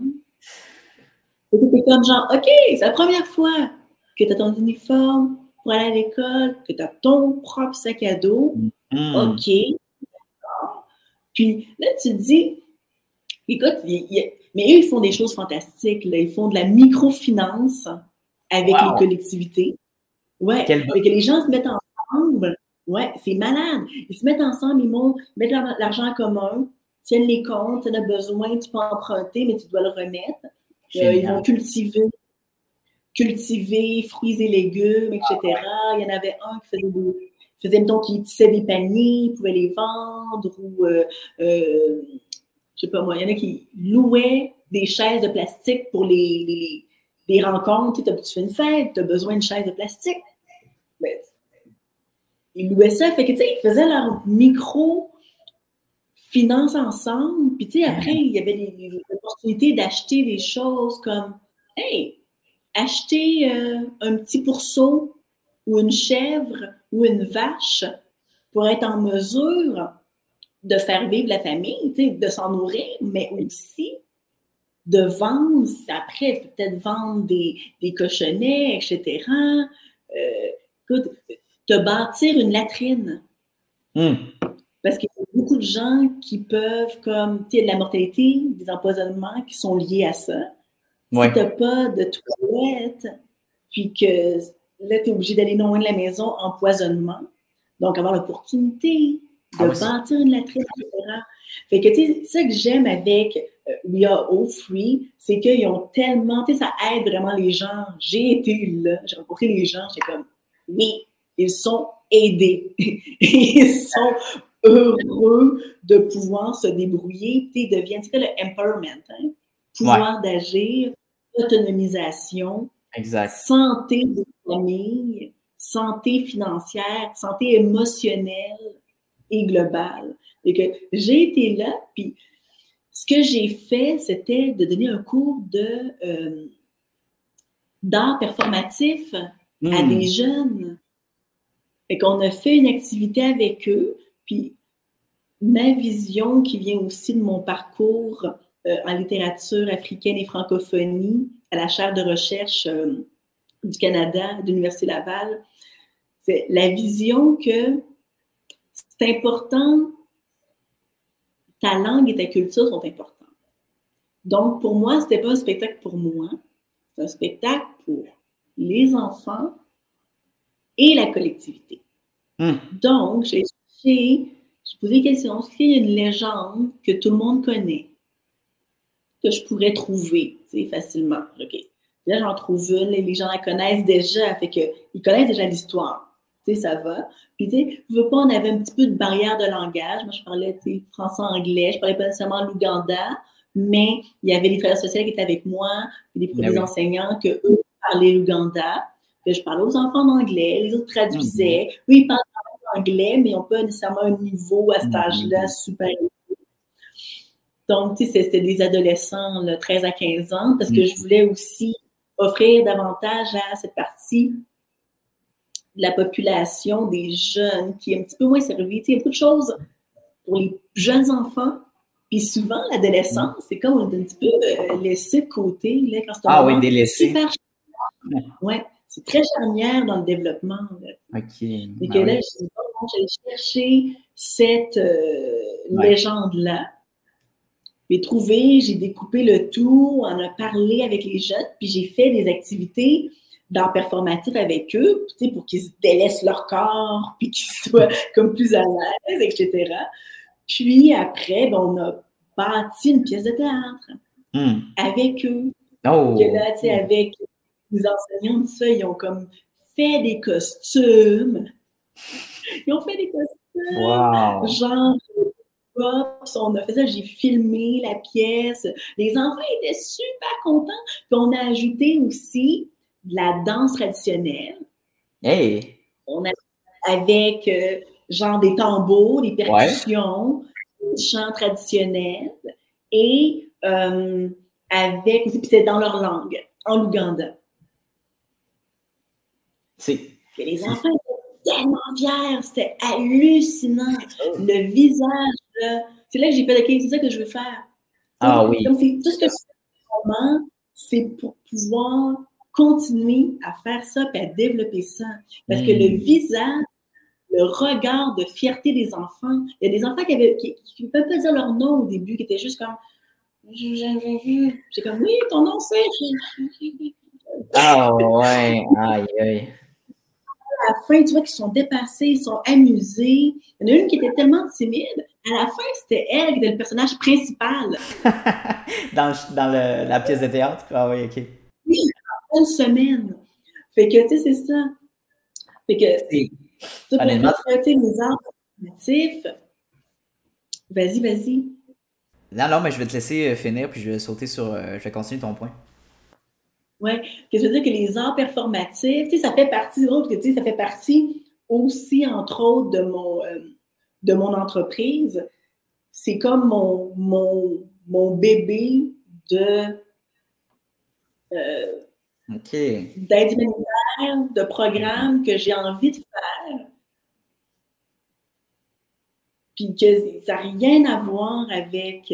C'était 1.52 1.82
comme 1.86 2.04
genre, 2.04 2.28
OK, 2.32 2.48
c'est 2.70 2.80
la 2.80 2.90
première 2.90 3.26
fois 3.26 3.70
que 4.18 4.24
tu 4.24 4.32
as 4.32 4.36
ton 4.36 4.54
uniforme 4.54 5.38
pour 5.62 5.72
aller 5.72 5.84
à 5.84 5.90
l'école, 5.90 6.56
que 6.66 6.72
tu 6.72 6.82
as 6.82 6.88
ton 7.02 7.40
propre 7.40 7.74
sac 7.74 8.02
à 8.02 8.14
dos. 8.14 8.54
Mm. 8.92 9.16
OK. 9.16 9.50
Puis 11.34 11.68
là, 11.78 11.88
tu 12.00 12.10
te 12.10 12.14
dis, 12.14 12.62
écoute, 13.48 13.76
mais 13.84 14.64
eux, 14.64 14.78
ils 14.78 14.88
font 14.88 15.00
des 15.00 15.12
choses 15.12 15.34
fantastiques. 15.34 16.04
Ils 16.04 16.32
font 16.32 16.48
de 16.48 16.54
la 16.54 16.64
microfinance 16.64 17.88
avec 18.50 18.74
les 18.74 18.98
collectivités. 18.98 19.76
Ouais. 20.40 20.64
que 20.64 21.08
les 21.08 21.20
gens 21.20 21.42
se 21.44 21.48
mettent 21.48 21.66
ensemble. 21.66 22.55
Ouais, 22.86 23.12
c'est 23.24 23.34
malade. 23.34 23.82
Ils 24.08 24.16
se 24.16 24.24
mettent 24.24 24.40
ensemble, 24.40 24.82
ils 24.82 25.14
mettre 25.36 25.76
l'argent 25.78 26.08
en 26.08 26.14
commun, 26.14 26.68
tiennent 27.02 27.26
les 27.26 27.42
comptes, 27.42 27.84
tu 27.84 27.94
as 27.94 28.00
besoin, 28.02 28.58
tu 28.58 28.70
peux 28.70 28.78
emprunter, 28.78 29.44
mais 29.44 29.56
tu 29.56 29.66
dois 29.68 29.80
le 29.80 29.90
remettre. 29.90 30.46
Euh, 30.96 31.12
ils 31.12 31.26
vont 31.26 31.42
cultiver, 31.42 32.08
cultiver 33.14 34.02
fruits 34.08 34.40
et 34.40 34.48
légumes, 34.48 35.14
etc. 35.14 35.38
Il 35.98 36.02
y 36.02 36.04
en 36.04 36.16
avait 36.16 36.36
un 36.44 36.60
qui 36.60 36.68
faisait 36.68 36.92
des, 36.92 37.32
faisait, 37.62 37.80
mettons, 37.80 38.00
qui 38.00 38.22
tissait 38.22 38.48
des 38.48 38.62
paniers, 38.62 39.32
pouvait 39.36 39.52
les 39.52 39.74
vendre, 39.76 40.50
ou, 40.58 40.86
euh, 40.86 41.04
euh, 41.40 42.02
je 42.76 42.80
sais 42.80 42.88
pas 42.88 43.02
moi, 43.02 43.16
il 43.16 43.22
y 43.22 43.24
en 43.24 43.34
a 43.34 43.34
qui 43.34 43.68
louaient 43.76 44.54
des 44.70 44.86
chaises 44.86 45.22
de 45.22 45.28
plastique 45.28 45.90
pour 45.90 46.04
les, 46.04 46.44
les, 46.46 46.84
les 47.28 47.42
rencontres. 47.42 48.02
Tu 48.02 48.32
fais 48.32 48.40
une 48.40 48.50
fête, 48.50 48.92
tu 48.94 49.00
as 49.00 49.04
besoin 49.04 49.32
d'une 49.32 49.42
chaise 49.42 49.64
de 49.64 49.72
plastique. 49.72 50.18
Mais, 51.00 51.20
ils 52.56 52.70
louaient 52.70 52.90
ça, 52.90 53.12
fait 53.12 53.24
que, 53.24 53.32
tu 53.32 53.38
sais, 53.38 53.58
ils 53.58 53.68
faisaient 53.68 53.86
leur 53.86 54.26
micro 54.26 55.10
finance 56.30 56.74
ensemble. 56.74 57.56
Puis, 57.56 57.68
tu 57.68 57.80
sais, 57.80 57.84
après, 57.84 58.14
il 58.14 58.32
y 58.32 58.38
avait 58.38 58.54
des, 58.54 58.90
opportunités 59.14 59.74
d'acheter 59.74 60.24
des 60.24 60.38
choses 60.38 61.00
comme, 61.02 61.38
hey, 61.76 62.18
acheter 62.74 63.52
euh, 63.52 63.80
un 64.00 64.16
petit 64.16 64.42
pourceau 64.42 65.20
ou 65.66 65.78
une 65.78 65.90
chèvre 65.90 66.74
ou 66.92 67.04
une 67.04 67.24
vache 67.24 67.84
pour 68.52 68.66
être 68.66 68.84
en 68.84 69.02
mesure 69.02 69.90
de 70.62 70.78
faire 70.78 71.08
vivre 71.08 71.28
la 71.28 71.40
famille, 71.40 71.92
de 71.94 72.28
s'en 72.28 72.50
nourrir, 72.50 72.86
mais 73.02 73.30
aussi 73.32 73.92
de 74.86 75.02
vendre, 75.02 75.68
après, 75.88 76.52
peut-être 76.56 76.78
vendre 76.78 77.24
des, 77.24 77.56
des, 77.82 77.92
cochonnets, 77.92 78.76
etc. 78.76 79.24
Euh, 79.28 80.48
écoute, 80.88 81.10
te 81.66 81.78
bâtir 81.78 82.38
une 82.38 82.52
latrine. 82.52 83.22
Hmm. 83.94 84.14
Parce 84.82 84.98
qu'il 84.98 85.08
y 85.16 85.20
a 85.20 85.24
beaucoup 85.34 85.56
de 85.56 85.62
gens 85.62 86.08
qui 86.20 86.38
peuvent, 86.38 87.00
comme, 87.02 87.46
tu 87.48 87.58
sais, 87.58 87.62
de 87.62 87.66
la 87.66 87.76
mortalité, 87.76 88.42
des 88.44 88.70
empoisonnements 88.70 89.42
qui 89.46 89.54
sont 89.54 89.76
liés 89.76 90.04
à 90.04 90.12
ça. 90.12 90.38
Si 91.12 91.18
tu 91.18 91.38
n'as 91.38 91.50
pas 91.50 91.88
de 91.88 92.10
toilette, 92.38 93.06
puis 93.70 93.92
que 93.92 94.38
là, 94.80 94.98
tu 95.00 95.10
es 95.10 95.12
obligé 95.12 95.34
d'aller 95.34 95.56
non 95.56 95.68
loin 95.68 95.78
de 95.78 95.84
la 95.84 95.92
maison, 95.92 96.34
empoisonnement. 96.38 97.20
Donc, 97.80 97.98
avoir 97.98 98.14
l'opportunité 98.14 99.20
de 99.58 99.64
ah 99.64 99.68
bâtir 99.68 100.20
une 100.20 100.30
latrine, 100.30 100.62
etc. 100.62 100.90
Fait 101.70 101.80
que, 101.80 101.88
tu 101.88 101.94
sais, 101.94 102.24
ça 102.24 102.42
que 102.44 102.52
j'aime 102.52 102.86
avec 102.86 103.36
euh, 103.68 103.72
We 103.88 104.04
Are 104.04 104.30
All 104.30 104.48
Free, 104.48 105.10
c'est 105.18 105.40
qu'ils 105.40 105.66
ont 105.66 105.88
tellement, 105.94 106.44
tu 106.44 106.52
sais, 106.52 106.60
ça 106.60 106.72
aide 106.92 107.08
vraiment 107.08 107.34
les 107.34 107.50
gens. 107.50 107.86
J'ai 107.98 108.38
été 108.38 108.66
là, 108.82 108.98
j'ai 109.06 109.16
rencontré 109.16 109.48
les 109.48 109.64
gens, 109.64 109.86
j'étais 109.88 110.12
comme, 110.12 110.24
oui, 110.68 111.06
ils 111.38 111.50
sont 111.50 111.88
aidés. 112.10 112.74
ils 112.78 113.74
sont 113.74 114.14
heureux 114.64 115.62
de 115.84 115.98
pouvoir 115.98 116.54
se 116.54 116.68
débrouiller. 116.68 117.50
Tu 117.54 117.68
tu 117.68 118.10
le 118.14 118.26
empowerment, 118.44 119.02
hein? 119.08 119.30
pouvoir 119.76 120.20
d'agir, 120.22 120.92
autonomisation, 121.34 122.70
exact. 122.94 123.30
santé 123.30 124.04
de 124.04 124.24
famille, 124.46 125.32
santé 125.56 126.24
financière, 126.24 127.12
santé 127.14 127.54
émotionnelle 127.56 128.74
et 129.30 129.44
globale. 129.46 130.16
Et 130.44 130.54
que 130.54 130.78
j'ai 130.92 131.30
été 131.30 131.56
là, 131.56 131.72
puis 131.94 132.14
ce 132.92 133.04
que 133.04 133.22
j'ai 133.22 133.48
fait, 133.48 133.98
c'était 133.98 134.52
de 134.52 134.64
donner 134.64 134.88
un 134.88 135.02
cours 135.02 135.40
de 135.50 135.92
euh, 136.04 136.46
d'art 137.82 138.18
performatif 138.18 139.12
à 139.14 139.82
hmm. 139.82 139.88
des 139.88 140.06
jeunes. 140.06 140.78
Et 141.88 141.98
qu'on 141.98 142.20
a 142.20 142.30
fait 142.30 142.56
une 142.56 142.66
activité 142.66 143.22
avec 143.22 143.68
eux, 143.68 143.96
puis 144.24 144.56
ma 145.40 145.72
vision 145.72 146.42
qui 146.42 146.58
vient 146.58 146.78
aussi 146.78 147.14
de 147.14 147.22
mon 147.22 147.40
parcours 147.40 148.26
euh, 148.66 148.76
en 148.84 148.94
littérature 148.94 149.68
africaine 149.72 150.16
et 150.16 150.24
francophonie 150.24 151.30
à 151.50 151.56
la 151.56 151.68
chaire 151.68 151.94
de 151.94 152.02
recherche 152.02 152.66
euh, 152.66 153.06
du 153.62 153.78
Canada, 153.78 154.40
de 154.42 154.48
l'Université 154.48 154.86
Laval, 154.86 155.44
c'est 156.20 156.46
la 156.48 156.68
vision 156.70 157.36
que 157.36 157.80
c'est 158.72 159.16
important, 159.16 159.90
ta 161.60 161.78
langue 161.78 162.08
et 162.10 162.16
ta 162.16 162.26
culture 162.26 162.68
sont 162.68 162.84
importantes. 162.84 163.12
Donc, 164.24 164.60
pour 164.60 164.74
moi, 164.74 165.00
ce 165.00 165.06
n'était 165.06 165.20
pas 165.20 165.30
un 165.30 165.36
spectacle 165.36 165.78
pour 165.82 165.96
moi, 165.96 166.28
c'est 166.94 167.02
un 167.02 167.08
spectacle 167.08 167.66
pour 167.84 168.04
les 168.56 168.94
enfants 168.94 169.54
et 170.78 170.94
la 170.94 171.06
collectivité. 171.06 171.82
Hmm. 172.38 172.56
Donc, 172.72 173.24
j'ai 173.24 173.42
cherché, 173.42 174.28
j'ai 174.64 174.78
posé 174.80 174.94
des 174.94 175.02
questions. 175.02 175.40
Est-ce 175.40 175.56
qu'il 175.56 175.70
y 175.70 175.74
a 175.74 175.78
une 175.78 175.94
légende 175.94 176.70
que 176.84 176.92
tout 176.92 177.10
le 177.10 177.16
monde 177.16 177.44
connaît, 177.44 177.90
que 179.22 179.30
je 179.30 179.44
pourrais 179.44 179.72
trouver 179.72 180.38
facilement? 180.70 181.22
OK. 181.40 181.56
Là, 182.06 182.20
j'en 182.20 182.34
trouve 182.34 182.70
une, 182.70 182.90
les 182.90 183.14
gens 183.14 183.26
la 183.26 183.38
connaissent 183.38 183.84
déjà, 183.84 184.34
fait 184.36 184.48
que, 184.48 184.60
ils 184.94 185.02
connaissent 185.02 185.28
déjà 185.28 185.44
l'histoire. 185.44 186.16
Tu 186.46 186.54
sais, 186.54 186.60
ça 186.60 186.76
va. 186.76 187.08
Puis, 187.36 187.48
tu 187.48 187.56
sais, 187.56 187.84
veux 187.90 188.08
pas, 188.08 188.18
on 188.18 188.30
avait 188.30 188.50
un 188.50 188.58
petit 188.58 188.74
peu 188.74 188.86
de 188.86 188.94
barrière 188.94 189.36
de 189.38 189.46
langage. 189.46 190.04
Moi, 190.04 190.12
je 190.12 190.22
parlais, 190.22 190.56
tu 190.62 190.74
sais, 190.74 190.82
français-anglais. 190.92 191.72
Je 191.74 191.80
parlais 191.80 191.96
pas 191.96 192.04
nécessairement 192.04 192.44
l'Ouganda, 192.44 193.18
mais 193.56 194.02
il 194.22 194.32
y 194.32 194.36
avait 194.36 194.48
des 194.50 194.58
travailleurs 194.58 194.80
sociaux 194.80 195.02
qui 195.02 195.10
étaient 195.10 195.22
avec 195.22 195.44
moi, 195.46 195.68
puis 196.14 196.28
des, 196.28 196.32
ben 196.34 196.58
enseignants 196.58 197.18
que 197.20 197.28
eux 197.28 197.60
parlaient 197.90 198.12
l'Ouganda. 198.12 198.84
Que 199.26 199.32
je 199.32 199.42
parlais 199.42 199.62
aux 199.62 199.76
enfants 199.76 200.08
en 200.08 200.20
anglais, 200.20 200.60
les 200.62 200.74
autres 200.74 200.86
traduisaient. 200.86 201.68
Mm-hmm. 201.68 201.80
Oui, 201.88 201.96
ils 202.02 202.06
parlent 202.06 202.20
anglais, 202.76 203.18
mais 203.22 203.30
ils 203.30 203.34
n'ont 203.34 203.42
pas 203.42 203.62
nécessairement 203.62 204.02
un 204.02 204.10
niveau 204.10 204.70
à 204.72 204.80
cet 204.80 204.90
mm-hmm. 204.90 204.96
âge-là 204.96 205.48
super 205.48 205.88
donc, 207.68 207.96
tu 207.96 208.06
sais, 208.06 208.22
c'était 208.22 208.40
des 208.40 208.62
adolescents, 208.62 209.42
là, 209.42 209.56
13 209.56 209.84
à 209.84 209.90
15 209.90 210.32
ans, 210.32 210.56
parce 210.56 210.70
que 210.70 210.76
mm-hmm. 210.76 210.96
je 210.96 211.02
voulais 211.02 211.22
aussi 211.28 211.74
offrir 212.16 212.64
davantage 212.64 213.28
à 213.50 213.56
cette 213.56 213.74
partie 213.74 214.32
de 215.74 215.82
la 215.82 215.92
population, 215.92 216.86
des 216.86 217.10
jeunes, 217.10 217.76
qui 217.78 217.92
est 217.92 218.00
un 218.00 218.04
petit 218.04 218.16
peu 218.16 218.26
moins 218.26 218.40
servie. 218.40 218.82
il 218.86 218.92
y 218.92 218.94
a 218.94 218.98
beaucoup 218.98 219.10
de 219.10 219.14
choses 219.14 219.56
pour 220.24 220.36
les 220.38 220.58
jeunes 220.74 221.10
enfants, 221.10 221.58
Puis 222.08 222.20
souvent, 222.20 222.62
l'adolescence, 222.70 223.34
c'est 223.48 223.58
comme 223.58 223.74
on 223.74 223.90
est 223.90 223.96
un 223.96 224.02
petit 224.02 224.16
peu 224.16 224.26
euh, 224.26 224.80
laissé 224.80 225.22
de 225.22 225.28
côté. 225.28 225.80
Là, 225.90 226.00
quand 226.06 226.20
ah 226.24 226.46
oui, 226.46 226.58
délaissé. 226.60 227.08
Super 227.08 227.28
ouais, 228.42 228.64
c'est 228.96 229.04
très 229.04 229.22
charnière 229.36 229.84
dans 229.84 229.98
le 229.98 230.04
développement. 230.04 230.60
OK. 231.14 231.42
Et 231.42 231.68
ben 231.80 231.90
que 231.90 231.98
là, 231.98 232.14
j'ai 232.14 233.30
cherché 233.30 233.92
cette 234.14 234.78
euh, 234.78 235.38
légende-là. 235.68 236.70
J'ai 237.90 238.00
trouvé, 238.00 238.60
j'ai 238.62 238.76
découpé 238.76 239.22
le 239.22 239.50
tout, 239.50 240.00
on 240.02 240.18
a 240.18 240.30
parlé 240.30 240.82
avec 240.82 241.04
les 241.04 241.18
jeunes, 241.18 241.44
puis 241.58 241.68
j'ai 241.68 241.88
fait 241.88 242.10
des 242.10 242.26
activités 242.28 243.10
dans 243.50 243.70
performatif 243.70 244.34
avec 244.34 244.74
eux, 244.74 245.06
pour 245.34 245.44
qu'ils 245.44 245.64
se 245.64 245.70
délaissent 245.82 246.22
leur 246.22 246.46
corps, 246.46 247.16
puis 247.18 247.30
qu'ils 247.30 247.70
soient 247.70 247.88
comme 248.14 248.32
plus 248.32 248.54
à 248.54 248.62
l'aise, 248.62 249.20
etc. 249.20 249.74
Puis 250.48 250.94
après, 250.94 251.50
ben, 251.50 251.58
on 251.58 251.76
a 251.76 252.02
bâti 252.34 252.92
une 252.92 253.02
pièce 253.02 253.24
de 253.24 253.32
théâtre 253.32 253.90
hmm. 254.32 254.60
avec 254.78 255.22
eux. 255.26 255.52
Oh. 255.84 256.18
là, 256.18 256.80
avec 256.80 257.14
les 257.70 257.82
enseignants, 257.86 258.42
tout 258.42 258.48
ça, 258.48 258.68
ils 258.68 258.84
ont 258.84 258.94
comme 258.94 259.28
fait 259.74 260.02
des 260.02 260.20
costumes. 260.20 261.50
Ils 262.66 262.72
ont 262.72 262.80
fait 262.82 262.96
des 262.96 263.10
costumes. 263.10 263.76
Wow. 263.76 264.46
Genre, 264.46 264.96
on 266.36 266.54
a 266.54 266.62
fait 266.64 266.74
ça, 266.74 266.86
j'ai 266.86 267.02
filmé 267.02 267.82
la 267.82 267.96
pièce. 267.96 268.66
Les 268.96 269.16
enfants 269.16 269.42
étaient 269.60 269.78
super 269.78 270.28
contents. 270.42 270.72
Puis 271.10 271.18
on 271.18 271.32
a 271.32 271.50
ajouté 271.50 272.00
aussi 272.00 272.70
de 273.04 273.14
la 273.14 273.42
danse 273.44 273.74
traditionnelle. 273.74 274.58
Hey! 275.22 275.74
On 276.06 276.24
a 276.24 276.30
avec 276.88 277.48
euh, 277.48 277.80
genre 278.08 278.38
des 278.38 278.54
tambours, 278.54 279.22
des 279.22 279.34
percussions, 279.34 280.44
des 280.80 281.02
chants 281.02 281.32
traditionnels 281.32 282.32
et 282.92 283.48
euh, 283.64 284.28
avec 284.70 285.24
puis 285.24 285.40
c'est 285.44 285.64
dans 285.64 285.78
leur 285.78 286.00
langue, 286.00 286.38
en 286.64 286.84
Ouganda. 286.84 287.35
C'est. 289.78 290.10
Les 290.38 290.62
enfants 290.64 290.88
étaient 290.88 291.56
tellement 291.56 291.78
fiers, 291.96 292.42
c'était 292.42 292.76
hallucinant. 292.80 293.96
Le 294.38 294.70
visage, 294.70 295.82
c'est 296.08 296.18
là 296.18 296.28
que 296.28 296.34
j'ai 296.34 296.44
fait, 296.44 296.62
OK, 296.62 296.82
c'est 296.82 296.88
ça 296.88 296.98
que 296.98 297.10
je 297.10 297.18
veux 297.18 297.26
faire. 297.26 297.66
Ah 298.20 298.46
oui. 298.46 298.62
Comme 298.64 298.76
tout 298.76 299.10
ce 299.10 299.18
que 299.18 299.26
je 299.26 299.30
fais 299.30 299.56
c'est 300.74 301.10
pour 301.18 301.36
pouvoir 301.48 302.16
continuer 302.52 303.32
à 303.44 303.54
faire 303.62 303.84
ça 303.84 304.04
et 304.14 304.20
à 304.20 304.26
développer 304.26 304.82
ça. 304.82 305.04
Parce 305.48 305.62
que 305.62 305.72
le 305.72 305.96
hmm. 305.96 306.00
visage, 306.00 306.64
le 307.30 307.44
regard 307.44 308.14
de 308.14 308.24
fierté 308.24 308.72
des 308.72 308.94
enfants, 308.94 309.44
il 309.60 309.66
y 309.66 309.74
a 309.74 309.78
des 309.78 309.84
enfants 309.84 310.04
qui 310.04 310.16
ne 310.16 310.88
peuvent 310.88 311.08
pas 311.08 311.18
dire 311.18 311.32
leur 311.32 311.52
nom 311.52 311.82
au 311.82 311.86
début, 311.86 312.16
qui 312.16 312.22
étaient 312.22 312.38
juste 312.38 312.58
comme 312.58 312.76
J'ai 313.50 314.82
comme 314.82 315.02
oui, 315.02 315.18
ton 315.30 315.42
nom 315.42 315.58
c'est. 315.60 315.82
Ah 317.54 317.94
ouais, 317.94 318.64
aïe, 318.78 319.06
aïe. 319.18 319.48
À 320.68 320.72
la 320.72 320.80
fin, 320.86 321.04
tu 321.04 321.12
vois 321.12 321.20
qu'ils 321.20 321.30
sont 321.30 321.48
dépassés, 321.48 322.06
ils 322.06 322.22
sont 322.22 322.40
amusés. 322.46 323.34
Il 323.60 323.68
y 323.68 323.72
en 323.72 323.74
a 323.74 323.78
une 323.80 323.86
qui 323.86 323.96
était 323.96 324.12
tellement 324.14 324.48
timide. 324.48 325.06
À 325.26 325.42
la 325.42 325.46
fin, 325.46 325.62
c'était 325.82 326.06
elle 326.10 326.34
qui 326.34 326.38
était 326.38 326.52
le 326.52 326.56
personnage 326.56 326.98
principal. 326.98 327.76
dans 328.94 329.14
dans 329.34 329.52
le, 329.52 329.88
la 329.88 330.00
pièce 330.00 330.20
de 330.20 330.28
théâtre? 330.28 330.64
Ah 330.70 330.88
oui, 330.88 331.04
OK. 331.04 331.22
Oui, 331.66 331.78
une 332.34 332.46
semaine. 332.46 333.16
Fait 333.74 333.88
que, 333.88 334.02
tu 334.02 334.08
sais, 334.08 334.18
c'est 334.18 334.46
ça. 334.46 334.64
Fait 335.66 335.76
que, 335.76 337.20
pour 337.20 337.34
traiter 337.44 337.74
les 337.74 338.00
arbres 338.00 338.32
vas-y, 340.70 341.00
vas-y. 341.00 341.44
Non, 342.32 342.48
non, 342.48 342.60
mais 342.60 342.70
je 342.70 342.78
vais 342.78 342.86
te 342.86 342.92
laisser 342.92 343.28
euh, 343.28 343.36
finir, 343.36 343.70
puis 343.70 343.80
je 343.80 343.90
vais 343.90 343.98
sauter 343.98 344.26
sur. 344.26 344.52
Euh, 344.52 344.78
je 344.78 344.84
vais 344.84 344.90
continuer 344.90 345.20
ton 345.20 345.34
point. 345.34 345.52
Oui, 346.80 346.92
je 347.32 347.38
veux 347.38 347.48
dire 347.48 347.62
que 347.62 347.70
les 347.70 347.96
arts 347.96 348.14
performatifs, 348.14 349.08
tu 349.08 349.16
sais, 349.16 349.22
ça 349.22 349.32
fait 349.32 349.48
partie, 349.48 349.86
tu 349.86 350.20
sais, 350.20 350.34
ça 350.34 350.42
fait 350.42 350.56
partie 350.56 351.24
aussi, 351.48 352.06
entre 352.06 352.40
autres, 352.40 352.70
de 352.70 352.82
mon, 352.82 353.24
euh, 353.24 353.38
de 354.02 354.12
mon 354.14 354.34
entreprise. 354.34 355.26
C'est 355.90 356.18
comme 356.18 356.48
mon, 356.48 356.92
mon, 356.96 357.66
mon 357.86 358.16
bébé 358.16 358.92
de 359.30 359.86
d'aide 362.96 363.32
humanitaire, 363.32 364.34
de 364.34 364.42
programmes 364.44 365.22
que 365.24 365.36
j'ai 365.36 365.54
envie 365.54 365.92
de 365.92 365.96
faire. 365.96 366.66
Puis 369.56 369.74
que 369.74 370.24
ça 370.24 370.34
n'a 370.34 370.40
rien 370.40 370.84
à 370.84 371.00
voir 371.00 371.46
avec, 371.50 372.12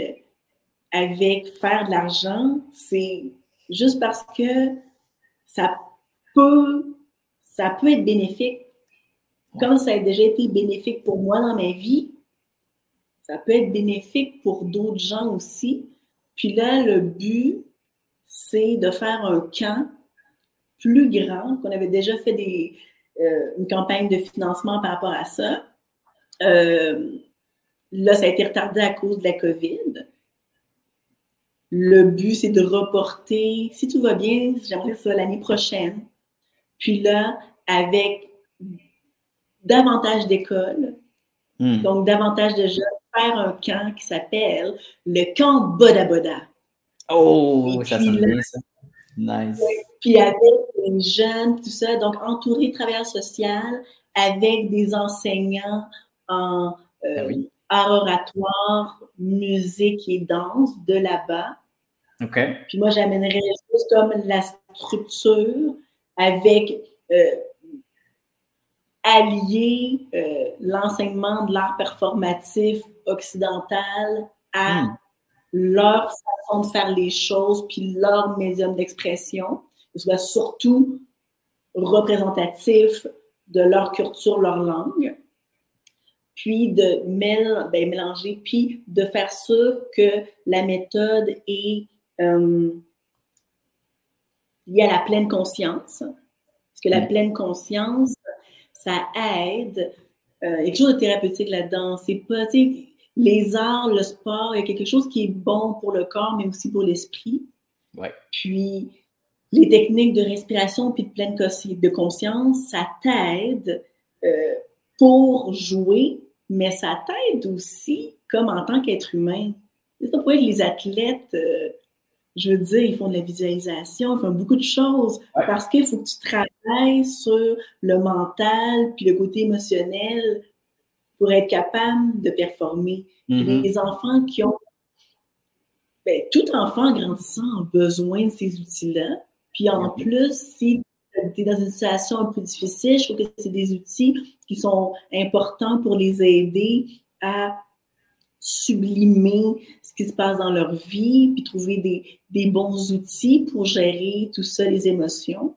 avec 0.92 1.48
faire 1.58 1.86
de 1.86 1.90
l'argent. 1.90 2.60
C'est 2.72 3.32
juste 3.70 4.00
parce 4.00 4.24
que 4.36 4.76
ça 5.46 5.76
peut, 6.34 6.96
être 7.58 8.04
bénéfique. 8.04 8.60
Comme 9.60 9.76
ça 9.76 9.92
a 9.92 9.98
déjà 9.98 10.22
été 10.22 10.48
bénéfique 10.48 11.04
pour 11.04 11.18
moi 11.18 11.40
dans 11.40 11.54
ma 11.54 11.72
vie, 11.72 12.14
ça 13.22 13.38
peut 13.38 13.52
être 13.52 13.72
bénéfique 13.72 14.42
pour 14.42 14.64
d'autres 14.64 14.98
gens 14.98 15.34
aussi. 15.34 15.90
Puis 16.36 16.54
là, 16.54 16.82
le 16.82 17.00
but, 17.00 17.66
c'est 18.26 18.78
de 18.78 18.90
faire 18.90 19.24
un 19.24 19.40
camp 19.40 19.88
plus 20.80 21.10
grand, 21.10 21.58
qu'on 21.58 21.70
avait 21.70 21.88
déjà 21.88 22.16
fait 22.18 22.32
des, 22.32 22.76
euh, 23.20 23.50
une 23.58 23.68
campagne 23.68 24.08
de 24.08 24.16
financement 24.16 24.80
par 24.80 24.92
rapport 24.92 25.12
à 25.12 25.24
ça. 25.24 25.64
Euh, 26.42 27.18
là, 27.92 28.14
ça 28.14 28.24
a 28.24 28.28
été 28.28 28.44
retardé 28.44 28.80
à 28.80 28.94
cause 28.94 29.18
de 29.18 29.24
la 29.24 29.34
COVID. 29.34 30.06
Le 31.74 32.02
but, 32.02 32.34
c'est 32.34 32.50
de 32.50 32.60
reporter, 32.60 33.70
si 33.72 33.88
tout 33.88 34.02
va 34.02 34.12
bien, 34.12 34.54
j'aimerais 34.62 34.94
ça 34.94 35.14
l'année 35.14 35.40
prochaine. 35.40 36.04
Puis 36.78 37.00
là, 37.00 37.38
avec 37.66 38.28
davantage 39.64 40.26
d'écoles, 40.26 40.98
hmm. 41.58 41.80
donc 41.80 42.06
davantage 42.06 42.56
de 42.56 42.66
jeunes, 42.66 42.84
faire 43.16 43.38
un 43.38 43.52
camp 43.52 43.94
qui 43.94 44.04
s'appelle 44.04 44.74
le 45.06 45.34
camp 45.34 45.68
Boda 45.78 46.04
Boda. 46.04 46.42
Oh, 47.10 47.80
ça 47.86 47.98
sent 47.98 48.10
bien 48.10 48.40
ça. 48.42 48.58
Nice. 49.16 49.62
Puis 50.02 50.18
avec 50.18 50.36
les 50.86 51.00
jeunes, 51.00 51.56
tout 51.56 51.70
ça, 51.70 51.96
donc 51.96 52.16
entouré 52.22 52.68
de 52.68 52.74
travailleurs 52.74 53.06
sociaux, 53.06 53.46
avec 54.14 54.68
des 54.68 54.94
enseignants 54.94 55.86
en 56.28 56.74
euh, 57.04 57.32
ah 57.70 57.80
art 57.80 58.02
oratoire, 58.02 59.02
musique 59.18 60.06
et 60.06 60.20
danse 60.20 60.72
de 60.86 60.94
là-bas. 60.94 61.56
Puis 62.68 62.78
moi, 62.78 62.90
j'amènerais 62.90 63.40
juste 63.72 63.88
comme 63.90 64.12
la 64.24 64.42
structure 64.74 65.74
avec 66.16 66.72
euh, 67.10 67.36
allier 69.02 70.06
euh, 70.14 70.50
l'enseignement 70.60 71.44
de 71.46 71.52
l'art 71.52 71.76
performatif 71.76 72.82
occidental 73.06 74.28
à 74.52 74.82
hmm. 74.82 74.96
leur 75.52 76.10
façon 76.10 76.60
de 76.60 76.66
faire 76.66 76.90
les 76.94 77.10
choses, 77.10 77.66
puis 77.68 77.94
leur 77.94 78.36
médium 78.38 78.74
d'expression. 78.76 79.62
Soit 79.94 80.18
surtout 80.18 81.00
représentatif 81.74 83.06
de 83.48 83.60
leur 83.60 83.92
culture, 83.92 84.40
leur 84.40 84.56
langue, 84.56 85.16
puis 86.34 86.72
de 86.72 87.02
ben, 87.06 87.90
mélanger, 87.90 88.40
puis 88.42 88.82
de 88.86 89.04
faire 89.06 89.32
sûr 89.32 89.82
que 89.94 90.24
la 90.46 90.62
méthode 90.62 91.34
est 91.46 91.86
euh, 92.22 92.70
liée 94.66 94.82
à 94.82 94.92
la 94.92 94.98
pleine 95.00 95.28
conscience. 95.28 95.98
Parce 96.00 96.80
que 96.82 96.88
la 96.88 97.00
mm. 97.00 97.08
pleine 97.08 97.32
conscience, 97.32 98.14
ça 98.72 99.08
aide. 99.16 99.92
Euh, 100.42 100.56
il 100.60 100.60
y 100.60 100.62
a 100.62 100.64
quelque 100.64 100.78
chose 100.78 100.94
de 100.94 100.98
thérapeutique 100.98 101.48
là-dedans. 101.48 101.96
C'est 101.96 102.24
pas, 102.28 102.46
les 103.16 103.56
arts, 103.56 103.88
le 103.88 104.02
sport, 104.02 104.54
il 104.54 104.60
y 104.60 104.62
a 104.62 104.66
quelque 104.66 104.84
chose 104.84 105.08
qui 105.08 105.24
est 105.24 105.28
bon 105.28 105.74
pour 105.74 105.92
le 105.92 106.04
corps, 106.04 106.36
mais 106.36 106.46
aussi 106.46 106.70
pour 106.70 106.82
l'esprit. 106.82 107.42
Ouais. 107.96 108.12
Puis, 108.30 108.90
les 109.52 109.68
techniques 109.68 110.14
de 110.14 110.22
respiration 110.22 110.92
puis 110.92 111.04
de 111.04 111.10
pleine 111.10 111.34
de 111.34 111.88
conscience, 111.90 112.70
ça 112.70 112.88
t'aide 113.02 113.84
euh, 114.24 114.54
pour 114.98 115.52
jouer, 115.52 116.20
mais 116.48 116.70
ça 116.70 117.04
t'aide 117.06 117.46
aussi 117.46 118.16
comme 118.30 118.48
en 118.48 118.64
tant 118.64 118.80
qu'être 118.80 119.14
humain. 119.14 119.52
C'est 120.00 120.10
pas 120.10 120.18
pour 120.18 120.32
être 120.32 120.40
les 120.40 120.62
athlètes, 120.62 121.34
euh, 121.34 121.68
je 122.36 122.50
veux 122.50 122.58
dire, 122.58 122.82
ils 122.82 122.96
font 122.96 123.08
de 123.08 123.14
la 123.14 123.20
visualisation, 123.20 124.16
ils 124.16 124.20
font 124.20 124.30
beaucoup 124.30 124.56
de 124.56 124.62
choses 124.62 125.20
parce 125.34 125.68
qu'il 125.68 125.86
faut 125.86 125.98
que 125.98 126.08
tu 126.08 126.18
travailles 126.18 127.04
sur 127.04 127.56
le 127.82 127.98
mental 127.98 128.94
puis 128.96 129.06
le 129.06 129.14
côté 129.14 129.40
émotionnel 129.40 130.42
pour 131.18 131.30
être 131.30 131.48
capable 131.48 132.20
de 132.22 132.30
performer. 132.30 133.06
Mm-hmm. 133.28 133.62
Les 133.62 133.78
enfants 133.78 134.24
qui 134.24 134.42
ont 134.42 134.58
ben, 136.04 136.20
tout 136.32 136.44
enfant 136.52 136.92
grandissant 136.92 137.60
a 137.60 137.64
besoin 137.72 138.24
de 138.24 138.30
ces 138.30 138.60
outils-là. 138.60 139.22
Puis 139.52 139.68
en 139.68 139.90
plus, 139.90 140.32
si 140.32 140.82
tu 141.34 141.42
es 141.42 141.44
dans 141.44 141.58
une 141.58 141.70
situation 141.70 142.18
un 142.18 142.32
peu 142.32 142.40
difficile, 142.40 142.98
je 142.98 143.04
trouve 143.04 143.18
que 143.18 143.32
c'est 143.38 143.50
des 143.50 143.72
outils 143.72 144.16
qui 144.48 144.56
sont 144.56 144.94
importants 145.12 145.80
pour 145.82 145.96
les 145.96 146.22
aider 146.22 146.86
à 147.20 147.56
sublimer 148.44 149.64
ce 149.82 149.94
qui 149.94 150.08
se 150.08 150.14
passe 150.14 150.36
dans 150.36 150.50
leur 150.50 150.74
vie, 150.74 151.32
puis 151.32 151.44
trouver 151.44 151.76
des, 151.78 152.20
des 152.30 152.50
bons 152.50 152.92
outils 152.92 153.46
pour 153.50 153.64
gérer 153.64 154.30
tout 154.34 154.42
ça, 154.42 154.68
les 154.68 154.88
émotions. 154.88 155.54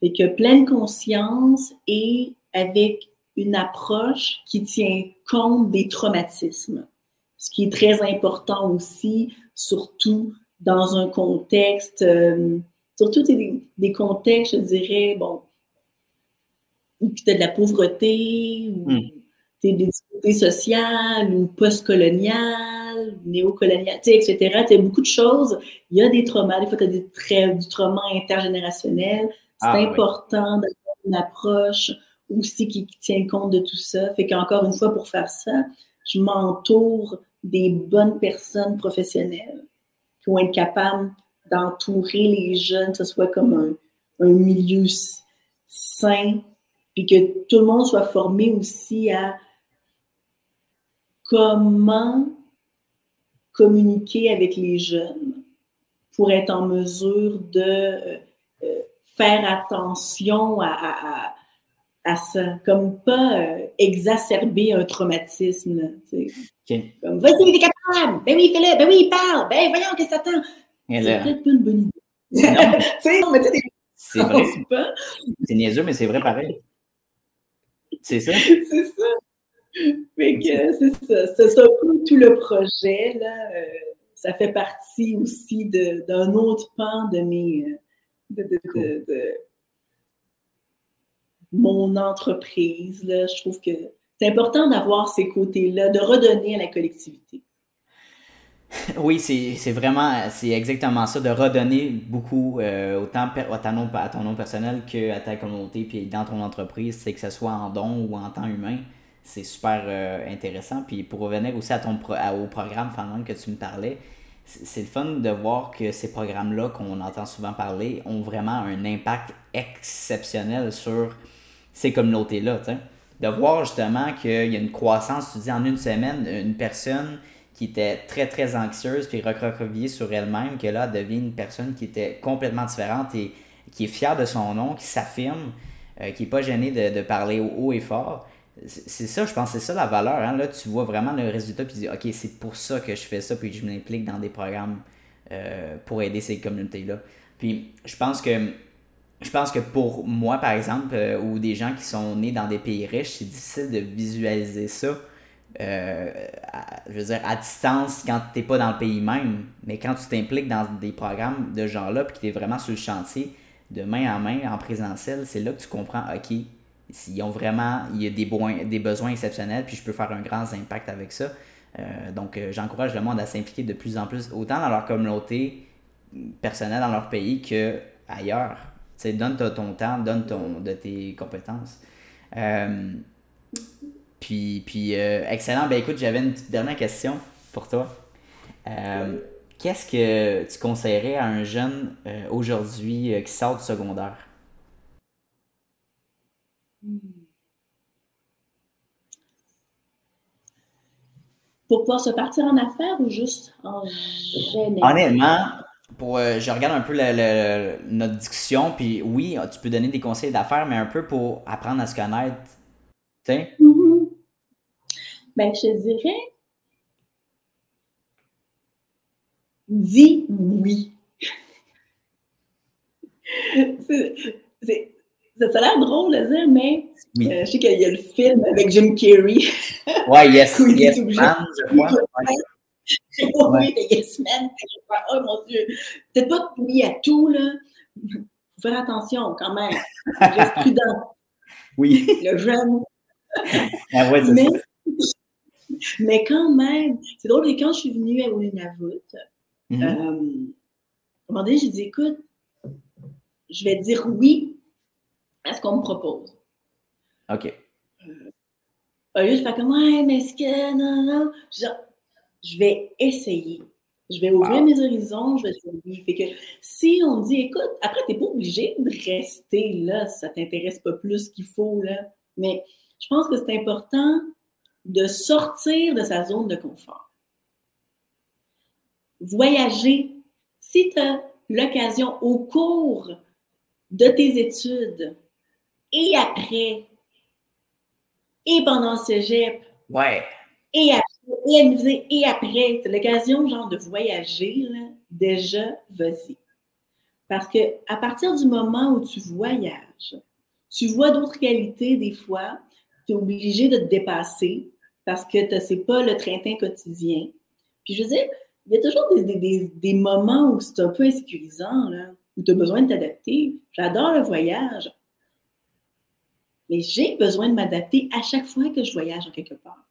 Fait 0.00 0.12
que 0.12 0.34
pleine 0.34 0.64
conscience 0.64 1.74
et 1.86 2.32
avec 2.54 3.10
une 3.36 3.54
approche 3.54 4.38
qui 4.46 4.64
tient 4.64 5.04
compte 5.30 5.70
des 5.70 5.88
traumatismes, 5.88 6.88
ce 7.36 7.50
qui 7.50 7.64
est 7.64 7.72
très 7.72 8.00
important 8.02 8.72
aussi, 8.72 9.34
surtout 9.54 10.32
dans 10.60 10.96
un 10.96 11.08
contexte, 11.08 12.00
euh, 12.02 12.58
surtout 12.96 13.22
des, 13.22 13.62
des, 13.76 13.92
contextes, 13.92 14.54
je 14.54 14.60
dirais, 14.60 15.16
bon, 15.18 15.42
où 17.00 17.10
tu 17.10 17.30
as 17.30 17.34
de 17.34 17.40
la 17.40 17.48
pauvreté, 17.48 18.72
ou 18.74 18.90
mm. 18.90 19.10
des 19.62 19.72
difficultés 20.20 20.32
sociales, 20.32 21.34
ou 21.34 21.46
post-coloniales, 21.46 23.18
néocoloniales, 23.24 24.00
etc. 24.04 24.64
Tu 24.66 24.74
as 24.74 24.78
beaucoup 24.78 25.00
de 25.00 25.06
choses. 25.06 25.58
Il 25.90 25.98
y 25.98 26.02
a 26.02 26.08
des 26.08 26.24
traumas, 26.24 26.60
des 26.60 26.66
fois, 26.66 26.78
tu 26.78 26.84
as 26.84 26.86
des 26.86 27.54
du 27.54 27.68
trauma 27.68 28.02
intergénérationnel. 28.14 29.28
C'est 29.60 29.68
ah, 29.68 29.78
important 29.78 30.58
d'avoir 30.58 30.96
une 31.04 31.14
approche 31.14 31.90
aussi 32.30 32.68
qui, 32.68 32.86
tient 33.00 33.26
compte 33.26 33.52
de 33.52 33.60
tout 33.60 33.76
ça. 33.76 34.14
Fait 34.14 34.26
qu'encore 34.26 34.64
une 34.64 34.72
fois, 34.72 34.92
pour 34.92 35.08
faire 35.08 35.28
ça, 35.28 35.64
je 36.06 36.20
m'entoure 36.20 37.18
des 37.42 37.70
bonnes 37.70 38.18
personnes 38.18 38.76
professionnelles 38.76 39.64
qui 40.22 40.30
vont 40.30 40.38
être 40.38 40.54
capables 40.54 41.12
d'entourer 41.50 42.28
les 42.28 42.54
jeunes, 42.54 42.92
que 42.92 42.98
ce 42.98 43.04
soit 43.04 43.28
comme 43.28 43.54
un, 43.54 44.26
un 44.26 44.32
milieu 44.32 44.84
sain, 45.66 46.40
puis 46.94 47.06
que 47.06 47.44
tout 47.46 47.60
le 47.60 47.66
monde 47.66 47.86
soit 47.86 48.04
formé 48.04 48.52
aussi 48.52 49.10
à 49.10 49.36
comment 51.28 52.26
communiquer 53.52 54.32
avec 54.32 54.56
les 54.56 54.78
jeunes 54.78 55.42
pour 56.16 56.32
être 56.32 56.50
en 56.50 56.66
mesure 56.66 57.38
de 57.52 57.60
euh, 57.60 58.18
euh, 58.64 58.80
faire 59.16 59.44
attention 59.48 60.60
à, 60.60 61.34
à, 62.04 62.16
ça, 62.16 62.58
comme 62.64 63.00
pas 63.00 63.38
euh, 63.38 63.66
exacerber 63.78 64.72
un 64.72 64.84
traumatisme. 64.84 66.00
Comme, 66.68 67.18
vas-y, 67.18 67.52
t'es 67.52 67.58
capable! 67.58 68.24
Ben 68.24 68.36
oui, 68.36 68.50
fais-le! 68.52 68.78
Ben 68.78 68.88
oui, 68.88 69.02
il 69.02 69.10
parle! 69.10 69.48
Ben 69.48 69.68
voyons, 69.68 69.86
qu'est-ce 69.96 70.10
que 70.10 70.14
t'attends? 70.14 70.42
C'est 70.88 71.22
peut-être 71.22 71.44
pas 71.44 71.50
une 71.50 71.58
bonne 71.58 71.80
idée. 71.82 71.92
Tu 73.02 73.10
sais, 73.10 74.20
c'est 74.20 74.20
vrai. 74.70 74.84
C'est 75.44 75.54
niaiseux, 75.54 75.82
mais 75.82 75.92
c'est 75.92 76.06
vrai 76.06 76.20
pareil. 76.20 76.60
C'est 78.00 78.20
ça? 78.20 78.32
c'est 78.70 78.84
ça. 78.84 79.04
Fait 80.16 80.38
que 80.38 80.72
c'est 80.72 81.06
ça. 81.06 81.34
C'est 81.34 81.48
ça 81.48 81.62
tout 82.06 82.16
le 82.16 82.34
projet, 82.34 83.18
là. 83.20 83.50
Euh, 83.54 83.64
ça 84.14 84.34
fait 84.34 84.52
partie 84.52 85.16
aussi 85.16 85.66
d'un 85.66 86.34
autre 86.34 86.72
pan 86.76 87.08
de 87.12 87.20
mes. 87.20 87.64
Euh, 88.36 88.98
de, 89.06 89.34
mon 91.52 91.96
entreprise. 91.96 93.02
Là. 93.04 93.26
Je 93.26 93.40
trouve 93.40 93.60
que 93.60 93.70
c'est 94.20 94.28
important 94.28 94.68
d'avoir 94.68 95.08
ces 95.08 95.28
côtés-là, 95.28 95.88
de 95.88 95.98
redonner 95.98 96.56
à 96.56 96.58
la 96.58 96.66
collectivité. 96.66 97.42
Oui, 98.98 99.18
c'est 99.18 99.72
vraiment, 99.72 100.28
c'est 100.30 100.50
exactement 100.50 101.06
ça, 101.06 101.20
de 101.20 101.30
redonner 101.30 101.88
beaucoup, 101.88 102.60
euh, 102.60 103.02
autant 103.02 103.30
à 103.34 103.58
ton, 103.58 103.72
nom, 103.72 103.88
à 103.94 104.10
ton 104.10 104.22
nom 104.22 104.34
personnel 104.34 104.82
qu'à 104.86 105.20
ta 105.20 105.36
communauté, 105.36 105.84
puis 105.84 106.04
dans 106.04 106.26
ton 106.26 106.42
entreprise, 106.42 106.98
c'est 106.98 107.14
que 107.14 107.20
ce 107.20 107.30
soit 107.30 107.52
en 107.52 107.70
don 107.70 108.06
ou 108.06 108.14
en 108.14 108.28
temps 108.28 108.46
humain. 108.46 108.76
C'est 109.28 109.44
super 109.44 109.82
euh, 109.84 110.32
intéressant. 110.32 110.84
Puis 110.86 111.02
pour 111.02 111.20
revenir 111.20 111.54
aussi 111.54 111.74
à 111.74 111.78
ton 111.78 111.98
au 112.00 112.46
programme 112.46 112.90
finalement 112.90 113.22
que 113.22 113.34
tu 113.34 113.50
me 113.50 113.56
parlais, 113.56 113.98
c'est 114.46 114.80
le 114.80 114.86
fun 114.86 115.04
de 115.04 115.28
voir 115.28 115.70
que 115.70 115.92
ces 115.92 116.12
programmes-là 116.12 116.70
qu'on 116.70 116.98
entend 117.02 117.26
souvent 117.26 117.52
parler 117.52 118.00
ont 118.06 118.22
vraiment 118.22 118.62
un 118.62 118.86
impact 118.86 119.34
exceptionnel 119.52 120.72
sur 120.72 121.14
ces 121.74 121.92
communautés-là. 121.92 122.60
De 123.20 123.28
voir 123.28 123.66
justement 123.66 124.14
qu'il 124.14 124.50
y 124.50 124.56
a 124.56 124.58
une 124.58 124.72
croissance, 124.72 125.32
tu 125.34 125.40
dis 125.40 125.52
en 125.52 125.62
une 125.66 125.76
semaine, 125.76 126.26
une 126.26 126.54
personne 126.54 127.18
qui 127.52 127.64
était 127.66 127.98
très 128.08 128.28
très 128.28 128.56
anxieuse 128.56 129.08
puis 129.08 129.20
recroquevillée 129.20 129.88
sur 129.88 130.10
elle-même, 130.10 130.56
que 130.56 130.68
là 130.68 130.86
devient 130.86 131.18
une 131.18 131.34
personne 131.34 131.74
qui 131.74 131.84
était 131.84 132.18
complètement 132.22 132.64
différente 132.64 133.14
et 133.14 133.34
qui 133.72 133.84
est 133.84 133.88
fière 133.88 134.16
de 134.16 134.24
son 134.24 134.54
nom, 134.54 134.72
qui 134.72 134.86
s'affirme, 134.86 135.52
euh, 136.00 136.12
qui 136.12 136.22
n'est 136.22 136.30
pas 136.30 136.40
gênée 136.40 136.70
de, 136.70 136.94
de, 136.94 137.02
parler 137.02 137.40
haut 137.40 137.72
et 137.74 137.80
fort. 137.80 138.26
C'est 138.66 139.06
ça, 139.06 139.24
je 139.24 139.32
pense, 139.32 139.50
c'est 139.50 139.60
ça 139.60 139.74
la 139.74 139.86
valeur. 139.86 140.16
Hein. 140.16 140.36
Là, 140.36 140.48
tu 140.48 140.68
vois 140.68 140.84
vraiment 140.84 141.12
le 141.12 141.28
résultat 141.28 141.64
puis 141.64 141.74
tu 141.74 141.80
dis, 141.80 141.88
OK, 141.88 142.08
c'est 142.12 142.40
pour 142.40 142.56
ça 142.56 142.80
que 142.80 142.94
je 142.94 143.02
fais 143.02 143.20
ça 143.20 143.36
puis 143.36 143.52
je 143.52 143.64
m'implique 143.64 144.04
dans 144.04 144.18
des 144.18 144.28
programmes 144.28 144.80
euh, 145.30 145.76
pour 145.84 146.02
aider 146.02 146.20
ces 146.20 146.40
communautés-là. 146.40 147.00
Puis 147.38 147.72
je 147.84 147.96
pense 147.96 148.20
que 148.20 148.30
je 149.20 149.30
pense 149.30 149.50
que 149.50 149.58
pour 149.58 150.06
moi, 150.06 150.38
par 150.38 150.52
exemple, 150.52 150.94
euh, 150.94 151.20
ou 151.20 151.38
des 151.38 151.54
gens 151.56 151.74
qui 151.74 151.82
sont 151.82 152.14
nés 152.16 152.30
dans 152.30 152.46
des 152.46 152.58
pays 152.58 152.86
riches, 152.86 153.16
c'est 153.18 153.24
difficile 153.24 153.70
de 153.70 153.78
visualiser 153.78 154.68
ça 154.68 154.96
euh, 155.60 156.10
à, 156.52 156.82
je 156.88 157.00
veux 157.00 157.14
à 157.14 157.36
distance 157.36 158.04
quand 158.06 158.20
tu 158.32 158.38
n'es 158.38 158.46
pas 158.46 158.58
dans 158.58 158.72
le 158.72 158.78
pays 158.78 159.00
même. 159.00 159.46
Mais 159.64 159.78
quand 159.78 159.94
tu 159.94 160.06
t'impliques 160.06 160.48
dans 160.48 160.66
des 160.80 160.92
programmes 160.92 161.52
de 161.54 161.66
genre-là, 161.66 162.04
puis 162.04 162.14
que 162.14 162.20
tu 162.20 162.26
es 162.28 162.30
vraiment 162.30 162.58
sur 162.58 162.70
le 162.70 162.76
chantier, 162.76 163.34
de 163.70 163.82
main 163.82 164.16
en 164.16 164.20
main, 164.20 164.40
en 164.50 164.56
présentiel, 164.58 165.26
c'est 165.26 165.40
là 165.40 165.52
que 165.52 165.60
tu 165.60 165.68
comprends, 165.68 166.04
OK, 166.14 166.36
s'ils 166.90 167.22
ont 167.22 167.30
vraiment, 167.30 167.82
il 167.94 168.02
y 168.02 168.06
a 168.06 168.10
des, 168.10 168.24
besoins, 168.24 168.64
des 168.64 168.78
besoins 168.78 169.10
exceptionnels, 169.10 169.64
puis 169.64 169.76
je 169.76 169.82
peux 169.82 169.92
faire 169.92 170.10
un 170.12 170.20
grand 170.20 170.52
impact 170.52 170.88
avec 170.88 171.12
ça. 171.12 171.32
Euh, 171.78 172.12
donc, 172.12 172.36
euh, 172.36 172.50
j'encourage 172.50 172.94
le 172.94 173.00
monde 173.00 173.20
à 173.20 173.26
s'impliquer 173.26 173.62
de 173.62 173.74
plus 173.74 173.98
en 173.98 174.06
plus, 174.06 174.30
autant 174.32 174.58
dans 174.60 174.68
leur 174.68 174.86
communauté 174.86 175.66
personnelle, 176.40 176.80
dans 176.80 176.92
leur 176.92 177.08
pays, 177.08 177.42
que 177.42 177.78
ailleurs. 178.08 178.56
Tu 178.96 179.02
sais, 179.02 179.12
donne 179.12 179.36
ton 179.36 179.74
temps, 179.74 179.98
donne 179.98 180.26
ton, 180.26 180.60
de 180.60 180.72
tes 180.72 181.14
compétences. 181.14 181.80
Puis, 184.20 184.62
puis 184.66 184.94
euh, 184.94 185.24
excellent. 185.28 185.68
Ben 185.68 185.78
écoute, 185.78 185.98
j'avais 185.98 186.18
une 186.18 186.34
dernière 186.50 186.76
question 186.76 187.18
pour 187.52 187.68
toi. 187.68 187.94
Euh, 188.66 189.18
qu'est-ce 189.58 189.90
que 189.90 190.50
tu 190.50 190.58
conseillerais 190.58 191.16
à 191.16 191.26
un 191.26 191.44
jeune 191.44 191.94
euh, 192.06 192.28
aujourd'hui 192.30 193.14
qui 193.24 193.32
sort 193.32 193.56
du 193.56 193.62
secondaire? 193.62 194.16
Pour 201.68 201.80
pouvoir 201.80 202.00
se 202.00 202.10
partir 202.10 202.44
en 202.44 202.56
affaires 202.56 203.00
ou 203.00 203.10
juste 203.10 203.54
en 203.62 203.84
général? 203.86 204.92
Honnêtement, 204.92 205.46
pour, 205.98 206.18
je 206.18 206.50
regarde 206.50 206.74
un 206.74 206.80
peu 206.80 206.94
notre 207.90 208.16
discussion, 208.16 208.72
puis 208.72 209.02
oui, 209.02 209.36
tu 209.52 209.60
peux 209.60 209.70
donner 209.70 209.88
des 209.88 210.00
conseils 210.00 210.32
d'affaires, 210.32 210.66
mais 210.66 210.76
un 210.76 210.86
peu 210.86 211.06
pour 211.06 211.42
apprendre 211.46 211.82
à 211.82 211.86
se 211.86 211.94
connaître. 211.94 212.36
Tu 213.24 213.32
sais? 213.32 213.56
Ben, 215.36 215.54
je 215.54 215.76
dirais, 215.80 216.32
dis 219.68 220.26
oui. 220.28 220.92
ça 225.38 225.58
a 225.58 225.60
l'air 225.60 225.78
drôle 225.78 226.12
de 226.12 226.26
dire, 226.26 226.48
mais 226.48 226.86
euh, 227.20 227.44
je 227.44 227.50
sais 227.50 227.58
qu'il 227.58 227.80
y 227.80 227.84
a 227.84 227.90
le 227.90 227.96
film 227.96 228.44
avec 228.50 228.70
Jim 228.70 228.94
Carrey. 228.94 229.38
Ouais, 230.08 230.30
Yes, 230.30 230.60
yes 230.76 230.98
Man, 230.98 231.46
je 231.56 231.76
crois. 231.76 233.58
oui, 233.60 233.74
le 233.76 233.94
Yes 233.94 234.18
Man. 234.20 234.50
Oh 235.12 235.20
mon 235.24 235.44
Dieu. 235.46 235.66
Peut-être 236.12 236.28
pas 236.28 236.52
oui 236.58 236.82
à 236.82 236.94
tout, 237.02 237.28
là. 237.28 237.52
Faut 237.96 238.68
faire 238.68 238.80
attention 238.80 239.34
quand 239.38 239.54
même. 239.54 239.72
Reste 240.20 240.54
prudent. 240.56 241.14
Oui. 241.76 242.06
Le 242.24 242.36
jeune. 242.36 242.80
Ah 243.94 244.10
ouais, 244.10 244.24
ça. 244.24 244.32
Mais 246.00 246.24
quand 246.24 246.50
même, 246.54 246.98
c'est 247.18 247.28
drôle, 247.28 247.46
quand 247.58 247.72
je 247.74 247.80
suis 247.80 247.92
venue 247.92 248.22
à 248.22 248.30
Oulinavout, 248.30 249.02
mm 249.70 249.76
-hmm. 249.76 249.84
euh, 249.84 249.86
à 249.86 249.90
un 249.90 250.18
moment 251.28 251.44
donné, 251.44 251.58
j'ai 251.58 251.68
dit, 251.68 251.82
écoute, 251.82 252.18
je 253.50 253.64
vais 253.64 253.76
dire 253.76 254.06
oui 254.06 254.57
à 255.44 255.54
ce 255.54 255.60
qu'on 255.60 255.76
me 255.76 255.82
propose. 255.82 256.36
OK. 257.30 257.52
Euh, 258.06 258.30
au 259.16 259.20
lieu 259.20 259.36
de 259.36 259.42
faire 259.42 259.54
comme, 259.56 259.70
ouais, 259.70 260.02
mais 260.04 260.18
est-ce 260.18 260.34
que, 260.34 260.72
non, 260.76 261.02
non, 261.02 261.32
je 262.42 262.58
vais 262.58 262.94
essayer. 262.98 263.62
Je 264.10 264.20
vais 264.20 264.30
ouvrir 264.30 264.62
mes 264.62 264.78
horizons, 264.80 265.36
je 265.36 265.48
vais 265.48 265.54
oui. 265.84 266.02
Fait 266.04 266.14
que 266.14 266.24
si 266.62 267.02
on 267.04 267.20
dit, 267.20 267.42
écoute, 267.42 267.62
après, 267.82 268.00
tu 268.06 268.12
n'es 268.12 268.18
pas 268.18 268.26
obligé 268.26 268.74
de 268.78 268.90
rester 269.04 269.74
là 269.74 270.06
si 270.06 270.20
ça 270.20 270.28
ne 270.28 270.34
t'intéresse 270.34 270.78
pas 270.78 270.94
plus 270.94 271.28
qu'il 271.30 271.44
faut, 271.44 271.82
là. 271.82 272.10
Mais 272.38 272.64
je 272.98 273.06
pense 273.08 273.28
que 273.28 273.36
c'est 273.36 273.58
important 273.58 274.20
de 274.86 275.06
sortir 275.06 275.94
de 275.94 276.02
sa 276.02 276.24
zone 276.24 276.48
de 276.48 276.56
confort. 276.56 277.12
Voyager. 279.20 280.14
Si 280.60 280.90
tu 280.90 280.98
as 280.98 281.22
l'occasion 281.50 282.22
au 282.22 282.38
cours 282.38 283.10
de 283.90 284.08
tes 284.08 284.38
études 284.38 285.16
et 285.92 286.16
après, 286.16 286.86
et 288.46 288.64
pendant 288.64 288.96
ce 288.96 289.12
ouais. 289.90 290.22
et 290.72 290.92
après, 290.92 291.08
Et 291.50 292.22
elle 292.22 292.30
après, 292.30 292.80
c'est 292.82 292.88
l'occasion, 292.90 293.48
genre, 293.48 293.68
de 293.68 293.76
voyager, 293.76 294.66
là, 294.70 294.88
déjà, 295.10 295.76
vas-y. 295.90 296.36
Parce 297.28 297.46
que 297.46 297.58
à 297.88 297.96
partir 297.96 298.34
du 298.34 298.46
moment 298.46 298.92
où 298.94 299.06
tu 299.06 299.20
voyages, 299.20 300.16
tu 300.70 300.88
vois 300.88 301.10
d'autres 301.10 301.38
qualités 301.38 301.96
des 301.96 302.12
fois, 302.12 302.58
tu 303.06 303.12
es 303.12 303.16
obligé 303.16 303.68
de 303.68 303.78
te 303.78 303.84
dépasser 303.84 304.70
parce 305.04 305.24
que 305.24 305.38
ce 305.38 305.74
n'est 305.74 305.80
pas 305.80 306.02
le 306.02 306.16
train-train 306.16 306.56
quotidien. 306.56 307.28
Puis 307.84 307.94
je 307.94 308.02
veux 308.02 308.08
dire, 308.08 308.26
il 308.66 308.74
y 308.74 308.78
a 308.78 308.82
toujours 308.82 309.08
des, 309.14 309.94
moments 309.94 310.52
où 310.52 310.60
c'est 310.60 310.80
un 310.80 310.88
peu 310.88 311.04
insécurisant, 311.04 311.88
là, 311.88 312.10
où 312.36 312.42
tu 312.42 312.50
as 312.50 312.54
besoin 312.54 312.82
de 312.82 312.88
t'adapter. 312.88 313.56
J'adore 313.72 314.12
le 314.12 314.22
voyage. 314.22 314.90
Mais 316.68 316.80
j'ai 316.80 317.16
besoin 317.16 317.48
de 317.48 317.54
m'adapter 317.54 318.08
à 318.16 318.22
chaque 318.22 318.46
fois 318.46 318.70
que 318.70 318.84
je 318.84 318.92
voyage 318.92 319.26
en 319.26 319.30
quelque 319.30 319.54
part. 319.54 319.84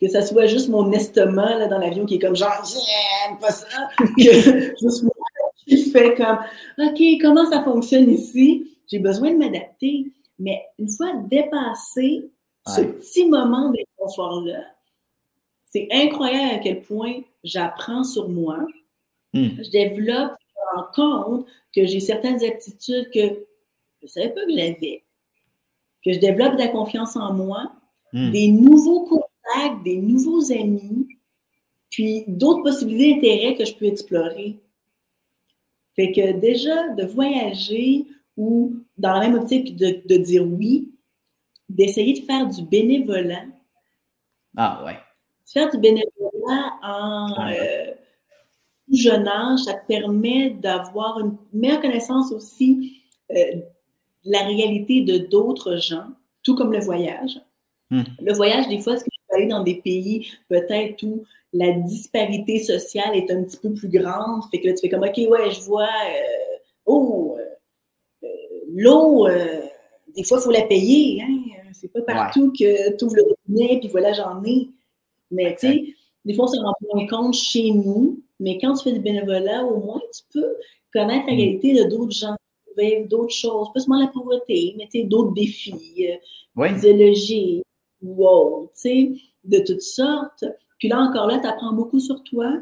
Que 0.00 0.08
ça 0.08 0.22
soit 0.22 0.46
juste 0.46 0.68
mon 0.68 0.92
estomac 0.92 1.58
là, 1.58 1.66
dans 1.66 1.78
l'avion 1.78 2.06
qui 2.06 2.16
est 2.16 2.18
comme 2.18 2.36
genre, 2.36 2.64
j'aime 2.64 3.38
pas 3.38 3.50
ça. 3.50 3.66
Que 4.16 4.76
juste 4.80 5.02
moi 5.02 5.12
qui 5.66 5.90
fait 5.90 6.14
comme, 6.14 6.38
OK, 6.78 7.00
comment 7.20 7.48
ça 7.50 7.62
fonctionne 7.62 8.08
ici? 8.10 8.76
J'ai 8.86 8.98
besoin 8.98 9.32
de 9.32 9.36
m'adapter. 9.36 10.12
Mais 10.38 10.62
une 10.78 10.88
fois 10.88 11.12
dépassé 11.28 12.30
ce 12.66 12.82
petit 12.82 13.26
moment 13.26 13.70
d'inconfort-là, 13.70 14.62
c'est 15.66 15.88
incroyable 15.90 16.54
à 16.54 16.58
quel 16.58 16.82
point 16.82 17.20
j'apprends 17.44 18.04
sur 18.04 18.28
moi. 18.28 18.58
Hmm. 19.34 19.48
Je 19.58 19.70
développe, 19.70 20.32
je 20.38 20.54
me 20.54 20.80
rends 20.80 20.92
compte 20.94 21.46
que 21.74 21.84
j'ai 21.86 22.00
certaines 22.00 22.42
aptitudes 22.44 23.10
que 23.12 23.46
je 24.08 24.20
ne 24.20 24.24
savais 24.24 24.34
pas 24.34 24.44
que 24.44 24.52
j'avais. 24.52 25.04
Que 26.04 26.12
je 26.12 26.18
développe 26.18 26.54
de 26.54 26.58
la 26.58 26.68
confiance 26.68 27.16
en 27.16 27.34
moi, 27.34 27.72
hmm. 28.12 28.30
des 28.30 28.48
nouveaux 28.48 29.04
contacts, 29.04 29.82
des 29.84 29.96
nouveaux 29.96 30.52
amis, 30.52 31.08
puis 31.90 32.24
d'autres 32.26 32.62
possibilités 32.62 33.14
d'intérêt 33.14 33.56
que 33.56 33.64
je 33.64 33.74
peux 33.74 33.86
explorer. 33.86 34.60
Fait 35.96 36.12
que 36.12 36.32
déjà, 36.32 36.90
de 36.90 37.04
voyager 37.04 38.06
ou 38.36 38.76
dans 38.96 39.12
la 39.14 39.20
même 39.20 39.34
optique 39.34 39.74
de, 39.74 40.00
de 40.06 40.16
dire 40.16 40.46
oui, 40.46 40.92
d'essayer 41.68 42.20
de 42.20 42.24
faire 42.24 42.46
du 42.46 42.62
bénévolat. 42.62 43.46
Ah 44.56 44.84
ouais. 44.84 44.96
Faire 45.52 45.70
du 45.70 45.78
bénévolat 45.78 46.78
en 46.82 47.48
euh, 47.50 47.92
jeune 48.92 49.26
âge, 49.26 49.60
ça 49.60 49.74
te 49.74 49.86
permet 49.86 50.50
d'avoir 50.50 51.18
une 51.20 51.36
meilleure 51.52 51.80
connaissance 51.80 52.32
aussi 52.32 53.02
euh, 53.30 53.60
la 54.28 54.42
réalité 54.44 55.02
de 55.02 55.18
d'autres 55.18 55.76
gens, 55.76 56.06
tout 56.42 56.54
comme 56.54 56.72
le 56.72 56.80
voyage. 56.80 57.40
Hmm. 57.90 58.02
Le 58.20 58.32
voyage, 58.34 58.68
des 58.68 58.78
fois, 58.78 58.96
c'est 58.96 59.04
que 59.04 59.10
tu 59.10 59.20
peux 59.28 59.36
aller 59.36 59.46
dans 59.46 59.62
des 59.62 59.76
pays 59.76 60.28
peut-être 60.48 61.02
où 61.02 61.24
la 61.52 61.72
disparité 61.72 62.58
sociale 62.58 63.16
est 63.16 63.30
un 63.30 63.42
petit 63.42 63.56
peu 63.56 63.72
plus 63.72 63.88
grande? 63.88 64.42
Fait 64.50 64.60
que 64.60 64.68
là, 64.68 64.74
tu 64.74 64.80
fais 64.80 64.88
comme, 64.88 65.02
OK, 65.02 65.16
ouais, 65.16 65.50
je 65.50 65.60
vois, 65.62 65.84
euh, 65.84 66.56
oh, 66.84 67.38
l'eau, 68.74 69.26
des 70.14 70.24
fois, 70.24 70.38
il 70.38 70.42
faut 70.42 70.50
la 70.50 70.62
payer. 70.62 71.22
Hein? 71.22 71.48
C'est 71.72 71.92
pas 71.92 72.02
partout 72.02 72.52
que 72.52 72.96
tu 72.96 73.04
ouvres 73.04 73.16
le 73.16 73.22
robinet 73.22 73.78
puis 73.78 73.88
voilà, 73.88 74.12
j'en 74.12 74.42
ai. 74.44 74.68
Mais 75.30 75.54
tu 75.58 75.68
sais, 75.68 75.94
des 76.24 76.34
fois, 76.34 76.44
on 76.44 76.48
se 76.48 76.60
rend 76.60 76.74
moins 76.92 77.06
compte 77.06 77.34
chez 77.34 77.70
nous. 77.70 78.20
Mais 78.40 78.58
quand 78.58 78.74
tu 78.74 78.84
fais 78.84 78.92
du 78.92 79.00
bénévolat, 79.00 79.64
au 79.64 79.78
moins, 79.78 80.00
tu 80.12 80.22
peux 80.32 80.56
connaître 80.92 81.26
la 81.26 81.34
mm. 81.34 81.36
réalité 81.36 81.72
de 81.74 81.88
d'autres 81.88 82.12
gens 82.12 82.36
vivre 82.78 83.08
d'autres 83.08 83.34
choses, 83.34 83.72
pas 83.72 83.80
seulement 83.80 84.00
la 84.00 84.08
pauvreté, 84.08 84.74
mais 84.76 84.88
d'autres 85.04 85.32
défis, 85.32 86.08
euh, 86.56 86.68
idéologiques, 86.68 87.64
wow, 88.02 88.70
de 89.44 89.58
toutes 89.60 89.82
sortes. 89.82 90.44
Puis 90.78 90.88
là, 90.88 91.00
encore 91.00 91.26
là, 91.26 91.38
tu 91.38 91.46
apprends 91.46 91.72
beaucoup 91.72 92.00
sur 92.00 92.22
toi, 92.22 92.52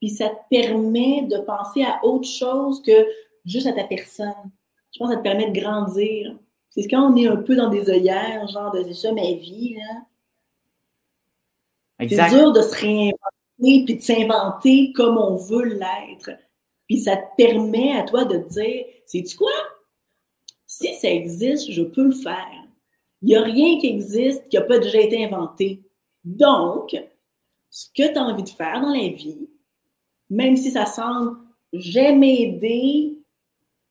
puis 0.00 0.10
ça 0.10 0.28
te 0.28 0.48
permet 0.50 1.22
de 1.22 1.38
penser 1.38 1.82
à 1.82 2.04
autre 2.04 2.28
chose 2.28 2.82
que 2.82 3.06
juste 3.44 3.66
à 3.66 3.72
ta 3.72 3.84
personne. 3.84 4.50
Je 4.92 4.98
pense 4.98 5.08
que 5.08 5.14
ça 5.14 5.18
te 5.18 5.22
permet 5.22 5.50
de 5.50 5.60
grandir. 5.60 6.36
C'est 6.70 6.88
quand 6.88 7.12
on 7.12 7.16
est 7.16 7.28
un 7.28 7.36
peu 7.36 7.54
dans 7.54 7.68
des 7.68 7.88
œillères, 7.88 8.46
genre 8.48 8.72
de 8.72 8.82
c'est 8.84 8.94
ça 8.94 9.12
ma 9.12 9.22
vie, 9.22 9.76
là. 9.76 10.02
C'est 12.00 12.36
dur 12.36 12.52
de 12.52 12.60
se 12.60 12.74
réinventer 12.74 13.84
puis 13.84 13.94
de 13.96 14.00
s'inventer 14.00 14.92
comme 14.92 15.16
on 15.16 15.36
veut 15.36 15.64
l'être. 15.64 16.30
Puis 16.86 16.98
ça 16.98 17.16
te 17.16 17.36
permet 17.36 17.96
à 17.96 18.02
toi 18.02 18.24
de 18.24 18.38
te 18.38 18.48
dire, 18.48 18.84
sais-tu 19.06 19.36
quoi? 19.36 19.52
Si 20.66 20.94
ça 20.94 21.10
existe, 21.10 21.70
je 21.70 21.82
peux 21.82 22.04
le 22.04 22.12
faire. 22.12 22.64
Il 23.22 23.28
n'y 23.28 23.36
a 23.36 23.42
rien 23.42 23.78
qui 23.78 23.86
existe 23.86 24.48
qui 24.48 24.56
n'a 24.56 24.62
pas 24.62 24.78
déjà 24.78 25.00
été 25.00 25.24
inventé. 25.24 25.82
Donc, 26.24 26.96
ce 27.70 27.86
que 27.88 28.12
tu 28.12 28.18
as 28.18 28.22
envie 28.22 28.42
de 28.42 28.48
faire 28.48 28.80
dans 28.80 28.92
la 28.92 29.08
vie, 29.08 29.48
même 30.30 30.56
si 30.56 30.70
ça 30.70 30.86
semble 30.86 31.38
j'aime 31.72 32.22
aider, 32.22 33.18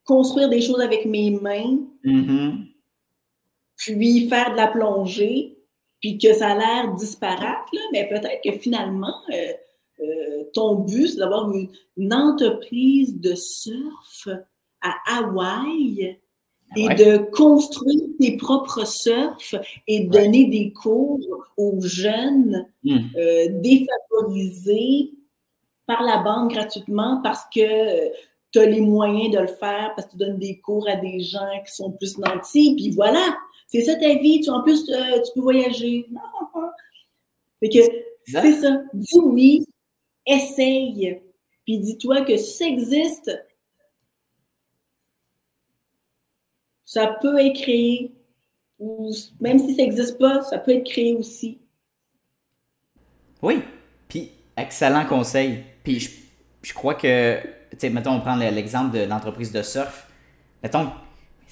construire 0.06 0.50
des 0.50 0.62
choses 0.62 0.80
avec 0.80 1.06
mes 1.06 1.32
mains, 1.32 1.80
mm-hmm 2.04 2.74
puis 3.92 4.30
faire 4.30 4.52
de 4.52 4.58
la 4.58 4.68
plongée, 4.68 5.58
puis 6.00 6.18
que 6.18 6.34
ça 6.34 6.52
a 6.52 6.56
l'air 6.56 6.94
disparate, 6.96 7.68
mais 7.92 8.08
peut-être 8.08 8.42
que 8.44 8.58
finalement, 8.60 9.16
euh, 9.34 9.54
euh, 10.00 10.44
ton 10.54 10.76
but, 10.76 11.08
c'est 11.08 11.20
d'avoir 11.20 11.52
une, 11.52 12.14
entreprise 12.14 13.20
de 13.20 13.36
surf 13.36 14.28
à 14.82 14.96
Hawaï 15.18 16.18
et 16.76 16.88
de 16.96 17.18
construire 17.32 18.02
tes 18.20 18.36
propres 18.38 18.88
surfs 18.88 19.56
et 19.88 20.06
donner 20.06 20.46
des 20.46 20.74
cours 20.74 21.20
aux 21.56 21.80
jeunes 21.82 22.68
hmm. 22.84 22.98
euh, 23.16 23.46
défavorisés 23.62 25.12
par 25.86 26.02
la 26.02 26.24
banque 26.24 26.54
gratuitement 26.54 27.22
parce 27.24 27.44
que 27.54 28.10
tu 28.54 28.60
as 28.60 28.66
les 28.68 28.82
moyens 28.82 29.34
de 29.34 29.40
le 29.40 29.48
faire, 29.48 29.94
parce 29.96 30.08
que 30.08 30.12
tu 30.12 30.18
donnes 30.18 30.38
des 30.38 30.60
cours 30.60 30.88
à 30.88 30.96
des 30.96 31.20
gens 31.22 31.50
qui 31.66 31.74
sont 31.74 31.92
plus 31.92 32.18
nantis, 32.20 32.76
puis 32.76 32.92
voilà. 32.92 33.36
C'est 33.68 33.82
ça 33.82 33.96
ta 33.96 34.14
vie. 34.16 34.42
Tu, 34.42 34.50
en 34.52 34.62
plus, 34.62 34.88
euh, 34.90 35.20
tu 35.26 35.32
peux 35.34 35.42
voyager. 35.42 36.06
Fait 37.60 37.70
que 37.70 37.80
c'est 38.26 38.52
ça. 38.52 38.84
Dis 38.94 39.20
oui, 39.24 39.66
essaye. 40.26 41.22
Puis 41.66 41.80
dis-toi 41.80 42.22
que 42.22 42.38
si 42.38 42.58
ça 42.58 42.66
existe, 42.66 43.32
ça 46.86 47.08
peut 47.22 47.40
être 47.40 47.62
créé. 47.62 48.12
Ou 48.80 49.12
même 49.40 49.60
si 49.60 49.76
ça 49.76 49.84
n'existe 49.84 50.18
pas, 50.20 50.42
ça 50.42 50.58
peut 50.58 50.72
être 50.72 50.86
créé 50.86 51.16
aussi. 51.16 51.60
Oui. 53.42 53.62
Puis, 54.08 54.32
excellent 54.58 55.06
conseil. 55.06 55.64
Puis, 55.84 56.10
je, 56.62 56.74
crois 56.74 56.96
que, 56.96 57.40
tu 57.72 57.78
sais, 57.78 57.90
mettons, 57.90 58.14
on 58.14 58.22
prend 58.22 58.36
l'exemple 58.36 58.98
de 58.98 59.04
l'entreprise 59.06 59.52
de 59.52 59.62
surf. 59.62 60.08
Mettons, 60.62 60.92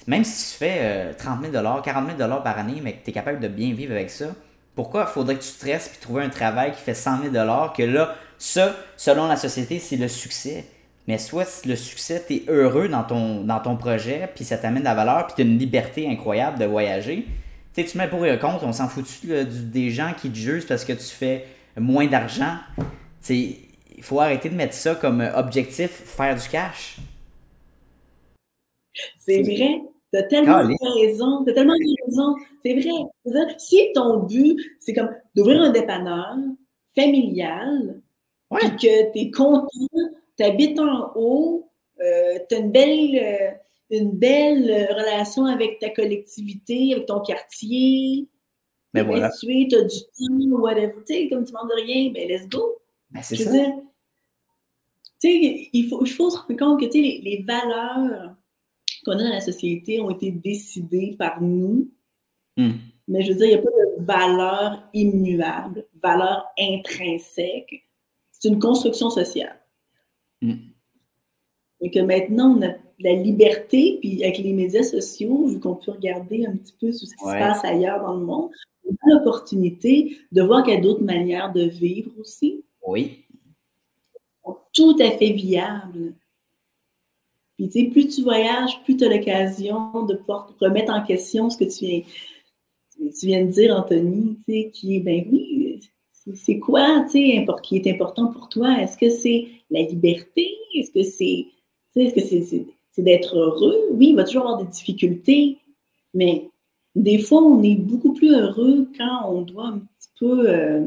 même 0.06 0.24
si 0.24 0.52
tu 0.52 0.58
fais 0.58 1.14
30 1.14 1.42
000 1.50 1.52
40 1.82 2.16
000 2.16 2.28
par 2.42 2.58
année, 2.58 2.80
mais 2.82 2.94
que 2.94 3.04
tu 3.04 3.10
es 3.10 3.12
capable 3.12 3.40
de 3.40 3.48
bien 3.48 3.74
vivre 3.74 3.92
avec 3.92 4.10
ça, 4.10 4.34
pourquoi 4.74 5.06
faudrait 5.06 5.36
que 5.36 5.42
tu 5.42 5.48
stresses 5.48 5.88
puis 5.88 5.98
trouver 6.00 6.24
un 6.24 6.30
travail 6.30 6.72
qui 6.72 6.80
fait 6.80 6.94
100 6.94 7.30
000 7.30 7.34
que 7.76 7.82
là, 7.82 8.14
ça, 8.42 8.74
selon 8.96 9.28
la 9.28 9.36
société, 9.36 9.78
c'est 9.78 9.96
le 9.96 10.08
succès. 10.08 10.64
Mais 11.06 11.18
soit 11.18 11.64
le 11.64 11.76
succès, 11.76 12.24
tu 12.26 12.34
es 12.34 12.44
heureux 12.48 12.88
dans 12.88 13.04
ton, 13.04 13.44
dans 13.44 13.60
ton 13.60 13.76
projet, 13.76 14.28
puis 14.34 14.44
ça 14.44 14.58
t'amène 14.58 14.80
de 14.80 14.84
la 14.84 14.94
valeur, 14.94 15.26
puis 15.26 15.36
tu 15.36 15.42
as 15.42 15.44
une 15.44 15.58
liberté 15.58 16.08
incroyable 16.08 16.58
de 16.58 16.64
voyager. 16.64 17.26
Tu 17.72 17.82
sais, 17.82 17.88
tu 17.88 17.98
mets 17.98 18.08
pour 18.08 18.26
et 18.26 18.36
contre, 18.40 18.64
on 18.64 18.72
s'en 18.72 18.88
fout 18.88 19.04
des 19.24 19.90
gens 19.90 20.12
qui 20.20 20.28
te 20.28 20.34
jugent 20.36 20.66
parce 20.66 20.84
que 20.84 20.92
tu 20.92 21.04
fais 21.04 21.46
moins 21.76 22.06
d'argent? 22.06 22.56
Il 23.30 23.56
faut 24.00 24.20
arrêter 24.20 24.48
de 24.48 24.56
mettre 24.56 24.74
ça 24.74 24.96
comme 24.96 25.24
objectif, 25.36 25.90
faire 25.90 26.34
du 26.34 26.48
cash. 26.48 26.98
C'est 29.18 29.42
vrai. 29.42 29.82
T'as 30.12 30.24
tellement 30.24 30.62
raison, 31.00 31.44
t'as 31.44 31.52
tellement 31.52 31.74
raison. 31.74 32.34
C'est 32.64 32.74
vrai. 32.74 33.54
Si 33.58 33.92
ton 33.94 34.24
but, 34.24 34.58
c'est 34.80 34.92
comme 34.92 35.10
d'ouvrir 35.34 35.62
un 35.62 35.70
dépanneur 35.70 36.36
familial, 36.94 38.01
puis 38.58 38.70
que 38.76 39.12
tu 39.12 39.18
es 39.18 39.30
content, 39.30 39.68
tu 40.36 40.44
habites 40.44 40.78
en 40.78 41.12
haut, 41.14 41.70
euh, 42.00 42.38
tu 42.48 42.54
as 42.54 42.58
une 42.58 42.72
belle, 42.72 43.16
euh, 43.16 43.50
une 43.90 44.12
belle 44.12 44.88
relation 44.90 45.46
avec 45.46 45.78
ta 45.78 45.90
collectivité, 45.90 46.94
avec 46.94 47.06
ton 47.06 47.20
quartier. 47.20 48.28
Mais 48.94 49.02
ben 49.02 49.08
voilà. 49.08 49.30
Tu 49.40 49.74
as 49.74 49.82
du 49.82 49.98
temps, 49.98 50.58
whatever. 50.58 50.94
Tu 51.06 51.14
sais, 51.14 51.28
comme 51.28 51.44
tu 51.44 51.52
demandes 51.52 51.72
rien, 51.74 52.10
ben 52.12 52.28
let's 52.28 52.48
go. 52.48 52.78
Ben 53.10 53.22
c'est 53.22 53.36
ça. 53.36 53.50
tu 53.50 53.58
sais, 55.18 55.68
il 55.72 55.88
faut, 55.88 56.04
il 56.04 56.10
faut 56.10 56.30
se 56.30 56.38
rendre 56.38 56.56
compte 56.56 56.80
que 56.80 56.92
les, 56.92 57.20
les 57.22 57.44
valeurs 57.46 58.34
qu'on 59.04 59.12
a 59.12 59.16
dans 59.16 59.28
la 59.28 59.40
société 59.40 60.00
ont 60.00 60.10
été 60.10 60.30
décidées 60.30 61.16
par 61.18 61.40
nous. 61.40 61.90
Hmm. 62.56 62.72
Mais 63.08 63.22
je 63.22 63.32
veux 63.32 63.38
dire, 63.38 63.46
il 63.46 63.50
n'y 63.50 63.54
a 63.54 63.62
pas 63.62 63.70
de 63.70 64.04
valeur 64.04 64.88
immuable, 64.92 65.86
valeur 66.02 66.46
intrinsèque. 66.58 67.84
C'est 68.42 68.48
une 68.48 68.58
construction 68.58 69.08
sociale. 69.08 69.56
Hmm. 70.40 70.56
Et 71.80 71.92
que 71.92 72.00
maintenant, 72.00 72.56
on 72.58 72.62
a 72.62 72.72
la 72.98 73.12
liberté, 73.12 73.98
puis 74.00 74.24
avec 74.24 74.38
les 74.38 74.52
médias 74.52 74.82
sociaux, 74.82 75.46
vu 75.46 75.60
qu'on 75.60 75.76
peut 75.76 75.92
regarder 75.92 76.44
un 76.46 76.56
petit 76.56 76.74
peu 76.80 76.90
ce 76.90 77.04
qui 77.04 77.06
se 77.06 77.38
passe 77.38 77.64
ailleurs 77.64 78.02
dans 78.02 78.16
le 78.16 78.26
monde, 78.26 78.50
l'opportunité 79.06 80.16
de 80.32 80.42
voir 80.42 80.64
qu'il 80.64 80.74
y 80.74 80.76
a 80.76 80.80
d'autres 80.80 81.04
manières 81.04 81.52
de 81.52 81.62
vivre 81.62 82.10
aussi. 82.18 82.64
Oui. 82.84 83.20
Tout 84.72 84.96
à 84.98 85.12
fait 85.12 85.30
viable. 85.30 86.14
Puis, 87.56 87.68
tu 87.68 87.80
sais, 87.80 87.84
plus 87.90 88.08
tu 88.08 88.22
voyages, 88.22 88.82
plus 88.82 88.96
tu 88.96 89.04
as 89.04 89.08
l'occasion 89.08 90.04
de 90.04 90.16
pouvoir 90.16 90.52
remettre 90.60 90.92
en 90.92 91.04
question 91.04 91.48
ce 91.48 91.58
que 91.58 91.64
tu 91.64 91.86
viens, 91.86 92.02
tu 92.96 93.26
viens 93.26 93.44
de 93.44 93.52
dire, 93.52 93.76
Anthony, 93.76 94.36
tu 94.38 94.52
sais, 94.52 94.70
qui 94.72 94.96
est, 94.96 95.00
ben 95.00 95.28
oui, 95.30 95.61
c'est 96.34 96.58
quoi, 96.58 97.04
tu 97.10 97.12
sais, 97.12 97.46
qui 97.62 97.76
est 97.76 97.92
important 97.92 98.28
pour 98.28 98.48
toi? 98.48 98.80
Est-ce 98.80 98.96
que 98.96 99.10
c'est 99.10 99.48
la 99.70 99.82
liberté? 99.82 100.56
Est-ce 100.74 100.90
que 100.90 101.02
c'est, 101.02 101.46
est-ce 101.96 102.14
que 102.14 102.66
c'est 102.92 103.02
d'être 103.02 103.36
heureux? 103.36 103.88
Oui, 103.92 104.10
il 104.10 104.16
va 104.16 104.24
toujours 104.24 104.42
avoir 104.42 104.58
des 104.58 104.70
difficultés, 104.70 105.58
mais 106.14 106.48
des 106.94 107.18
fois, 107.18 107.42
on 107.42 107.62
est 107.62 107.76
beaucoup 107.76 108.12
plus 108.12 108.32
heureux 108.34 108.88
quand 108.96 109.30
on 109.30 109.42
doit 109.42 109.66
un 109.66 109.78
petit 109.78 110.10
peu 110.18 110.48
euh, 110.48 110.86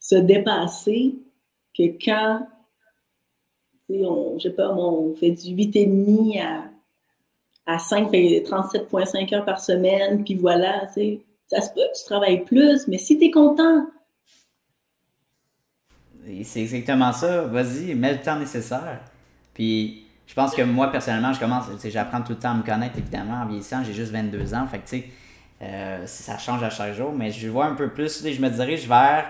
se 0.00 0.16
dépasser 0.16 1.14
que 1.76 1.84
quand, 2.04 2.46
on, 3.90 4.38
je 4.38 4.44
sais 4.44 4.54
pas, 4.54 4.74
on 4.74 5.14
fait 5.14 5.32
du 5.32 5.54
8,5 5.54 6.40
à, 6.40 6.70
à 7.66 7.78
5, 7.78 8.10
37,5 8.10 9.34
heures 9.34 9.44
par 9.44 9.60
semaine, 9.60 10.24
puis 10.24 10.34
voilà, 10.34 10.88
ça 10.88 11.60
se 11.60 11.72
peut 11.74 11.80
que 11.80 11.98
tu 11.98 12.04
travailles 12.04 12.44
plus, 12.44 12.88
mais 12.88 12.98
si 12.98 13.18
tu 13.18 13.26
es 13.26 13.30
content. 13.30 13.86
C'est 16.44 16.62
exactement 16.62 17.12
ça. 17.12 17.42
Vas-y, 17.42 17.94
mets 17.94 18.12
le 18.12 18.20
temps 18.20 18.38
nécessaire. 18.38 19.00
Puis 19.54 20.06
je 20.26 20.34
pense 20.34 20.54
que 20.54 20.62
moi, 20.62 20.90
personnellement, 20.90 21.32
je 21.32 21.38
commence, 21.38 21.66
j'apprends 21.84 22.20
tout 22.20 22.32
le 22.32 22.38
temps 22.38 22.50
à 22.50 22.54
me 22.54 22.62
connaître, 22.62 22.98
évidemment, 22.98 23.42
en 23.42 23.46
vieillissant. 23.46 23.84
J'ai 23.84 23.92
juste 23.92 24.12
22 24.12 24.54
ans. 24.54 24.66
Fait 24.66 24.78
que, 24.78 24.88
tu 24.88 24.98
sais, 24.98 25.04
euh, 25.62 26.06
ça 26.06 26.36
change 26.36 26.62
à 26.62 26.70
chaque 26.70 26.94
jour. 26.94 27.12
Mais 27.12 27.30
je 27.30 27.48
vois 27.48 27.66
un 27.66 27.74
peu 27.74 27.88
plus, 27.88 28.24
je 28.26 28.40
me 28.40 28.48
dirige 28.48 28.88
vers, 28.88 29.26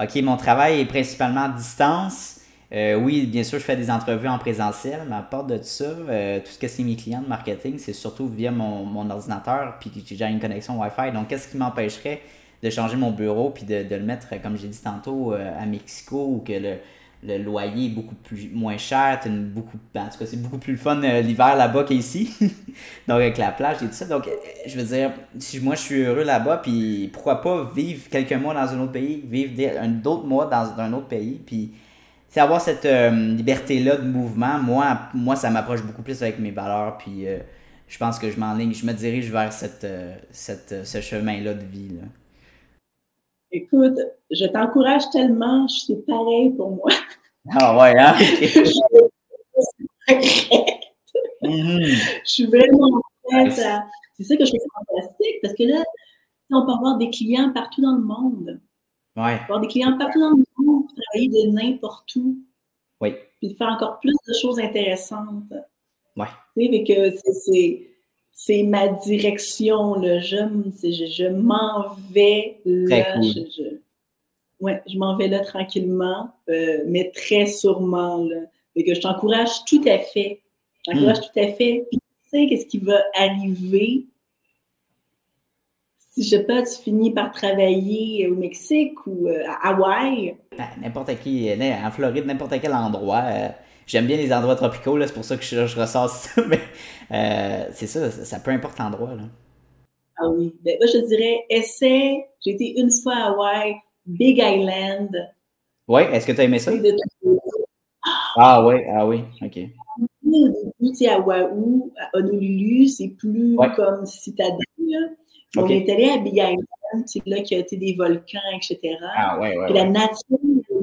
OK, 0.00 0.14
mon 0.22 0.36
travail 0.36 0.80
est 0.80 0.86
principalement 0.86 1.44
à 1.44 1.48
distance. 1.48 2.36
Euh, 2.70 2.94
oui, 2.96 3.26
bien 3.26 3.42
sûr, 3.42 3.58
je 3.58 3.64
fais 3.64 3.76
des 3.76 3.90
entrevues 3.90 4.28
en 4.28 4.38
présentiel, 4.38 5.00
mais 5.08 5.16
à 5.16 5.22
part 5.22 5.44
de 5.44 5.58
ça, 5.62 5.84
euh, 5.84 6.38
tout 6.40 6.52
ce 6.52 6.58
que 6.58 6.68
c'est 6.68 6.82
mes 6.82 6.96
clients 6.96 7.22
de 7.22 7.28
marketing, 7.28 7.78
c'est 7.78 7.94
surtout 7.94 8.28
via 8.28 8.50
mon, 8.50 8.84
mon 8.84 9.08
ordinateur, 9.08 9.78
puis 9.80 9.90
j'ai 10.06 10.26
une 10.26 10.38
connexion 10.38 10.78
Wi-Fi. 10.78 11.12
Donc, 11.12 11.28
qu'est-ce 11.28 11.48
qui 11.48 11.56
m'empêcherait 11.56 12.20
de 12.62 12.70
changer 12.70 12.96
mon 12.96 13.10
bureau, 13.10 13.50
puis 13.50 13.64
de, 13.64 13.84
le 13.88 14.02
mettre, 14.02 14.28
comme 14.42 14.56
j'ai 14.56 14.68
dit 14.68 14.80
tantôt, 14.82 15.32
à 15.32 15.64
Mexico, 15.66 16.26
ou 16.26 16.42
que 16.44 16.52
le, 16.52 16.76
le 17.22 17.38
loyer 17.38 17.86
est 17.86 17.90
beaucoup 17.90 18.14
plus 18.14 18.48
moins 18.52 18.76
cher, 18.76 19.20
beaucoup, 19.26 19.78
ben, 19.92 20.04
en 20.04 20.08
tout 20.08 20.18
cas, 20.18 20.26
c'est 20.26 20.40
beaucoup 20.40 20.58
plus 20.58 20.76
fun 20.76 21.02
euh, 21.02 21.20
l'hiver 21.20 21.56
là-bas 21.56 21.84
qu'ici. 21.84 22.32
Donc, 23.08 23.16
avec 23.16 23.38
la 23.38 23.50
plage 23.50 23.82
et 23.82 23.86
tout 23.86 23.92
ça. 23.92 24.06
Donc, 24.06 24.28
euh, 24.28 24.30
je 24.66 24.78
veux 24.78 24.84
dire, 24.84 25.10
si 25.38 25.58
moi 25.60 25.74
je 25.74 25.80
suis 25.80 26.02
heureux 26.02 26.22
là-bas, 26.22 26.58
puis 26.58 27.10
pourquoi 27.12 27.40
pas 27.40 27.70
vivre 27.74 28.08
quelques 28.08 28.34
mois 28.34 28.54
dans 28.54 28.72
un 28.72 28.80
autre 28.80 28.92
pays, 28.92 29.24
vivre 29.28 29.52
d'autres 30.02 30.26
mois 30.26 30.46
dans 30.46 30.78
un 30.78 30.92
autre 30.92 31.08
pays, 31.08 31.40
puis 31.44 31.72
c'est 32.28 32.40
avoir 32.40 32.60
cette 32.60 32.84
euh, 32.84 33.10
liberté-là 33.10 33.96
de 33.96 34.06
mouvement. 34.06 34.58
Moi, 34.58 34.98
moi 35.12 35.34
ça 35.34 35.50
m'approche 35.50 35.82
beaucoup 35.82 36.02
plus 36.02 36.22
avec 36.22 36.38
mes 36.38 36.52
valeurs, 36.52 36.98
puis 36.98 37.26
je 37.88 37.98
pense 37.98 38.18
que 38.18 38.30
je 38.30 38.38
m'enligne, 38.38 38.72
je 38.74 38.86
me 38.86 38.92
dirige 38.92 39.30
vers 39.30 39.52
cette, 39.52 39.86
cette 40.30 40.86
ce 40.86 41.00
chemin-là 41.00 41.54
de 41.54 41.64
vie. 41.64 41.96
Écoute, 43.50 43.98
je 44.30 44.46
t'encourage 44.46 45.08
tellement, 45.10 45.66
c'est 45.68 46.04
pareil 46.06 46.50
pour 46.50 46.70
moi. 46.70 46.90
Ah 47.50 47.76
ouais, 47.78 47.98
hein? 47.98 48.14
Mhm. 51.42 51.80
Je 52.24 52.24
suis 52.24 52.46
vraiment 52.46 53.00
prête 53.22 53.58
à. 53.60 53.86
C'est 54.16 54.24
ça 54.24 54.36
que 54.36 54.44
je 54.44 54.50
trouve 54.50 54.66
fantastique 54.88 55.36
parce 55.40 55.54
que 55.54 55.62
là, 55.62 55.84
on 56.50 56.66
peut 56.66 56.72
avoir 56.72 56.98
des 56.98 57.10
clients 57.10 57.52
partout 57.52 57.80
dans 57.80 57.94
le 57.94 58.02
monde. 58.02 58.60
Ouais. 59.16 59.34
On 59.34 59.36
peut 59.36 59.42
avoir 59.44 59.60
des 59.60 59.68
clients 59.68 59.96
partout 59.96 60.20
dans 60.20 60.30
le 60.30 60.44
monde, 60.58 60.84
travailler 61.12 61.28
de 61.28 61.52
n'importe 61.52 62.14
où. 62.16 62.36
Oui. 63.00 63.14
Puis 63.40 63.54
faire 63.54 63.68
encore 63.68 64.00
plus 64.00 64.16
de 64.26 64.34
choses 64.34 64.58
intéressantes. 64.58 65.52
Ouais. 66.16 66.26
Tu 66.56 66.66
sais, 66.66 66.84
que 66.84 67.16
c'est 67.32 67.87
c'est 68.40 68.62
ma 68.62 68.86
direction, 68.86 69.94
là. 69.94 70.20
Je, 70.20 70.36
je, 70.36 71.28
m'en 71.28 71.96
vais 72.12 72.60
là. 72.64 73.20
Je, 73.20 73.78
ouais, 74.60 74.80
je 74.86 74.96
m'en 74.96 75.16
vais 75.16 75.26
là 75.26 75.40
tranquillement, 75.40 76.30
euh, 76.48 76.84
mais 76.86 77.10
très 77.10 77.46
sûrement, 77.46 78.24
là. 78.24 78.36
Que 78.76 78.94
je 78.94 79.00
t'encourage 79.00 79.64
tout 79.66 79.82
à 79.88 79.98
fait. 79.98 80.40
Je 80.86 80.92
t'encourage 80.92 81.18
hmm. 81.18 81.30
tout 81.32 81.40
à 81.40 81.46
fait. 81.48 81.86
Puis 81.90 81.98
tu 81.98 82.28
sais 82.30 82.46
qu'est-ce 82.46 82.66
qui 82.66 82.78
va 82.78 83.02
arriver 83.14 84.06
si, 85.98 86.22
je 86.22 86.28
sais 86.28 86.44
pas, 86.44 86.62
tu 86.62 86.80
finis 86.80 87.10
par 87.10 87.32
travailler 87.32 88.28
au 88.28 88.36
Mexique 88.36 89.04
ou 89.06 89.26
euh, 89.26 89.42
à 89.48 89.70
Hawaï? 89.70 90.36
Ben, 90.56 90.68
n'importe 90.80 91.18
qui, 91.18 91.50
en 91.52 91.90
Floride, 91.90 92.24
n'importe 92.24 92.54
quel 92.60 92.72
endroit. 92.72 93.24
J'aime 93.88 94.06
bien 94.06 94.18
les 94.18 94.30
endroits 94.34 94.54
tropicaux, 94.54 95.00
c'est 95.00 95.14
pour 95.14 95.24
ça 95.24 95.38
que 95.38 95.42
je, 95.42 95.80
ressors 95.80 96.10
ça, 96.10 96.42
mais 96.48 96.60
euh, 97.10 97.64
c'est 97.72 97.86
ça, 97.86 98.10
ça, 98.10 98.38
peu 98.38 98.50
importe 98.50 98.78
l'endroit. 98.78 99.12
Ah 100.18 100.28
oui, 100.28 100.54
ben, 100.62 100.76
moi 100.78 100.86
je 100.92 101.06
dirais, 101.06 101.46
essaie, 101.48 102.26
j'ai 102.44 102.50
été 102.50 102.78
une 102.78 102.90
fois 102.90 103.14
à 103.14 103.30
Hawaii, 103.30 103.76
Big 104.04 104.36
Island. 104.36 105.10
Oui, 105.88 106.02
est-ce 106.12 106.26
que 106.26 106.32
tu 106.32 106.40
as 106.42 106.44
aimé 106.44 106.58
ça? 106.58 106.70
Ah 108.36 108.62
oui, 108.66 108.74
ah 108.94 109.06
oui, 109.06 109.24
ok. 109.40 109.58
Au 110.26 110.80
début, 110.80 111.06
à 111.06 111.20
Oahu, 111.20 111.90
à 111.98 112.18
Honolulu, 112.18 112.88
c'est 112.88 113.08
plus 113.08 113.56
comme 113.74 114.04
citadelle. 114.04 114.58
On 115.56 115.66
est 115.66 115.90
allé 115.90 116.10
à 116.10 116.18
Big 116.18 116.34
Island, 116.34 117.04
c'est 117.06 117.26
là 117.26 117.40
qu'il 117.40 117.56
y 117.56 117.60
a 117.60 117.62
été 117.62 117.78
des 117.78 117.94
volcans, 117.94 118.38
etc. 118.54 118.98
Ah 119.16 119.38
ouais, 119.40 119.56
ouais. 119.56 119.72
la 119.72 119.84
nature 119.86 120.38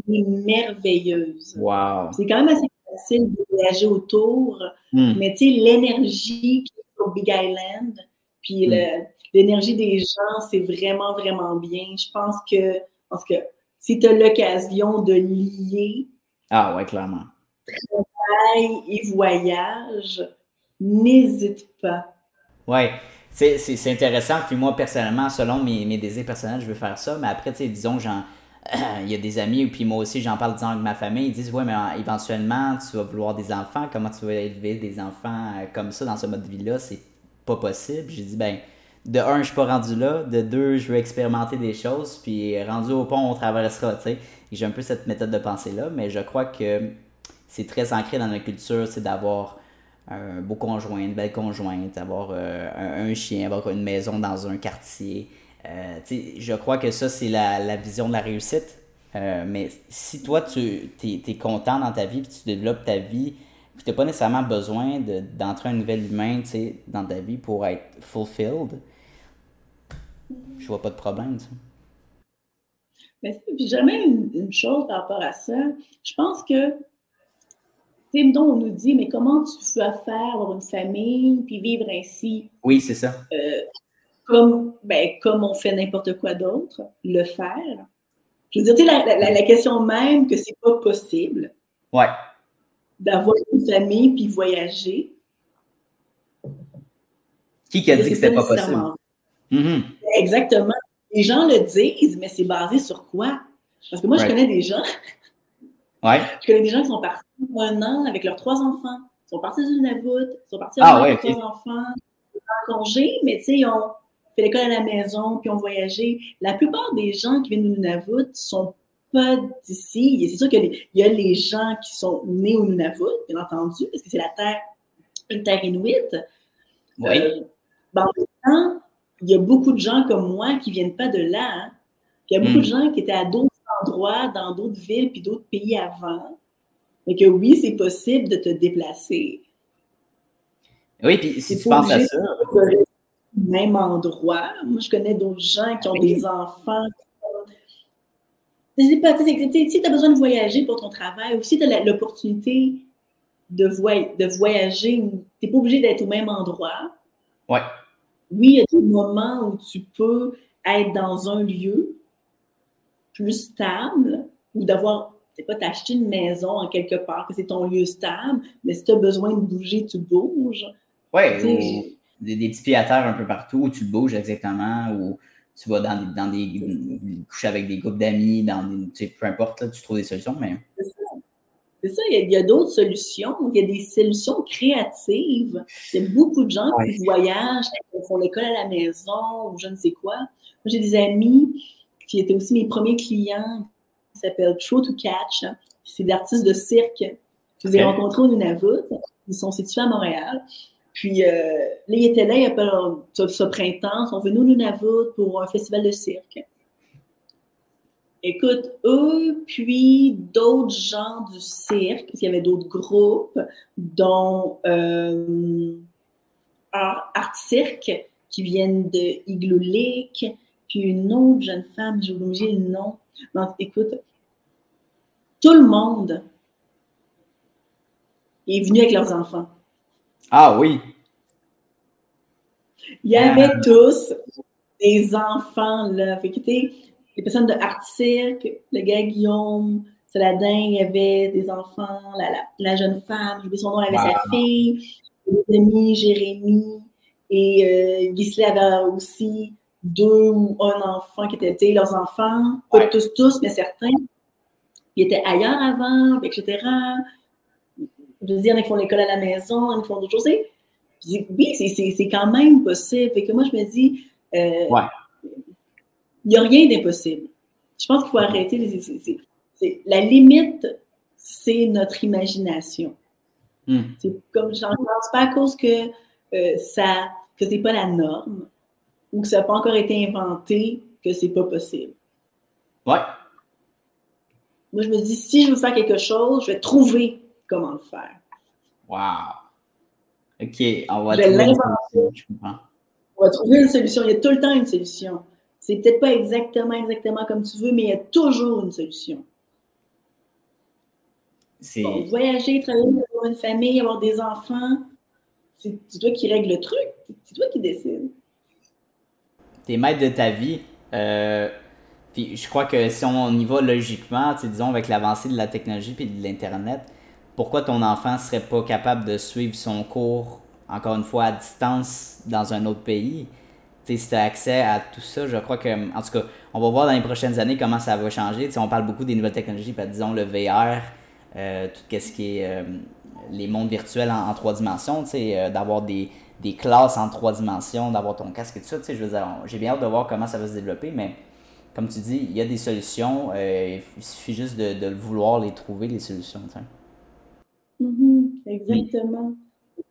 est 0.09 0.23
merveilleuse. 0.23 1.55
Wow. 1.59 2.09
C'est 2.13 2.25
quand 2.25 2.43
même 2.43 2.47
assez 2.47 2.67
facile 2.95 3.31
de 3.31 3.45
voyager 3.49 3.87
autour, 3.87 4.61
hmm. 4.93 5.13
mais 5.17 5.33
tu 5.37 5.45
sais, 5.45 5.61
l'énergie 5.61 6.63
qui 6.63 6.73
est 6.79 6.95
sur 6.95 7.11
Big 7.13 7.27
Island, 7.27 7.97
puis 8.41 8.67
hmm. 8.67 9.05
l'énergie 9.33 9.75
des 9.75 9.99
gens, 9.99 10.39
c'est 10.49 10.59
vraiment, 10.59 11.13
vraiment 11.13 11.55
bien. 11.55 11.95
Je 11.97 12.11
pense 12.11 12.35
que, 12.49 12.79
parce 13.09 13.23
que 13.25 13.35
si 13.79 13.99
tu 13.99 14.07
as 14.07 14.13
l'occasion 14.13 15.01
de 15.01 15.13
lier 15.13 16.07
ah, 16.49 16.75
ouais, 16.75 16.85
clairement. 16.85 17.23
travail 17.67 18.83
et 18.87 19.11
voyage, 19.11 20.27
n'hésite 20.79 21.67
pas. 21.81 22.13
Ouais. 22.67 22.91
C'est 23.31 23.91
intéressant. 23.91 24.35
Puis 24.47 24.55
moi, 24.55 24.75
personnellement, 24.75 25.29
selon 25.29 25.61
mes, 25.61 25.85
mes 25.85 25.97
désirs 25.97 26.25
personnels, 26.25 26.61
je 26.61 26.67
veux 26.67 26.73
faire 26.73 26.97
ça. 26.97 27.17
Mais 27.17 27.27
après, 27.27 27.51
tu 27.51 27.57
sais, 27.57 27.67
disons, 27.67 27.99
j'en 27.99 28.23
il 29.01 29.09
y 29.09 29.15
a 29.15 29.17
des 29.17 29.39
amis, 29.39 29.65
puis 29.67 29.85
moi 29.85 29.97
aussi 29.97 30.21
j'en 30.21 30.37
parle 30.37 30.55
disant 30.55 30.69
avec 30.69 30.83
ma 30.83 30.95
famille, 30.95 31.27
ils 31.27 31.33
disent 31.33 31.51
Ouais, 31.53 31.63
mais 31.63 31.73
éventuellement 31.99 32.77
tu 32.77 32.97
vas 32.97 33.03
vouloir 33.03 33.35
des 33.35 33.51
enfants, 33.51 33.87
comment 33.91 34.09
tu 34.09 34.25
vas 34.25 34.33
élever 34.33 34.75
des 34.75 34.99
enfants 34.99 35.53
euh, 35.57 35.65
comme 35.73 35.91
ça 35.91 36.05
dans 36.05 36.17
ce 36.17 36.25
mode 36.25 36.43
de 36.43 36.49
vie-là 36.49 36.79
C'est 36.79 36.99
pas 37.45 37.57
possible. 37.57 38.09
J'ai 38.09 38.23
dit 38.23 38.35
Ben, 38.35 38.57
de 39.05 39.19
un, 39.19 39.39
je 39.39 39.47
suis 39.47 39.55
pas 39.55 39.65
rendu 39.65 39.95
là, 39.95 40.23
de 40.23 40.41
deux, 40.41 40.77
je 40.77 40.91
veux 40.91 40.97
expérimenter 40.97 41.57
des 41.57 41.73
choses, 41.73 42.19
puis 42.23 42.61
rendu 42.63 42.91
au 42.91 43.05
pont, 43.05 43.29
on 43.31 43.35
traversera, 43.35 43.93
tu 43.95 44.03
sais. 44.03 44.17
J'ai 44.51 44.65
un 44.65 44.71
peu 44.71 44.81
cette 44.81 45.05
méthode 45.05 45.31
de 45.31 45.37
pensée-là, 45.37 45.89
mais 45.93 46.09
je 46.09 46.19
crois 46.19 46.45
que 46.45 46.91
c'est 47.47 47.67
très 47.67 47.93
ancré 47.93 48.17
dans 48.17 48.27
notre 48.27 48.45
culture, 48.45 48.87
c'est 48.87 49.03
d'avoir 49.03 49.59
un 50.07 50.41
beau 50.41 50.55
conjoint, 50.55 50.99
une 50.99 51.13
belle 51.13 51.31
conjointe, 51.31 51.97
avoir 51.97 52.29
euh, 52.31 53.09
un, 53.09 53.13
chien, 53.13 53.45
avoir 53.45 53.69
une 53.69 53.83
maison 53.83 54.19
dans 54.19 54.47
un 54.47 54.57
quartier. 54.57 55.29
Euh, 55.65 55.99
je 56.37 56.53
crois 56.53 56.77
que 56.77 56.91
ça, 56.91 57.09
c'est 57.09 57.29
la, 57.29 57.75
vision 57.75 58.07
de 58.07 58.13
la 58.13 58.21
réussite. 58.21 58.79
Euh, 59.15 59.45
mais 59.47 59.69
si 59.89 60.21
toi, 60.21 60.41
tu 60.41 60.91
es, 61.03 61.37
content 61.37 61.79
dans 61.79 61.91
ta 61.91 62.05
vie, 62.05 62.21
puis 62.21 62.31
tu 62.31 62.45
développes 62.45 62.83
ta 62.83 62.97
vie, 62.97 63.33
puis 63.75 63.83
tu 63.83 63.89
n'as 63.89 63.95
pas 63.95 64.05
nécessairement 64.05 64.43
besoin 64.43 64.99
d'entrer 64.99 65.69
un 65.69 65.73
nouvel 65.73 66.05
humain 66.05 66.41
dans 66.87 67.05
ta 67.05 67.19
vie 67.19 67.37
pour 67.37 67.65
être 67.65 67.83
fulfilled, 68.01 68.79
je 70.57 70.67
vois 70.67 70.81
pas 70.81 70.89
de 70.89 70.95
problème. 70.95 71.37
Mais 73.23 73.39
puis 73.47 73.67
jamais 73.67 74.05
une, 74.05 74.51
chose 74.51 74.85
par 74.87 75.01
rapport 75.01 75.21
à 75.21 75.33
ça. 75.33 75.57
Je 76.03 76.13
pense 76.15 76.43
que, 76.43 76.71
tu 78.13 78.33
sais, 78.33 78.37
on 78.37 78.55
nous 78.57 78.69
dit, 78.69 78.95
mais 78.95 79.07
comment 79.07 79.43
tu 79.43 79.79
vas 79.79 79.93
faire 79.93 80.33
avoir 80.33 80.53
une 80.53 80.61
famille, 80.61 81.41
puis 81.43 81.59
vivre 81.59 81.85
ainsi? 81.89 82.49
Oui, 82.63 82.81
c'est 82.81 82.93
ça. 82.93 83.15
Euh, 83.33 83.61
comme, 84.25 84.73
ben, 84.83 85.11
comme 85.21 85.43
on 85.43 85.53
fait 85.53 85.73
n'importe 85.73 86.17
quoi 86.17 86.33
d'autre, 86.33 86.81
le 87.03 87.23
faire. 87.23 87.85
Je 88.51 88.61
veux 88.61 88.73
dire, 88.73 88.85
la, 88.85 89.05
la, 89.05 89.31
la, 89.31 89.41
question 89.43 89.79
même 89.81 90.27
que 90.27 90.35
c'est 90.35 90.55
pas 90.61 90.77
possible. 90.77 91.53
Ouais. 91.93 92.07
D'avoir 92.99 93.35
une 93.51 93.65
famille 93.65 94.13
puis 94.15 94.27
voyager. 94.27 95.13
Qui 97.69 97.91
a 97.91 97.97
dit 97.97 98.09
que 98.09 98.15
c'était 98.15 98.33
pas 98.33 98.43
possible? 98.43 98.93
Mm-hmm. 99.51 99.81
Exactement. 100.17 100.73
Les 101.13 101.23
gens 101.23 101.47
le 101.47 101.59
disent, 101.65 102.17
mais 102.17 102.29
c'est 102.29 102.43
basé 102.45 102.79
sur 102.79 103.05
quoi? 103.07 103.41
Parce 103.89 104.01
que 104.01 104.07
moi, 104.07 104.17
je 104.17 104.25
connais 104.25 104.47
des 104.47 104.61
gens. 104.61 104.83
Ouais. 106.01 106.21
Je 106.41 106.47
connais 106.47 106.61
des 106.61 106.69
gens 106.69 106.81
qui 106.81 106.87
sont 106.87 107.01
partis 107.01 107.25
un 107.57 107.81
an 107.81 108.05
avec 108.05 108.23
leurs 108.23 108.35
trois 108.35 108.55
enfants. 108.55 108.99
Ils 109.25 109.29
sont 109.29 109.39
partis 109.39 109.65
d'une 109.65 109.81
Nunavut, 109.81 110.29
ils 110.31 110.49
sont 110.49 110.59
partis 110.59 110.79
ah, 110.81 110.97
avec 110.97 111.23
leurs 111.23 111.33
trois 111.33 111.45
enfants, 111.47 111.83
en 112.67 112.73
congé, 112.73 113.19
mais 113.23 113.37
tu 113.37 113.43
sais, 113.45 113.53
ils 113.57 113.65
ont 113.65 113.91
fait 114.35 114.41
l'école 114.43 114.61
à 114.61 114.69
la 114.69 114.81
maison, 114.81 115.37
puis 115.37 115.49
ont 115.49 115.57
voyagé. 115.57 116.19
La 116.41 116.53
plupart 116.53 116.93
des 116.95 117.13
gens 117.13 117.41
qui 117.41 117.51
viennent 117.51 117.71
au 117.71 117.75
Nunavut 117.75 118.27
sont 118.33 118.73
pas 119.13 119.37
d'ici. 119.65 120.27
C'est 120.29 120.37
sûr 120.37 120.49
qu'il 120.49 120.77
y 120.93 121.03
a 121.03 121.07
les 121.07 121.35
gens 121.35 121.75
qui 121.83 121.95
sont 121.95 122.23
nés 122.25 122.55
au 122.57 122.65
Nunavut, 122.65 123.03
bien 123.29 123.39
entendu, 123.41 123.85
parce 123.91 124.03
que 124.03 124.09
c'est 124.09 124.17
la 124.17 124.29
terre, 124.35 124.57
une 125.29 125.43
terre 125.43 125.63
inuite. 125.63 126.15
Oui. 126.99 127.17
Euh, 127.19 127.41
ben, 127.93 128.03
en 128.03 128.11
même 128.17 128.25
temps, 128.43 128.81
il 129.21 129.29
y 129.29 129.35
a 129.35 129.37
beaucoup 129.39 129.71
de 129.71 129.79
gens 129.79 130.03
comme 130.07 130.33
moi 130.33 130.55
qui 130.61 130.71
viennent 130.71 130.95
pas 130.95 131.07
de 131.07 131.19
là. 131.21 131.49
hein. 131.53 131.71
Puis 132.27 132.35
il 132.35 132.37
y 132.37 132.37
a 132.37 132.39
beaucoup 132.41 132.57
Mm. 132.57 132.61
de 132.61 132.65
gens 132.65 132.91
qui 132.91 132.99
étaient 133.01 133.11
à 133.13 133.23
d'autres 133.25 133.49
endroits, 133.81 134.27
dans 134.33 134.53
d'autres 134.53 134.79
villes, 134.79 135.11
puis 135.11 135.21
d'autres 135.21 135.45
pays 135.51 135.77
avant. 135.77 136.37
Mais 137.07 137.15
que 137.15 137.25
oui, 137.25 137.55
c'est 137.57 137.75
possible 137.75 138.27
de 138.29 138.35
te 138.37 138.49
déplacer. 138.49 139.41
Oui, 141.03 141.17
puis 141.17 141.33
si 141.35 141.41
C'est 141.41 141.57
tu 141.63 141.69
penses 141.69 141.91
à 141.91 141.99
ça, 141.99 142.17
de 142.17 142.85
même 143.37 143.75
endroit. 143.75 144.51
Moi, 144.65 144.79
je 144.81 144.89
connais 144.89 145.13
d'autres 145.13 145.39
gens 145.39 145.77
qui 145.77 145.87
ont 145.87 145.93
Oui. 145.93 146.13
des 146.15 146.25
enfants. 146.25 146.85
Je 148.77 148.83
sais 148.87 148.97
pas, 148.97 149.17
si 149.17 149.69
tu 149.81 149.85
as 149.85 149.89
besoin 149.89 150.09
de 150.09 150.17
voyager 150.17 150.65
pour 150.65 150.79
ton 150.81 150.89
travail 150.89 151.37
ou 151.37 151.41
si 151.43 151.57
tu 151.57 151.63
as 151.63 151.83
l'opportunité 151.83 152.73
de, 153.49 153.67
voy- 153.67 154.09
de 154.19 154.25
voyager, 154.37 155.01
tu 155.39 155.45
n'es 155.45 155.51
pas 155.51 155.57
obligé 155.57 155.79
d'être 155.79 156.01
au 156.01 156.07
même 156.07 156.29
endroit. 156.29 156.91
ouais. 157.49 157.61
Oui, 158.31 158.47
il 158.47 158.55
y 158.55 158.61
a 158.61 158.65
des 158.71 158.81
moments 158.81 159.49
où 159.49 159.57
tu 159.71 159.81
peux 159.81 160.33
être 160.65 160.91
dans 160.93 161.29
un 161.29 161.43
lieu 161.43 161.95
plus 163.13 163.33
stable 163.45 164.25
ou 164.55 164.65
d'avoir, 164.65 165.13
sais 165.35 165.43
pas, 165.43 165.53
t'acheter 165.55 165.93
une 165.93 166.09
maison 166.09 166.49
en 166.49 166.67
quelque 166.67 166.95
part, 166.95 167.27
que 167.27 167.35
c'est 167.35 167.45
ton 167.45 167.67
lieu 167.67 167.85
stable, 167.85 168.41
mais 168.63 168.73
si 168.73 168.83
tu 168.83 168.91
as 168.93 168.95
besoin 168.95 169.29
de 169.33 169.39
bouger, 169.41 169.85
tu 169.85 169.99
bouges. 169.99 170.65
Ouais, 171.13 171.35
Tu 171.35 171.41
sais, 171.41 171.53
ou 171.53 171.94
des, 172.21 172.35
des 172.35 172.49
petits 172.49 172.63
pieds 172.63 172.75
à 172.75 172.83
terre 172.83 173.05
un 173.05 173.13
peu 173.13 173.25
partout 173.25 173.63
où 173.63 173.69
tu 173.69 173.85
bouges 173.85 174.13
exactement, 174.13 174.91
ou 174.93 175.19
tu 175.55 175.69
vas 175.69 175.79
dans 175.79 175.99
des, 175.99 176.13
dans 176.15 176.27
des 176.27 177.25
coucher 177.29 177.47
avec 177.47 177.67
des 177.67 177.77
groupes 177.77 177.97
d'amis, 177.97 178.43
dans 178.43 178.63
des, 178.63 178.85
tu 178.87 179.05
sais, 179.05 179.07
peu 179.07 179.25
importe, 179.25 179.61
là, 179.61 179.69
tu 179.69 179.81
trouves 179.81 179.97
des 179.97 180.03
solutions, 180.03 180.35
mais 180.39 180.57
C'est 180.77 180.83
ça. 180.85 180.91
C'est 181.85 181.93
ça, 181.93 182.01
il 182.09 182.31
y 182.31 182.35
a, 182.35 182.41
d'autres 182.41 182.71
solutions. 182.71 183.35
Il 183.53 183.61
y 183.61 183.63
a 183.63 183.67
des 183.67 183.79
solutions 183.79 184.41
créatives. 184.41 185.63
Il 185.93 186.01
y 186.01 186.05
a 186.05 186.09
beaucoup 186.09 186.43
de 186.43 186.49
gens 186.49 186.71
qui 186.83 186.97
voyagent, 187.05 187.65
qui 187.65 188.07
font 188.07 188.17
l'école 188.17 188.45
à 188.45 188.63
la 188.63 188.69
maison 188.69 189.51
ou 189.51 189.59
je 189.59 189.67
ne 189.67 189.75
sais 189.75 189.91
quoi. 189.91 190.15
Moi, 190.17 190.27
j'ai 190.65 190.79
des 190.79 190.95
amis 190.95 191.63
qui 192.07 192.19
étaient 192.19 192.33
aussi 192.33 192.55
mes 192.55 192.65
premiers 192.65 192.95
clients 192.95 193.67
qui 194.13 194.19
s'appellent 194.19 194.57
True 194.59 194.81
to 194.81 194.93
Catch. 194.93 195.45
C'est 195.83 196.05
des 196.05 196.11
artistes 196.11 196.43
de 196.43 196.53
cirque. 196.53 197.03
Je 197.63 197.67
les 197.67 197.77
ai 197.77 197.83
rencontrés 197.83 198.23
au 198.23 198.27
Nunavut. 198.29 198.81
Ils 199.27 199.35
sont 199.35 199.51
situés 199.51 199.81
à 199.81 199.87
Montréal. 199.87 200.43
Puis 200.95 201.23
euh, 201.23 201.29
là, 201.87 201.95
ils 201.95 202.05
étaient 202.05 202.25
là, 202.25 202.35
il 202.35 202.43
y 202.43 202.45
a 202.45 202.51
pas 202.51 202.95
ce, 203.13 203.27
ce 203.27 203.43
printemps. 203.43 204.07
Sont 204.07 204.21
venus 204.21 204.39
au 204.39 204.43
Nunavut 204.45 205.11
pour 205.15 205.43
un 205.43 205.47
festival 205.47 205.83
de 205.83 205.91
cirque. 205.91 206.39
Écoute, 208.23 208.71
eux, 208.85 209.43
puis 209.45 210.13
d'autres 210.33 210.73
gens 210.73 211.29
du 211.31 211.39
cirque, 211.39 212.07
parce 212.07 212.19
qu'il 212.19 212.27
y 212.27 212.27
avait 212.27 212.41
d'autres 212.41 212.67
groupes, 212.67 213.39
dont 213.77 214.57
euh, 214.65 215.77
Art, 216.71 217.35
Cirque, 217.35 218.09
qui 218.31 218.41
viennent 218.41 218.89
de 218.89 219.21
Igloo 219.29 219.59
Lake, 219.59 220.25
puis 220.67 220.79
une 220.79 221.13
autre 221.13 221.41
jeune 221.41 221.65
femme, 221.75 222.01
j'ai 222.01 222.13
oublié 222.13 222.53
le 222.53 222.69
nom. 222.69 222.95
Mais 223.35 223.41
écoute, 223.59 223.93
tout 225.39 225.53
le 225.53 225.67
monde 225.67 226.23
est 228.47 228.67
venu 228.67 228.79
avec 228.79 228.91
leurs 228.91 229.13
enfants. 229.13 229.49
Ah 230.31 230.57
oui! 230.59 230.79
Il 233.03 233.11
y 233.11 233.17
avait 233.17 233.49
tous 233.63 234.13
des 234.79 235.15
enfants, 235.15 235.91
là. 235.91 236.17
Fait 236.19 236.31
que, 236.31 236.39
les 236.45 237.23
personnes 237.23 237.45
de 237.45 237.53
Art 237.53 237.83
Cirque, 237.83 238.47
le 238.71 238.81
gars 238.81 239.01
Guillaume, 239.03 239.83
Saladin, 240.07 240.47
il 240.49 240.73
y 240.73 240.81
avait 240.81 241.29
des 241.29 241.49
enfants, 241.49 241.99
la, 242.17 242.29
la, 242.31 242.37
la 242.59 242.75
jeune 242.75 243.01
femme, 243.01 243.39
j'ai 243.41 243.47
oublié 243.47 243.57
son 243.61 243.71
nom, 243.71 243.81
elle 243.81 243.95
avait 243.95 244.07
Wow. 244.07 244.13
sa 244.13 244.29
fille, 244.29 244.87
les 245.27 245.57
amis, 245.57 245.95
Jérémy, 245.95 246.81
et 247.29 248.09
euh, 248.11 248.15
Gisela 248.15 248.49
avait 248.81 248.91
aussi 248.91 249.53
deux 249.83 250.29
ou 250.29 250.57
un 250.59 250.81
enfant 250.81 251.27
qui 251.27 251.35
étaient, 251.43 251.71
leurs 251.73 251.93
enfants, 251.95 252.59
pas 252.71 252.77
Ouais. 252.79 252.89
tous, 252.89 253.13
tous, 253.13 253.39
mais 253.41 253.49
certains. 253.49 253.89
Ils 254.95 255.05
étaient 255.05 255.23
ailleurs 255.25 255.61
avant, 255.61 256.21
etc. 256.21 256.59
Je 258.27 258.33
veux 258.33 258.39
dire, 258.39 258.53
il 258.53 258.57
y 258.57 258.57
en 258.57 258.59
a 258.59 258.61
qui 258.63 258.69
font 258.69 258.75
l'école 258.75 258.99
à 259.01 259.07
la 259.07 259.17
maison, 259.17 259.71
il 259.71 259.73
y 259.73 259.75
en 259.75 259.79
a 259.79 259.81
qui 259.81 259.87
font 259.87 259.99
d'autres 259.99 260.11
choses. 260.11 260.25
Je 260.27 261.07
dis, 261.07 261.25
oui, 261.37 261.55
c'est- 261.55 261.67
c'est 261.69 261.91
c'est 261.91 262.07
quand 262.09 262.27
même 262.31 262.63
possible. 262.63 263.11
Fait 263.13 263.23
que 263.23 263.31
moi, 263.31 263.43
je 263.51 263.55
me 263.57 263.63
dis, 263.69 264.05
euh, 264.33 264.67
Ouais. 264.69 264.81
il 266.23 266.29
n'y 266.29 266.37
a 266.37 266.41
rien 266.41 266.67
d'impossible. 266.67 267.27
Je 267.79 267.85
pense 267.87 268.03
qu'il 268.03 268.11
faut 268.11 268.17
arrêter. 268.19 268.57
les- 268.57 269.81
la 269.85 270.01
limite, 270.01 270.67
c'est 271.15 271.65
notre 271.67 272.03
imagination. 272.03 272.95
Hmm. 273.67 273.81
C'est 273.99 274.13
comme 274.31 274.53
j'en 274.53 274.69
pense 274.75 275.09
pas 275.11 275.19
à 275.21 275.27
cause 275.33 275.55
que 275.55 275.87
euh, 276.33 276.57
ça 276.57 277.09
que 277.37 277.45
c'est 277.45 277.59
pas 277.59 277.73
la 277.73 277.87
norme 277.87 278.47
ou 279.11 279.21
que 279.21 279.27
ça 279.27 279.37
n'a 279.37 279.43
pas 279.43 279.53
encore 279.53 279.75
été 279.75 280.05
inventé 280.07 280.81
que 281.03 281.13
c'est 281.13 281.29
pas 281.29 281.43
possible. 281.43 281.93
Ouais. 282.85 282.99
Moi, 284.73 284.83
je 284.83 284.89
me 284.89 284.97
dis, 284.97 285.15
si 285.15 285.45
je 285.45 285.51
veux 285.51 285.55
faire 285.57 285.73
quelque 285.73 285.97
chose, 285.97 286.45
je 286.45 286.51
vais 286.51 286.59
trouver 286.59 287.19
comment 287.47 287.71
le 287.71 287.79
faire. 287.79 288.19
Wow! 288.87 289.45
Ok, 290.41 290.85
on 290.89 291.03
va 291.03 291.15
Je 291.15 291.21
trouver 291.21 291.43
une 291.43 291.55
solution, 291.55 292.11
je 292.13 292.23
comprends. 292.27 292.57
On 293.17 293.23
va 293.23 293.29
trouver 293.29 293.61
une 293.61 293.69
solution. 293.69 294.03
Il 294.03 294.09
y 294.09 294.13
a 294.13 294.19
tout 294.19 294.31
le 294.31 294.39
temps 294.39 294.53
une 294.53 294.65
solution. 294.65 295.23
C'est 295.59 295.77
peut-être 295.77 295.99
pas 295.99 296.13
exactement, 296.13 296.73
exactement 296.73 297.25
comme 297.25 297.43
tu 297.43 297.57
veux, 297.57 297.71
mais 297.71 297.83
il 297.83 297.89
y 297.89 297.93
a 297.93 297.97
toujours 297.97 298.63
une 298.63 298.71
solution. 298.71 299.23
Bon, 301.77 302.05
voyager, 302.05 302.61
travailler, 302.61 303.01
avoir 303.09 303.25
une 303.25 303.35
famille, 303.35 303.79
avoir 303.79 303.99
des 303.99 304.19
enfants, 304.19 304.77
c'est 305.57 305.99
toi 305.99 306.11
qui 306.11 306.31
règle 306.31 306.49
le 306.49 306.59
truc. 306.59 306.87
C'est 307.23 307.33
toi 307.33 307.45
qui 307.51 307.59
décides. 307.59 308.11
T'es 309.65 309.77
maître 309.77 309.99
de 309.99 310.09
ta 310.09 310.29
vie. 310.29 310.59
Euh, 310.93 311.49
puis 312.13 312.37
je 312.37 312.47
crois 312.47 312.65
que 312.65 312.89
si 312.89 313.03
on 313.03 313.31
y 313.31 313.45
va 313.45 313.61
logiquement, 313.61 314.35
disons 314.39 314.69
avec 314.69 314.87
l'avancée 314.87 315.29
de 315.29 315.35
la 315.35 315.47
technologie 315.47 315.95
et 315.97 316.05
de 316.05 316.23
l'Internet, 316.23 316.81
pourquoi 317.35 317.61
ton 317.61 317.81
enfant 317.81 318.17
serait 318.17 318.39
pas 318.39 318.63
capable 318.63 319.05
de 319.05 319.17
suivre 319.17 319.55
son 319.55 319.83
cours, 319.83 320.41
encore 320.69 320.95
une 320.95 321.03
fois, 321.03 321.25
à 321.25 321.31
distance 321.33 322.21
dans 322.25 322.53
un 322.53 322.65
autre 322.65 322.81
pays? 322.81 323.27
Si 323.83 324.07
tu 324.09 324.15
as 324.15 324.23
accès 324.23 324.61
à 324.61 324.79
tout 324.79 325.01
ça, 325.01 325.27
je 325.27 325.37
crois 325.37 325.57
que, 325.57 325.69
en 325.95 326.01
tout 326.01 326.11
cas, 326.11 326.23
on 326.53 326.59
va 326.59 326.69
voir 326.69 326.87
dans 326.87 326.93
les 326.93 327.01
prochaines 327.01 327.39
années 327.39 327.57
comment 327.57 327.79
ça 327.79 327.95
va 327.97 328.09
changer. 328.09 328.49
On 328.57 328.67
parle 328.67 328.85
beaucoup 328.85 329.03
des 329.03 329.13
nouvelles 329.13 329.31
technologies, 329.31 329.75
disons 329.87 330.13
le 330.13 330.23
VR, 330.23 330.81
euh, 331.35 331.67
tout 331.67 331.99
ce 331.99 332.11
qui 332.11 332.37
est 332.37 332.47
euh, 332.47 332.63
les 333.29 333.47
mondes 333.47 333.69
virtuels 333.69 334.09
en, 334.09 334.33
trois 334.33 334.53
dimensions, 334.53 335.03
euh, 335.13 335.49
d'avoir 335.49 335.81
des, 335.81 336.09
classes 336.57 336.97
en 336.97 337.09
trois 337.09 337.33
dimensions, 337.33 337.91
d'avoir 337.91 338.15
ton 338.15 338.31
casque 338.31 338.57
et 338.57 338.61
tout 338.61 338.67
ça, 338.67 338.77
je 338.87 339.05
j'ai 339.45 339.57
bien 339.59 339.73
hâte 339.73 339.81
de 339.81 339.85
voir 339.85 340.07
comment 340.07 340.27
ça 340.27 340.37
va 340.37 340.47
se 340.47 340.53
développer, 340.53 340.91
mais 340.91 341.15
comme 341.75 341.89
tu 341.89 341.99
dis, 341.99 342.27
il 342.29 342.35
y 342.35 342.41
a 342.41 342.45
des 342.45 342.57
solutions, 342.57 343.33
il 343.35 343.81
suffit 343.99 344.33
juste 344.33 344.55
de, 344.55 344.89
vouloir 344.93 345.39
les 345.39 345.51
trouver, 345.51 345.87
les 345.87 345.99
solutions, 345.99 346.41
Mhm, 347.79 348.41
exactement. 348.45 349.33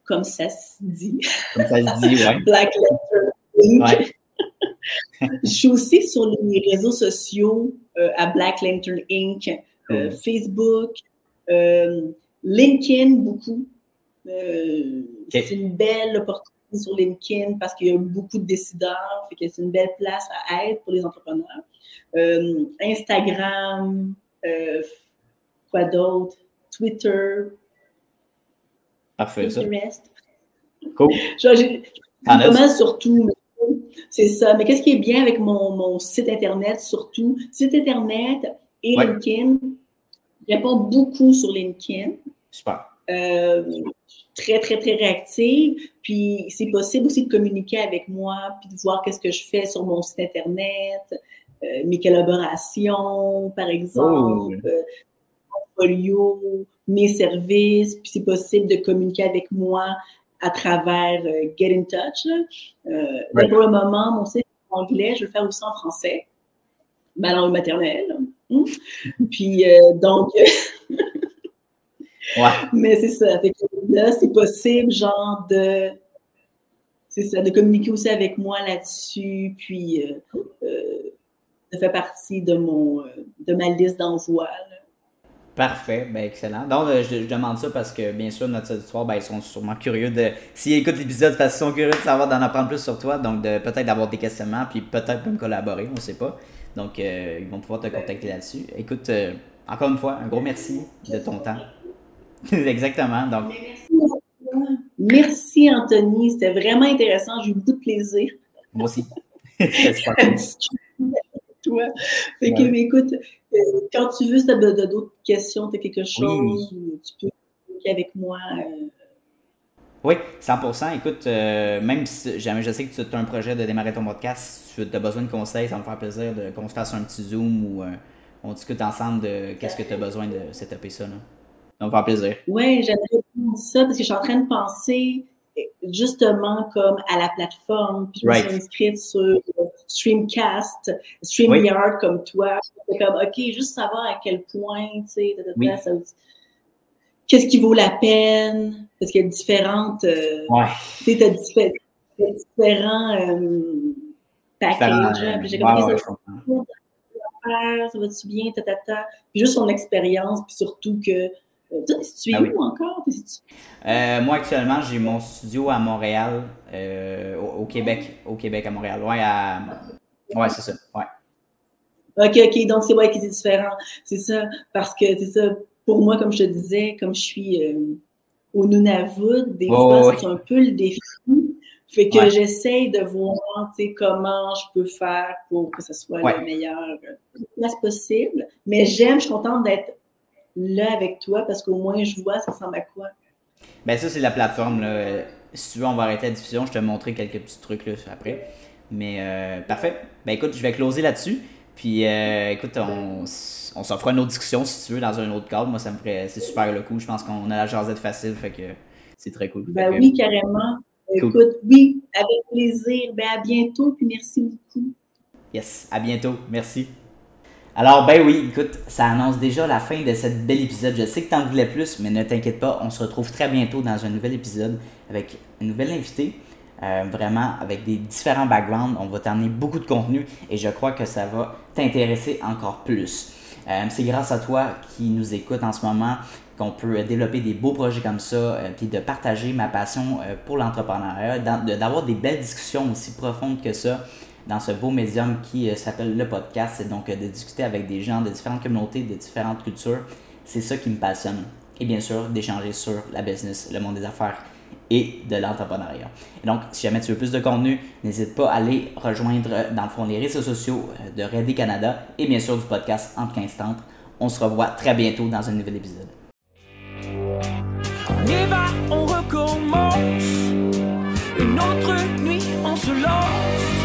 comme 0.06 0.24
ça 0.24 0.50
se 0.50 0.78
dit. 0.80 1.20
Comme 1.54 1.68
ça 1.68 1.76
se 1.76 2.08
dit, 2.08 2.16
ouais. 2.16 2.40
Black 2.46 2.74
Lantern 2.76 3.32
Inc. 3.62 4.16
Je 5.44 5.50
suis 5.50 5.68
aussi 5.68 6.08
sur 6.08 6.34
les 6.42 6.64
réseaux 6.72 6.94
sociaux 6.94 7.76
euh, 7.98 8.08
à 8.16 8.28
Black 8.28 8.62
Lantern 8.62 9.02
Inc. 9.12 9.50
Euh, 9.92 10.12
Facebook, 10.12 10.92
LinkedIn 12.44 13.16
beaucoup. 13.16 13.66
Euh, 14.28 15.04
c'est 15.30 15.52
une 15.52 15.76
belle 15.76 16.18
opportunité 16.18 16.78
sur 16.78 16.96
LinkedIn 16.96 17.58
parce 17.60 17.74
qu'il 17.76 17.88
y 17.88 17.92
a 17.92 17.98
beaucoup 17.98 18.38
de 18.38 18.46
décideurs, 18.46 19.28
fait 19.30 19.36
que 19.36 19.52
c'est 19.52 19.62
une 19.62 19.72
belle 19.72 19.92
place 19.98 20.28
à 20.50 20.66
être 20.66 20.84
pour 20.84 20.94
les 20.94 21.06
entrepreneurs. 21.06 21.64
Euh, 22.16 22.66
Instagram, 22.82 24.14
euh, 24.46 24.82
quoi 25.72 25.86
d'autre? 25.86 26.38
Twitter. 26.76 27.44
Parfait, 29.16 29.48
Pinterest. 29.48 30.06
ça. 30.06 30.90
Cool. 30.96 31.14
Comment 32.26 32.70
surtout, 32.70 33.30
c'est 34.10 34.28
ça. 34.28 34.54
Mais 34.56 34.66
qu'est-ce 34.66 34.84
qui 34.84 34.92
est 34.92 35.00
bien 35.00 35.22
avec 35.22 35.40
mon, 35.40 35.72
mon, 35.72 35.98
site 35.98 36.28
Internet, 36.28 36.82
surtout? 36.82 37.38
Site 37.52 37.74
Internet 37.74 38.46
et 38.84 38.96
LinkedIn. 38.96 39.58
Je 40.48 40.56
réponds 40.56 40.78
beaucoup 40.78 41.34
sur 41.34 41.52
LinkedIn. 41.52 42.14
Super. 42.52 42.86
Euh, 43.10 43.64
très, 44.36 44.60
très, 44.60 44.78
très 44.80 44.96
réactive. 44.96 45.78
Puis 46.02 46.46
c'est 46.50 46.68
possible 46.68 47.08
aussi 47.08 47.26
de 47.26 47.30
communiquer 47.30 47.80
avec 47.80 48.08
moi, 48.08 48.36
puis 48.60 48.70
de 48.70 48.80
voir 48.82 49.02
qu'est-ce 49.04 49.20
que 49.20 49.32
je 49.32 49.46
fais 49.46 49.66
sur 49.66 49.86
mon 49.86 50.02
site 50.02 50.20
Internet, 50.20 51.22
euh, 51.64 51.68
mes 51.86 52.00
collaborations, 52.00 53.52
par 53.56 53.70
exemple, 53.70 54.60
oh. 54.64 54.68
euh, 54.68 54.82
mon 55.50 55.60
portfolio, 55.76 56.42
mes 56.88 57.08
services. 57.08 57.96
Puis 57.96 58.12
c'est 58.14 58.26
possible 58.26 58.68
de 58.68 58.76
communiquer 58.78 59.24
avec 59.24 59.50
moi 59.52 59.96
à 60.42 60.50
travers 60.50 61.24
Get 61.58 61.76
in 61.76 61.84
Touch. 61.84 62.28
Pour 62.84 63.60
le 63.60 63.68
moment, 63.68 64.12
mon 64.12 64.26
site 64.26 64.46
est 64.46 64.74
en 64.74 64.82
anglais, 64.82 65.16
je 65.16 65.22
vais 65.22 65.26
le 65.26 65.32
faire 65.32 65.44
aussi 65.48 65.64
en 65.64 65.74
français, 65.74 66.28
ma 67.16 67.34
langue 67.34 67.54
maternelle. 67.54 68.18
Hein? 68.52 68.64
Puis 69.30 69.66
donc... 69.96 70.30
Mais 72.74 72.96
c'est 73.00 73.10
ça. 73.10 73.42
là, 73.90 74.12
c'est 74.12 74.32
possible, 74.32 74.92
genre, 74.92 75.46
de. 75.50 75.90
C'est 77.10 77.24
ça, 77.24 77.42
de 77.42 77.50
communiquer 77.50 77.92
aussi 77.92 78.10
avec 78.10 78.38
moi 78.38 78.60
là-dessus, 78.68 79.56
puis 79.58 80.04
euh, 80.04 80.38
euh, 80.62 81.10
ça 81.74 81.80
fait 81.80 81.90
partie 81.90 82.44
de, 82.44 82.56
mon, 82.56 83.00
euh, 83.00 83.06
de 83.48 83.56
ma 83.56 83.70
liste 83.70 83.98
d'envoi. 83.98 84.48
Parfait, 85.56 86.08
ben 86.14 86.26
excellent. 86.26 86.68
Donc, 86.68 86.90
je, 87.10 87.26
demande 87.26 87.58
ça 87.58 87.72
parce 87.72 87.92
que, 87.92 88.12
bien 88.12 88.30
sûr, 88.30 88.48
notre 88.48 88.76
auditoire, 88.76 89.06
ben, 89.06 89.16
ils 89.16 89.24
sont 89.24 89.42
sûrement 89.42 89.76
curieux 89.76 90.12
de. 90.12 90.30
S'ils 90.54 90.74
écoutent 90.74 91.00
l'épisode, 91.00 91.36
parce 91.36 91.58
qu'ils 91.58 91.66
sont 91.66 91.74
curieux 91.74 91.90
de 91.90 91.96
savoir, 91.96 92.30
d'en 92.30 92.40
apprendre 92.40 92.68
plus 92.68 92.84
sur 92.84 93.00
toi, 93.00 93.18
donc 93.18 93.42
de 93.42 93.58
peut-être 93.58 93.88
d'avoir 93.88 94.10
des 94.10 94.18
questionnements, 94.18 94.66
puis 94.70 94.82
peut-être 94.82 95.26
même 95.26 95.38
collaborer, 95.38 95.88
on 95.90 95.96
ne 95.96 96.00
sait 96.00 96.18
pas. 96.18 96.38
Donc, 96.78 97.00
ils 97.00 97.50
vont 97.50 97.60
pouvoir 97.60 97.82
te 97.82 97.88
contacter 97.88 98.30
là-dessus. 98.30 98.66
Écoute, 98.78 99.12
encore 99.68 99.90
une 99.90 99.98
fois, 99.98 100.14
un 100.14 100.28
gros 100.28 100.40
merci 100.40 100.84
de 101.10 101.18
ton 101.18 101.40
temps. 101.40 101.58
Exactement. 102.52 103.28
Donc. 103.28 103.54
Merci, 104.98 105.70
Anthony. 105.74 106.32
C'était 106.32 106.54
vraiment 106.54 106.86
intéressant. 106.86 107.42
J'ai 107.44 107.52
eu 107.52 107.56
beaucoup 107.56 107.74
de 107.74 107.78
plaisir. 107.78 108.32
Moi 108.74 108.86
aussi. 108.86 109.06
Toi. 111.64 111.84
Fait 112.40 112.54
que, 112.54 112.62
écoute, 112.76 113.14
euh, 113.14 113.58
quand 113.92 114.10
tu 114.18 114.26
veux, 114.26 114.38
si 114.38 114.46
tu 114.46 114.52
as 114.52 114.56
d'autres 114.56 115.12
questions, 115.24 115.70
tu 115.70 115.78
as 115.78 115.82
quelque 115.82 116.06
chose, 116.06 116.74
tu 117.04 117.14
peux 117.20 117.30
avec 117.90 118.12
moi. 118.16 118.38
Euh. 118.58 118.86
Oui, 120.08 120.16
100%. 120.40 120.96
Écoute, 120.96 121.28
euh, 121.28 121.82
même 121.82 122.06
si 122.06 122.40
jamais 122.40 122.62
je 122.62 122.72
sais 122.72 122.86
que 122.86 123.02
tu 123.02 123.16
as 123.16 123.20
un 123.20 123.26
projet 123.26 123.56
de 123.56 123.66
démarrer 123.66 123.92
ton 123.92 124.06
podcast, 124.06 124.72
si 124.74 124.90
tu 124.90 124.96
as 124.96 125.00
besoin 125.00 125.24
de 125.24 125.30
conseils, 125.30 125.68
ça 125.68 125.76
va 125.76 125.80
me 125.80 125.84
faire 125.84 126.00
plaisir 126.00 126.34
qu'on 126.56 126.70
se 126.70 126.74
fasse 126.74 126.94
un 126.94 127.04
petit 127.04 127.24
Zoom 127.24 127.66
ou 127.66 127.84
on 128.42 128.54
discute 128.54 128.82
ensemble 128.82 129.22
de 129.22 129.54
qu'est-ce 129.60 129.76
que 129.76 129.84
tu 129.84 129.94
as 129.94 129.98
besoin 129.98 130.28
de 130.28 130.54
setuper 130.54 130.90
ça. 130.90 131.08
Là. 131.08 131.16
Ça 131.80 131.86
me 131.88 131.92
fait 131.92 132.04
plaisir. 132.04 132.36
Oui, 132.48 132.84
j'aimerais 132.84 133.58
ça 133.58 133.84
parce 133.84 133.98
que 133.98 134.00
je 134.00 134.04
suis 134.04 134.14
en 134.14 134.22
train 134.22 134.40
de 134.40 134.48
penser 134.48 135.26
justement 135.92 136.70
comme 136.74 136.98
à 137.10 137.20
la 137.20 137.30
plateforme. 137.36 138.10
Puis 138.12 138.22
je 138.24 138.28
me 138.28 138.34
suis 138.34 138.56
inscrite 138.56 138.98
sur 138.98 139.22
euh, 139.22 139.42
Streamcast, 139.88 140.92
StreamYard 141.22 142.00
comme 142.00 142.24
toi. 142.24 142.60
C'est 142.88 142.98
comme, 142.98 143.16
OK, 143.16 143.36
juste 143.36 143.76
savoir 143.76 144.06
à 144.06 144.20
quel 144.24 144.44
point, 144.44 144.88
tu 145.02 145.08
sais, 145.08 145.36
qu'est-ce 147.28 147.48
qui 147.48 147.60
vaut 147.60 147.74
la 147.74 147.90
peine, 147.90 148.88
parce 149.00 149.12
qu'il 149.12 149.22
y 149.22 149.26
a 149.26 149.28
différentes. 149.28 150.04
Euh, 150.04 150.46
ouais. 150.50 150.66
Tu 150.98 151.18
sais, 151.18 151.24
as, 151.24 151.30
différents 152.34 153.16
euh, 153.16 153.96
packages. 154.60 155.24
Hein. 155.24 155.38
puis 155.40 155.50
j'ai 155.50 155.60
comme, 155.60 155.76
ouais, 156.56 157.90
ça 157.92 158.00
va-tu 158.00 158.28
bien, 158.28 158.52
ta, 158.52 158.62
ta, 158.62 158.76
ta. 158.86 159.06
Puis 159.32 159.42
juste 159.42 159.54
son 159.54 159.68
expérience, 159.68 160.42
puis 160.46 160.56
surtout 160.56 161.00
que 161.06 161.30
euh, 161.72 161.82
toi, 161.86 161.98
tu 162.22 162.32
es 162.32 162.36
ah 162.36 162.42
où 162.42 162.64
encore? 162.64 163.06
Euh, 163.86 164.22
moi, 164.22 164.36
actuellement, 164.36 164.82
j'ai 164.82 165.00
mon 165.00 165.20
studio 165.20 165.70
à 165.70 165.80
Montréal, 165.80 166.44
euh, 166.74 167.38
au, 167.38 167.66
Québec. 167.66 168.20
Au 168.26 168.36
Québec, 168.36 168.66
à 168.66 168.72
Montréal. 168.72 169.04
Ouais, 169.04 169.20
à... 169.22 169.62
ouais 170.34 170.50
c'est 170.50 170.62
ça. 170.62 170.74
Ouais. 170.96 171.04
OK, 172.18 172.38
OK. 172.46 172.68
Donc, 172.68 172.84
c'est 172.84 172.94
vrai 172.94 173.12
que 173.12 173.20
c'est 173.20 173.28
différent. 173.28 173.76
C'est 174.06 174.18
ça. 174.18 174.44
Parce 174.74 174.94
que, 174.94 175.06
c'est 175.20 175.26
ça, 175.26 175.50
pour 175.88 176.02
moi, 176.02 176.18
comme 176.18 176.34
je 176.34 176.40
te 176.40 176.44
disais, 176.44 176.98
comme 177.00 177.16
je 177.16 177.22
suis 177.22 177.76
au 178.54 178.68
Nunavut, 178.68 179.46
des 179.48 179.68
fois, 179.68 180.14
c'est 180.20 180.26
un 180.26 180.36
peu 180.36 180.60
le 180.60 180.72
défi. 180.72 181.00
Fait 181.88 182.10
que 182.10 182.30
j'essaye 182.30 182.92
de 182.92 183.00
voir 183.00 183.38
comment 183.98 184.54
je 184.54 184.66
peux 184.74 184.86
faire 184.86 185.34
pour 185.50 185.72
que 185.72 185.82
ce 185.82 185.94
soit 185.94 186.20
le 186.20 186.44
meilleur 186.44 186.78
place 187.56 187.74
possible. 187.82 188.46
Mais 188.66 188.86
j'aime, 188.86 189.16
je 189.16 189.26
suis 189.26 189.32
contente 189.32 189.64
d'être 189.64 189.94
là 190.58 190.92
avec 190.94 191.20
toi 191.20 191.44
parce 191.44 191.64
qu'au 191.64 191.76
moins 191.76 192.04
je 192.04 192.22
vois 192.22 192.40
ça 192.40 192.52
ressemble 192.52 192.76
à 192.76 192.82
quoi. 192.82 193.08
Ben 193.86 193.98
ça, 193.98 194.10
c'est 194.10 194.20
la 194.20 194.32
plateforme. 194.32 194.82
Là. 194.82 195.24
Si 195.54 195.74
tu 195.74 195.80
veux, 195.80 195.86
on 195.86 195.96
va 195.96 196.04
arrêter 196.04 196.28
la 196.28 196.34
diffusion. 196.34 196.66
Je 196.66 196.74
te 196.74 196.80
montrer 196.80 197.14
quelques 197.14 197.40
petits 197.40 197.62
trucs 197.62 197.86
là, 197.86 197.94
après. 198.12 198.50
Mais 198.92 199.18
euh, 199.20 199.62
parfait. 199.62 200.02
Ben 200.26 200.34
écoute, 200.34 200.54
je 200.54 200.62
vais 200.62 200.74
closer 200.74 201.02
là-dessus. 201.02 201.42
Puis 201.78 202.06
euh, 202.06 202.50
écoute, 202.52 202.76
on, 202.76 203.24
on 203.76 203.84
s'en 203.84 203.98
fera 203.98 204.12
une 204.12 204.20
autre 204.20 204.30
discussion 204.30 204.66
si 204.66 204.88
tu 204.88 204.94
veux 204.94 205.00
dans 205.00 205.20
un 205.20 205.32
autre 205.32 205.48
cadre. 205.48 205.68
Moi, 205.68 205.78
ça 205.78 205.92
me 205.92 205.98
ferait. 205.98 206.28
C'est 206.28 206.40
super 206.40 206.74
le 206.74 206.82
coup. 206.82 207.00
Je 207.00 207.06
pense 207.06 207.22
qu'on 207.22 207.50
a 207.52 207.56
la 207.56 207.68
jasette 207.68 208.00
facile. 208.00 208.34
Fait 208.34 208.50
que 208.50 208.64
c'est 209.16 209.32
très 209.32 209.50
cool. 209.50 209.66
Ben 209.68 209.94
oui, 209.94 210.12
carrément. 210.12 210.80
Écoute, 211.14 211.58
oui, 211.64 212.04
avec 212.16 212.42
plaisir. 212.52 213.14
Ben 213.14 213.28
à 213.38 213.42
bientôt. 213.42 213.92
Puis 213.92 214.08
merci 214.08 214.42
beaucoup. 214.42 214.88
Yes, 215.54 215.88
à 215.92 216.00
bientôt. 216.00 216.34
Merci. 216.50 216.88
Alors, 217.76 218.08
ben 218.08 218.26
oui, 218.26 218.50
écoute, 218.50 218.80
ça 218.88 219.06
annonce 219.06 219.38
déjà 219.38 219.68
la 219.68 219.80
fin 219.80 220.02
de 220.02 220.14
cette 220.16 220.48
belle 220.48 220.62
épisode. 220.62 220.96
Je 220.98 221.06
sais 221.06 221.22
que 221.22 221.30
tu 221.30 221.36
en 221.36 221.46
voulais 221.46 221.68
plus, 221.68 222.00
mais 222.00 222.10
ne 222.10 222.24
t'inquiète 222.24 222.60
pas, 222.60 222.80
on 222.82 222.90
se 222.90 223.04
retrouve 223.04 223.32
très 223.32 223.48
bientôt 223.50 223.84
dans 223.84 224.04
un 224.04 224.10
nouvel 224.10 224.34
épisode 224.34 224.80
avec 225.12 225.38
une 225.62 225.68
nouvelle 225.68 225.92
invitée. 225.92 226.34
Euh, 226.84 227.06
vraiment, 227.12 227.54
avec 227.60 227.84
des 227.84 227.98
différents 227.98 228.46
backgrounds, 228.46 228.98
on 229.00 229.08
va 229.08 229.20
t'emmener 229.20 229.50
beaucoup 229.50 229.80
de 229.80 229.86
contenu 229.86 230.28
et 230.50 230.58
je 230.58 230.70
crois 230.70 230.92
que 230.92 231.06
ça 231.06 231.26
va 231.26 231.56
t'intéresser 231.74 232.40
encore 232.44 232.84
plus. 232.84 233.34
Euh, 233.68 233.86
c'est 233.90 234.04
grâce 234.04 234.32
à 234.32 234.40
toi 234.40 234.68
qui 234.96 235.10
nous 235.10 235.34
écoute 235.34 235.64
en 235.64 235.74
ce 235.74 235.86
moment 235.86 236.18
qu'on 236.58 236.72
peut 236.72 237.04
développer 237.04 237.42
des 237.42 237.54
beaux 237.54 237.74
projets 237.74 238.02
comme 238.02 238.20
ça, 238.20 238.36
euh, 238.36 238.70
puis 238.76 238.88
de 238.88 239.00
partager 239.00 239.54
ma 239.54 239.68
passion 239.68 240.20
pour 240.46 240.58
l'entrepreneuriat, 240.58 241.40
d'avoir 241.40 242.04
des 242.04 242.16
belles 242.16 242.40
discussions 242.40 242.92
aussi 242.92 243.12
profondes 243.12 243.62
que 243.62 243.74
ça 243.74 244.00
dans 244.48 244.60
ce 244.60 244.72
beau 244.72 244.90
médium 244.90 245.38
qui 245.42 245.70
euh, 245.70 245.76
s'appelle 245.76 246.16
le 246.16 246.28
podcast. 246.28 246.76
C'est 246.78 246.90
donc 246.90 247.10
euh, 247.10 247.16
de 247.16 247.28
discuter 247.28 247.64
avec 247.64 247.88
des 247.88 248.02
gens 248.02 248.22
de 248.22 248.30
différentes 248.30 248.64
communautés, 248.64 249.04
de 249.04 249.16
différentes 249.16 249.64
cultures. 249.64 250.00
C'est 250.46 250.62
ça 250.62 250.78
qui 250.78 250.90
me 250.90 250.98
passionne. 250.98 251.44
Et 251.80 251.86
bien 251.86 252.00
sûr, 252.00 252.30
d'échanger 252.30 252.72
sur 252.72 253.04
la 253.14 253.22
business, 253.22 253.70
le 253.72 253.80
monde 253.80 253.96
des 253.96 254.06
affaires 254.06 254.38
et 254.90 255.22
de 255.30 255.36
l'entrepreneuriat. 255.38 256.10
Et 256.44 256.48
donc, 256.48 256.62
si 256.72 256.88
jamais 256.88 257.02
tu 257.02 257.12
veux 257.12 257.18
plus 257.18 257.32
de 257.32 257.40
contenu, 257.40 257.80
n'hésite 258.04 258.36
pas 258.36 258.50
à 258.50 258.56
aller 258.56 258.92
rejoindre, 258.96 259.50
euh, 259.52 259.74
dans 259.74 259.84
le 259.84 259.90
fond, 259.90 260.06
les 260.06 260.20
réseaux 260.20 260.42
sociaux 260.42 260.90
de 261.16 261.24
Ready 261.24 261.56
Canada 261.56 262.04
et 262.18 262.28
bien 262.28 262.40
sûr 262.40 262.58
du 262.58 262.64
podcast 262.64 263.14
Entre 263.18 263.36
15 263.36 263.52
On 264.20 264.30
se 264.30 264.44
revoit 264.44 264.68
très 264.68 264.94
bientôt 264.94 265.28
dans 265.28 265.48
un 265.48 265.52
nouvel 265.52 265.78
épisode. 265.78 266.08
Y 268.28 268.46
va, 268.50 268.66
on 268.90 269.06
recommence. 269.06 270.24
Une 271.40 271.60
autre 271.60 272.22
nuit, 272.22 272.44
on 272.66 272.76
se 272.76 272.92
lance. 272.92 273.77